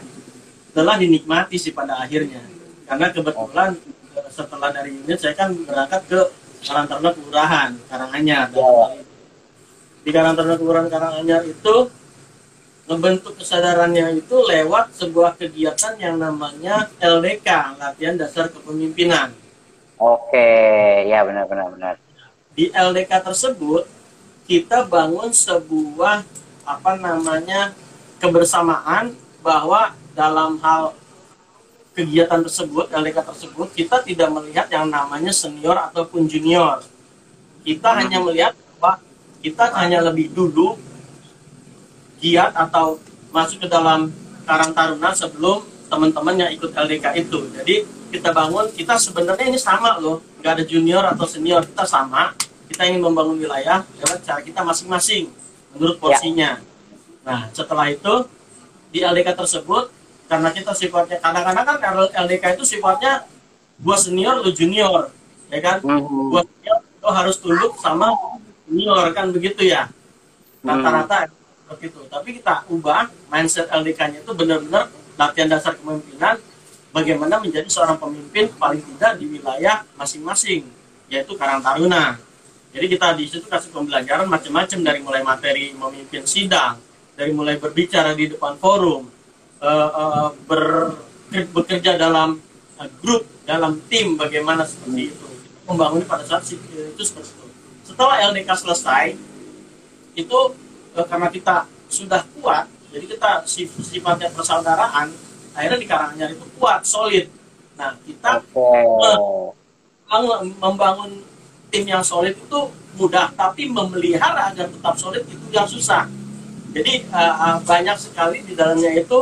telah 0.73 0.95
dinikmati 0.95 1.59
sih 1.59 1.75
pada 1.75 1.99
akhirnya 1.99 2.39
karena 2.87 3.11
kebetulan 3.11 3.75
eh, 4.15 4.29
setelah 4.31 4.71
dari 4.71 4.95
unit 4.95 5.19
saya 5.19 5.35
kan 5.35 5.51
berangkat 5.53 6.03
ke 6.07 6.21
Karang 6.63 6.87
Taruna 6.87 7.11
Kelurahan 7.11 7.71
Karanganyar 7.91 8.47
Ya. 8.55 8.95
ini. 8.95 9.03
di 10.07 10.11
Karang 10.15 10.39
Taruna 10.39 10.55
Kelurahan 10.55 10.87
Karanganyar 10.87 11.43
itu 11.43 11.75
membentuk 12.87 13.39
kesadarannya 13.39 14.19
itu 14.19 14.37
lewat 14.43 14.93
sebuah 14.99 15.39
kegiatan 15.39 15.95
yang 16.03 16.19
namanya 16.19 16.91
LDK 16.99 17.79
latihan 17.79 18.19
dasar 18.19 18.51
kepemimpinan. 18.51 19.31
Oke, 20.03 20.51
ya 21.07 21.23
benar 21.23 21.47
benar 21.47 21.69
benar. 21.71 21.95
di 22.53 22.69
LDK 22.69 23.09
tersebut 23.25 23.89
kita 24.45 24.85
bangun 24.85 25.33
sebuah 25.33 26.21
apa 26.69 26.93
namanya 27.01 27.73
kebersamaan 28.21 29.17
bahwa 29.41 29.97
dalam 30.13 30.61
hal 30.61 30.93
kegiatan 31.97 32.45
tersebut 32.45 32.93
LDK 32.93 33.19
tersebut 33.25 33.69
kita 33.73 34.05
tidak 34.05 34.29
melihat 34.33 34.67
yang 34.69 34.89
namanya 34.89 35.33
senior 35.33 35.77
ataupun 35.77 36.29
junior. 36.29 36.85
Kita 37.63 37.95
hanya 37.95 38.19
melihat 38.21 38.53
bahwa 38.77 38.99
kita 39.41 39.71
hanya 39.79 40.03
lebih 40.03 40.35
dulu 40.35 40.77
giat 42.23 42.55
atau 42.55 43.03
masuk 43.35 43.67
ke 43.67 43.69
dalam 43.69 44.15
Karang 44.47 44.71
Taruna 44.71 45.11
sebelum 45.11 45.67
teman-teman 45.91 46.35
yang 46.39 46.51
ikut 46.55 46.71
LDK 46.71 47.27
itu. 47.27 47.51
Jadi 47.59 47.77
kita 48.15 48.31
bangun, 48.31 48.71
kita 48.71 48.95
sebenarnya 48.97 49.51
ini 49.51 49.59
sama 49.59 49.99
loh, 49.99 50.23
nggak 50.39 50.53
ada 50.63 50.65
junior 50.65 51.03
atau 51.11 51.27
senior, 51.27 51.67
kita 51.67 51.83
sama. 51.83 52.33
Kita 52.71 52.89
ingin 52.89 53.05
membangun 53.05 53.37
wilayah 53.37 53.85
lewat 54.01 54.25
cara 54.25 54.41
kita 54.41 54.65
masing-masing 54.65 55.29
menurut 55.75 56.01
porsinya. 56.01 56.63
Nah 57.27 57.51
setelah 57.53 57.91
itu 57.91 58.25
di 58.95 59.05
LDK 59.05 59.37
tersebut 59.37 59.93
karena 60.31 60.49
kita 60.55 60.73
sifatnya 60.73 61.21
kadang-kadang 61.21 61.77
kan 61.77 61.93
LDK 62.25 62.57
itu 62.57 62.65
sifatnya 62.65 63.29
gua 63.83 63.99
senior 64.01 64.41
lu 64.41 64.55
junior, 64.55 65.13
ya 65.53 65.61
kan? 65.61 65.85
Gua 65.85 66.41
senior 66.47 66.79
lo 67.03 67.11
harus 67.11 67.37
tunduk 67.43 67.77
sama 67.83 68.15
junior 68.71 69.11
kan 69.11 69.35
begitu 69.35 69.67
ya 69.67 69.91
rata-rata 70.63 71.27
seperti 71.73 71.89
itu 71.89 72.01
tapi 72.13 72.29
kita 72.37 72.69
ubah 72.69 73.09
mindset 73.33 73.73
LDK-nya 73.73 74.21
itu 74.21 74.33
benar-benar 74.37 74.93
latihan 75.17 75.49
dasar 75.49 75.73
kepemimpinan 75.81 76.37
bagaimana 76.93 77.41
menjadi 77.41 77.67
seorang 77.73 77.97
pemimpin 77.97 78.53
paling 78.61 78.85
tidak 78.85 79.17
di 79.17 79.25
wilayah 79.33 79.81
masing-masing 79.97 80.69
yaitu 81.09 81.33
Karang 81.37 81.65
Taruna. 81.65 82.17
Jadi 82.73 82.87
kita 82.89 83.13
di 83.17 83.29
situ 83.29 83.45
kasih 83.49 83.69
pembelajaran 83.69 84.29
macam-macam 84.29 84.79
dari 84.81 85.01
mulai 85.05 85.21
materi 85.25 85.77
memimpin 85.77 86.25
sidang 86.25 86.81
dari 87.13 87.33
mulai 87.33 87.61
berbicara 87.61 88.17
di 88.17 88.33
depan 88.33 88.57
forum 88.57 89.09
eh, 89.61 89.91
eh, 89.93 90.29
ber- 90.49 90.97
bekerja 91.33 92.01
dalam 92.01 92.41
eh, 92.81 92.89
grup 93.01 93.29
dalam 93.45 93.77
tim 93.89 94.17
bagaimana 94.17 94.65
seperti 94.65 95.13
itu. 95.13 95.29
Membangun 95.69 96.05
pada 96.09 96.25
saat 96.25 96.45
itu 96.49 97.03
seperti 97.05 97.29
itu. 97.33 97.47
Setelah 97.85 98.33
LDK 98.33 98.51
selesai 98.57 99.07
itu 100.17 100.39
karena 100.93 101.29
kita 101.33 101.57
sudah 101.89 102.23
kuat 102.37 102.69
jadi 102.93 103.09
kita 103.09 103.31
sif- 103.49 103.81
sifatnya 103.81 104.29
persaudaraan 104.37 105.09
akhirnya 105.57 105.79
di 105.81 105.89
Karanganyar 105.89 106.29
itu 106.37 106.45
kuat 106.61 106.85
solid. 106.85 107.29
Nah 107.77 107.97
kita 108.05 108.45
Oke. 108.53 109.57
membangun, 110.05 110.41
membangun 110.61 111.11
tim 111.73 111.85
yang 111.89 112.05
solid 112.05 112.37
itu 112.37 112.61
mudah 113.01 113.33
tapi 113.33 113.73
memelihara 113.73 114.53
agar 114.53 114.69
tetap 114.69 114.95
solid 115.01 115.25
itu 115.25 115.47
yang 115.49 115.65
susah. 115.65 116.05
Jadi 116.73 117.09
eh, 117.09 117.35
eh, 117.37 117.57
banyak 117.65 117.97
sekali 117.97 118.45
di 118.45 118.53
dalamnya 118.53 118.93
itu 118.93 119.19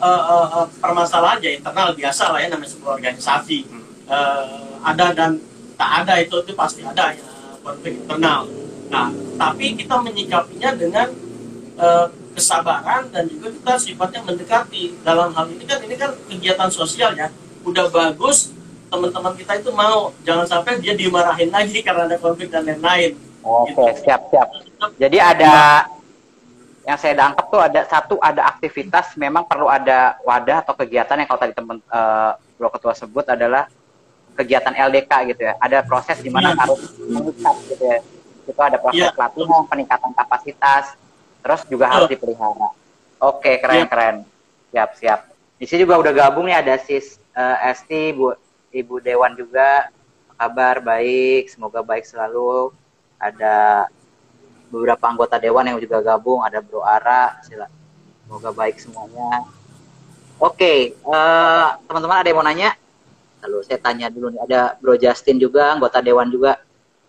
eh, 0.00 0.22
eh, 0.32 0.46
eh, 0.56 0.66
permasalahan 0.80 1.44
ya 1.44 1.50
internal 1.60 1.92
biasa 1.92 2.32
lah 2.32 2.40
ya 2.40 2.48
namanya 2.48 2.72
sebuah 2.72 2.92
organisasi. 2.96 3.58
Eh, 4.08 4.72
ada 4.80 5.12
dan 5.12 5.36
tak 5.76 6.04
ada 6.04 6.24
itu 6.24 6.40
itu 6.40 6.52
pasti 6.56 6.80
ada 6.80 7.12
ya 7.12 7.24
konflik 7.60 8.00
internal 8.00 8.48
nah 8.90 9.08
tapi 9.38 9.78
kita 9.78 9.94
menyikapinya 10.02 10.70
dengan 10.74 11.08
eh, 11.78 12.06
kesabaran 12.34 13.10
dan 13.10 13.26
juga 13.26 13.50
kita 13.50 13.72
sifatnya 13.78 14.20
mendekati 14.22 14.98
dalam 15.02 15.30
hal 15.32 15.46
ini 15.50 15.64
kan 15.64 15.78
ini 15.82 15.94
kan 15.94 16.10
kegiatan 16.26 16.70
sosial 16.70 17.14
ya 17.14 17.30
udah 17.62 17.86
bagus 17.90 18.50
teman-teman 18.90 19.34
kita 19.38 19.62
itu 19.62 19.70
mau 19.70 20.10
jangan 20.26 20.46
sampai 20.46 20.82
dia 20.82 20.94
dimarahin 20.98 21.50
lagi 21.50 21.78
karena 21.86 22.10
ada 22.10 22.18
konflik 22.18 22.50
dan 22.50 22.66
lain-lain 22.66 23.14
Oke, 23.40 23.96
siap 24.04 24.28
siap. 24.28 24.52
Jadi 25.00 25.16
ada 25.16 25.88
yang 26.84 26.98
saya 27.00 27.16
tangkap 27.16 27.46
tuh 27.48 27.60
ada 27.60 27.80
satu 27.88 28.20
ada 28.20 28.44
aktivitas 28.52 29.16
memang 29.16 29.48
perlu 29.48 29.64
ada 29.64 30.20
wadah 30.28 30.60
atau 30.60 30.76
kegiatan 30.76 31.16
yang 31.16 31.24
kalau 31.24 31.40
tadi 31.40 31.56
teman 31.56 31.80
eh, 31.80 32.30
Bro 32.60 32.68
Ketua 32.76 32.92
sebut 32.92 33.24
adalah 33.24 33.64
kegiatan 34.36 34.76
LDK 34.76 35.12
gitu 35.32 35.42
ya. 35.48 35.56
Ada 35.56 35.84
proses 35.88 36.20
di 36.20 36.28
mana 36.28 36.52
Iya. 36.52 36.60
harus 36.60 36.80
mengikat 37.00 37.56
gitu 37.64 37.84
ya. 37.84 37.98
Itu 38.50 38.60
ada 38.60 38.76
proses 38.82 39.06
Iya. 39.06 39.14
pelatihan, 39.14 39.62
peningkatan 39.70 40.10
kapasitas, 40.10 40.84
terus 41.40 41.62
juga 41.70 41.86
harus 41.86 42.10
dipelihara. 42.10 42.74
Oke, 43.22 43.62
keren 43.62 43.76
Iya. 43.78 43.86
keren. 43.86 44.16
Siap 44.74 44.90
siap. 44.98 45.20
Di 45.60 45.66
sini 45.68 45.86
juga 45.86 46.00
udah 46.00 46.12
gabung 46.12 46.50
nih 46.50 46.58
ada 46.58 46.74
Sis 46.82 47.20
eh, 47.30 47.68
Esti, 47.70 48.10
Bu 48.10 48.34
Ibu 48.74 48.98
Dewan 48.98 49.38
juga. 49.38 49.86
Kabar 50.34 50.80
baik, 50.80 51.52
semoga 51.52 51.84
baik 51.84 52.08
selalu. 52.08 52.72
Ada 53.20 53.86
beberapa 54.72 55.04
anggota 55.04 55.36
dewan 55.36 55.68
yang 55.68 55.76
juga 55.78 56.00
gabung, 56.00 56.40
ada 56.40 56.64
Bro 56.64 56.80
Ara, 56.80 57.36
sila. 57.44 57.68
Semoga 58.24 58.50
baik 58.50 58.80
semuanya. 58.80 59.44
Oke, 60.40 60.96
eh, 60.96 61.66
teman-teman 61.84 62.24
ada 62.24 62.28
yang 62.32 62.38
mau 62.40 62.46
nanya? 62.46 62.72
Lalu 63.44 63.58
saya 63.68 63.76
tanya 63.76 64.08
dulu 64.08 64.32
nih, 64.32 64.40
ada 64.48 64.60
Bro 64.80 64.96
Justin 64.96 65.36
juga, 65.36 65.76
anggota 65.76 66.00
dewan 66.00 66.32
juga. 66.32 66.56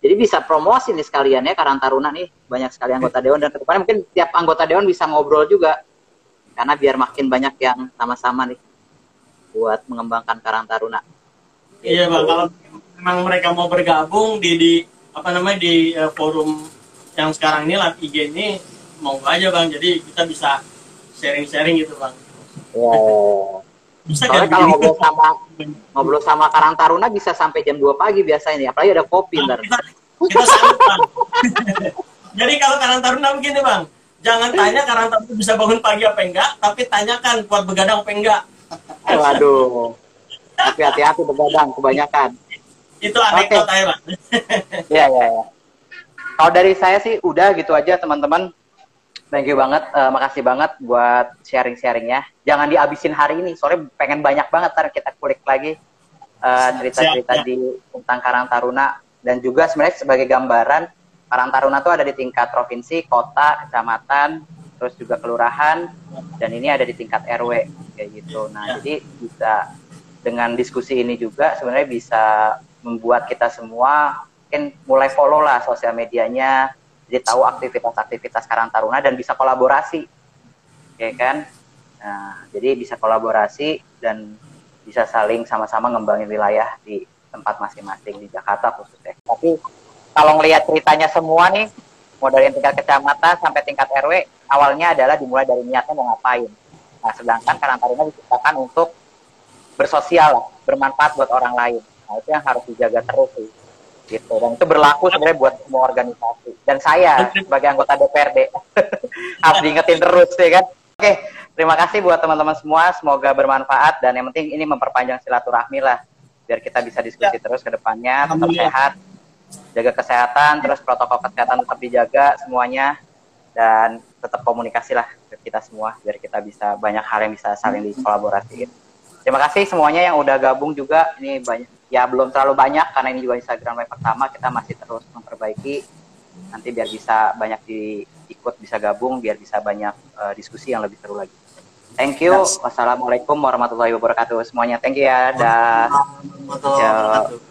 Jadi 0.01 0.13
bisa 0.17 0.41
promosi 0.41 0.89
nih 0.97 1.05
sekalian 1.05 1.45
ya 1.45 1.53
Karang 1.53 1.77
Taruna 1.77 2.09
nih, 2.09 2.25
banyak 2.49 2.73
sekali 2.73 2.97
anggota 2.97 3.21
dewan 3.21 3.37
dan 3.37 3.53
ke 3.53 3.61
depannya 3.61 3.85
mungkin 3.85 3.99
tiap 4.09 4.33
anggota 4.33 4.65
dewan 4.65 4.89
bisa 4.89 5.05
ngobrol 5.05 5.45
juga. 5.45 5.85
Karena 6.57 6.73
biar 6.73 6.97
makin 6.97 7.29
banyak 7.29 7.53
yang 7.61 7.79
sama-sama 7.93 8.49
nih 8.49 8.59
buat 9.53 9.85
mengembangkan 9.85 10.41
Karang 10.41 10.65
Taruna. 10.65 10.99
iya 11.81 12.05
bang 12.05 12.23
kalau 12.29 12.45
memang 13.01 13.17
mereka 13.25 13.47
mau 13.57 13.65
bergabung 13.65 14.37
di 14.37 14.51
di 14.53 14.73
apa 15.17 15.33
namanya 15.33 15.57
di 15.65 15.97
eh, 15.97 16.11
forum 16.13 16.61
yang 17.17 17.33
sekarang 17.33 17.65
ini 17.65 17.73
lah 17.73 17.97
IG 17.97 18.29
ini 18.29 18.61
mau 19.01 19.17
aja 19.25 19.49
bang 19.49 19.65
jadi 19.73 19.97
kita 19.97 20.29
bisa 20.29 20.61
sharing-sharing 21.17 21.81
gitu 21.81 21.97
bang 21.97 22.13
Ya. 22.71 22.87
Bisa 24.11 24.27
Soalnya 24.27 24.45
kan 24.45 24.51
kalau 24.51 24.67
ngobrol 24.69 24.95
sama 24.97 25.27
ngobrol 25.91 26.21
sama 26.21 26.45
Karang 26.47 26.75
Taruna 26.75 27.07
bisa 27.07 27.31
sampai 27.31 27.63
jam 27.63 27.75
2 27.75 27.95
pagi 27.95 28.21
biasanya 28.21 28.57
nih, 28.57 28.67
apalagi 28.69 28.91
ada 28.91 29.05
kopi 29.05 29.39
ntar. 29.39 29.57
kita, 29.57 29.77
kita 30.21 30.43
jadi 32.39 32.53
kalau 32.57 32.75
Karang 32.77 32.99
Taruna 32.99 33.29
begini 33.33 33.59
bang 33.59 33.83
jangan 34.21 34.49
tanya 34.51 34.81
Karang 34.83 35.07
Taruna 35.07 35.33
bisa 35.33 35.53
bangun 35.55 35.79
pagi 35.79 36.03
apa 36.03 36.21
enggak 36.21 36.49
tapi 36.59 36.81
tanyakan 36.85 37.35
kuat 37.45 37.63
begadang 37.65 38.03
apa 38.03 38.11
enggak 38.11 38.41
Eh, 39.03 39.19
Waduh. 39.19 39.91
Tapi 40.55 40.79
hati-hati 40.79 41.21
begadang 41.21 41.73
kebanyakan. 41.73 42.29
itu 43.01 43.17
anekdot 43.17 43.65
Oke. 43.65 43.73
aja 43.73 43.83
bang 43.89 44.01
Iya, 44.87 45.05
iya, 45.09 45.25
iya. 45.27 45.43
Kalau 46.31 46.51
dari 46.51 46.71
saya 46.71 46.97
sih 46.97 47.19
udah 47.19 47.51
gitu 47.51 47.73
aja 47.73 47.97
teman-teman. 47.97 48.53
Thank 49.31 49.47
you 49.47 49.55
banget, 49.55 49.87
eh, 49.95 50.11
makasih 50.11 50.43
banget 50.43 50.75
buat 50.83 51.39
sharing-sharingnya. 51.47 52.27
Jangan 52.43 52.67
dihabisin 52.67 53.15
hari 53.15 53.39
ini, 53.39 53.55
soalnya 53.55 53.87
pengen 53.95 54.19
banyak 54.19 54.51
banget 54.51 54.75
ntar 54.75 54.91
kita 54.91 55.15
kulik 55.15 55.39
lagi 55.47 55.79
eh, 56.41 56.69
cerita-cerita 56.75 57.39
siap. 57.39 57.47
di 57.47 57.55
tentang 57.95 58.19
Karang 58.19 58.47
Taruna 58.51 58.99
dan 59.23 59.39
juga 59.39 59.71
sebenarnya 59.71 60.03
sebagai 60.03 60.27
gambaran 60.27 60.83
Karang 61.31 61.47
Taruna 61.47 61.79
tuh 61.79 61.95
ada 61.95 62.03
di 62.03 62.11
tingkat 62.11 62.51
provinsi, 62.51 63.07
kota, 63.07 63.63
kecamatan, 63.63 64.43
terus 64.75 64.99
juga 64.99 65.15
kelurahan 65.15 65.87
dan 66.35 66.49
ini 66.51 66.67
ada 66.67 66.83
di 66.83 66.91
tingkat 66.91 67.23
RW 67.23 67.71
kayak 67.95 68.09
gitu. 68.19 68.51
Nah, 68.51 68.67
Ya. 68.67 68.83
jadi 68.83 68.99
bisa 69.21 69.71
dengan 70.19 70.57
diskusi 70.59 70.99
ini 70.99 71.15
juga 71.15 71.55
sebenarnya 71.55 71.87
bisa 71.87 72.23
membuat 72.83 73.31
kita 73.31 73.47
semua 73.47 74.25
mungkin 74.51 74.75
mulai 74.83 75.07
follow 75.07 75.39
lah 75.39 75.63
sosial 75.63 75.95
medianya, 75.95 76.75
jadi 77.11 77.27
tahu 77.27 77.43
aktivitas-aktivitas 77.43 78.47
Karang 78.47 78.71
Taruna 78.71 79.03
dan 79.03 79.19
bisa 79.19 79.35
kolaborasi, 79.35 80.07
ya 80.95 81.11
kan? 81.11 81.43
Nah, 81.99 82.47
jadi 82.55 82.71
bisa 82.79 82.95
kolaborasi 82.95 83.83
dan 83.99 84.39
bisa 84.87 85.03
saling 85.03 85.43
sama-sama 85.43 85.91
ngembangin 85.91 86.31
wilayah 86.31 86.79
di 86.87 87.03
tempat 87.27 87.59
masing-masing 87.59 88.15
di 88.15 88.31
Jakarta 88.31 88.71
khususnya. 88.79 89.11
Tapi 89.27 89.59
kalau 90.15 90.39
ngelihat 90.39 90.63
ceritanya 90.63 91.11
semua 91.11 91.51
nih, 91.51 91.67
mau 92.23 92.31
dari 92.31 92.47
tingkat 92.47 92.79
kecamatan 92.79 93.35
sampai 93.43 93.61
tingkat 93.67 93.91
RW, 93.91 94.23
awalnya 94.47 94.95
adalah 94.95 95.19
dimulai 95.19 95.43
dari 95.43 95.67
niatnya 95.67 95.91
mau 95.91 96.15
ngapain. 96.15 96.47
Nah, 97.03 97.11
sedangkan 97.11 97.59
Karang 97.59 97.79
Taruna 97.83 98.07
diciptakan 98.07 98.53
untuk 98.55 98.95
bersosial, 99.75 100.47
bermanfaat 100.63 101.19
buat 101.19 101.27
orang 101.27 101.59
lain. 101.59 101.83
Nah, 102.07 102.15
itu 102.23 102.27
yang 102.31 102.43
harus 102.43 102.63
dijaga 102.71 103.03
terus 103.03 103.29
sih. 103.35 103.51
Gitu. 104.11 104.33
Dan 104.35 104.59
itu 104.59 104.65
berlaku 104.67 105.07
sebenarnya 105.07 105.37
buat 105.39 105.53
semua 105.63 105.81
organisasi. 105.87 106.51
Dan 106.67 106.77
saya 106.83 107.31
sebagai 107.31 107.71
anggota 107.71 107.95
DPRD 107.95 108.51
harus 109.47 109.59
diingetin 109.63 109.99
terus 110.03 110.29
ya 110.35 110.49
kan. 110.59 110.65
Oke, 110.99 111.11
terima 111.55 111.75
kasih 111.79 112.03
buat 112.03 112.19
teman-teman 112.19 112.55
semua. 112.59 112.91
Semoga 112.99 113.31
bermanfaat 113.31 114.03
dan 114.03 114.11
yang 114.19 114.27
penting 114.29 114.51
ini 114.51 114.67
memperpanjang 114.67 115.23
silaturahmi 115.23 115.79
lah, 115.79 116.03
biar 116.45 116.59
kita 116.59 116.83
bisa 116.83 116.99
diskusi 116.99 117.39
terus 117.39 117.63
ke 117.63 117.71
depannya. 117.71 118.27
Tetap 118.29 118.49
sehat, 118.51 118.91
jaga 119.71 119.91
kesehatan, 119.95 120.53
terus 120.59 120.83
protokol 120.83 121.23
kesehatan 121.23 121.63
tetap 121.63 121.77
dijaga 121.79 122.25
semuanya 122.43 122.99
dan 123.55 124.03
tetap 124.21 124.45
komunikasi 124.45 124.93
lah 124.93 125.07
ke 125.27 125.49
kita 125.49 125.59
semua 125.59 125.97
biar 126.05 126.15
kita 126.21 126.39
bisa 126.39 126.77
banyak 126.77 127.03
hal 127.03 127.19
yang 127.25 127.33
bisa 127.33 127.55
saling 127.57 127.83
dikolaborasiin. 127.83 128.69
Terima 129.21 129.39
kasih 129.47 129.69
semuanya 129.69 130.01
yang 130.01 130.17
udah 130.17 130.35
gabung 130.37 130.73
juga. 130.73 131.13
Ini 131.21 131.41
banyak 131.45 131.80
ya 131.91 132.07
belum 132.07 132.31
terlalu 132.31 132.55
banyak 132.55 132.87
karena 132.95 133.09
ini 133.11 133.19
juga 133.19 133.35
Instagram 133.35 133.83
live 133.83 133.91
pertama 133.91 134.31
kita 134.31 134.47
masih 134.47 134.73
terus 134.79 135.03
memperbaiki. 135.11 135.83
Nanti 136.49 136.67
biar 136.71 136.87
bisa 136.87 137.35
banyak 137.35 137.59
diikut 137.67 138.55
bisa 138.57 138.79
gabung 138.79 139.19
biar 139.19 139.35
bisa 139.35 139.59
banyak 139.59 139.93
eh, 139.93 140.33
diskusi 140.39 140.71
yang 140.71 140.81
lebih 140.81 140.95
seru 141.03 141.19
lagi. 141.19 141.35
Thank 141.99 142.23
you. 142.23 142.31
Wassalamualaikum 142.63 143.35
warahmatullahi 143.35 143.91
wabarakatuh 143.91 144.39
semuanya. 144.47 144.79
Thank 144.79 145.03
you 145.03 145.11
ya. 145.11 145.35
Dah. 145.35 147.27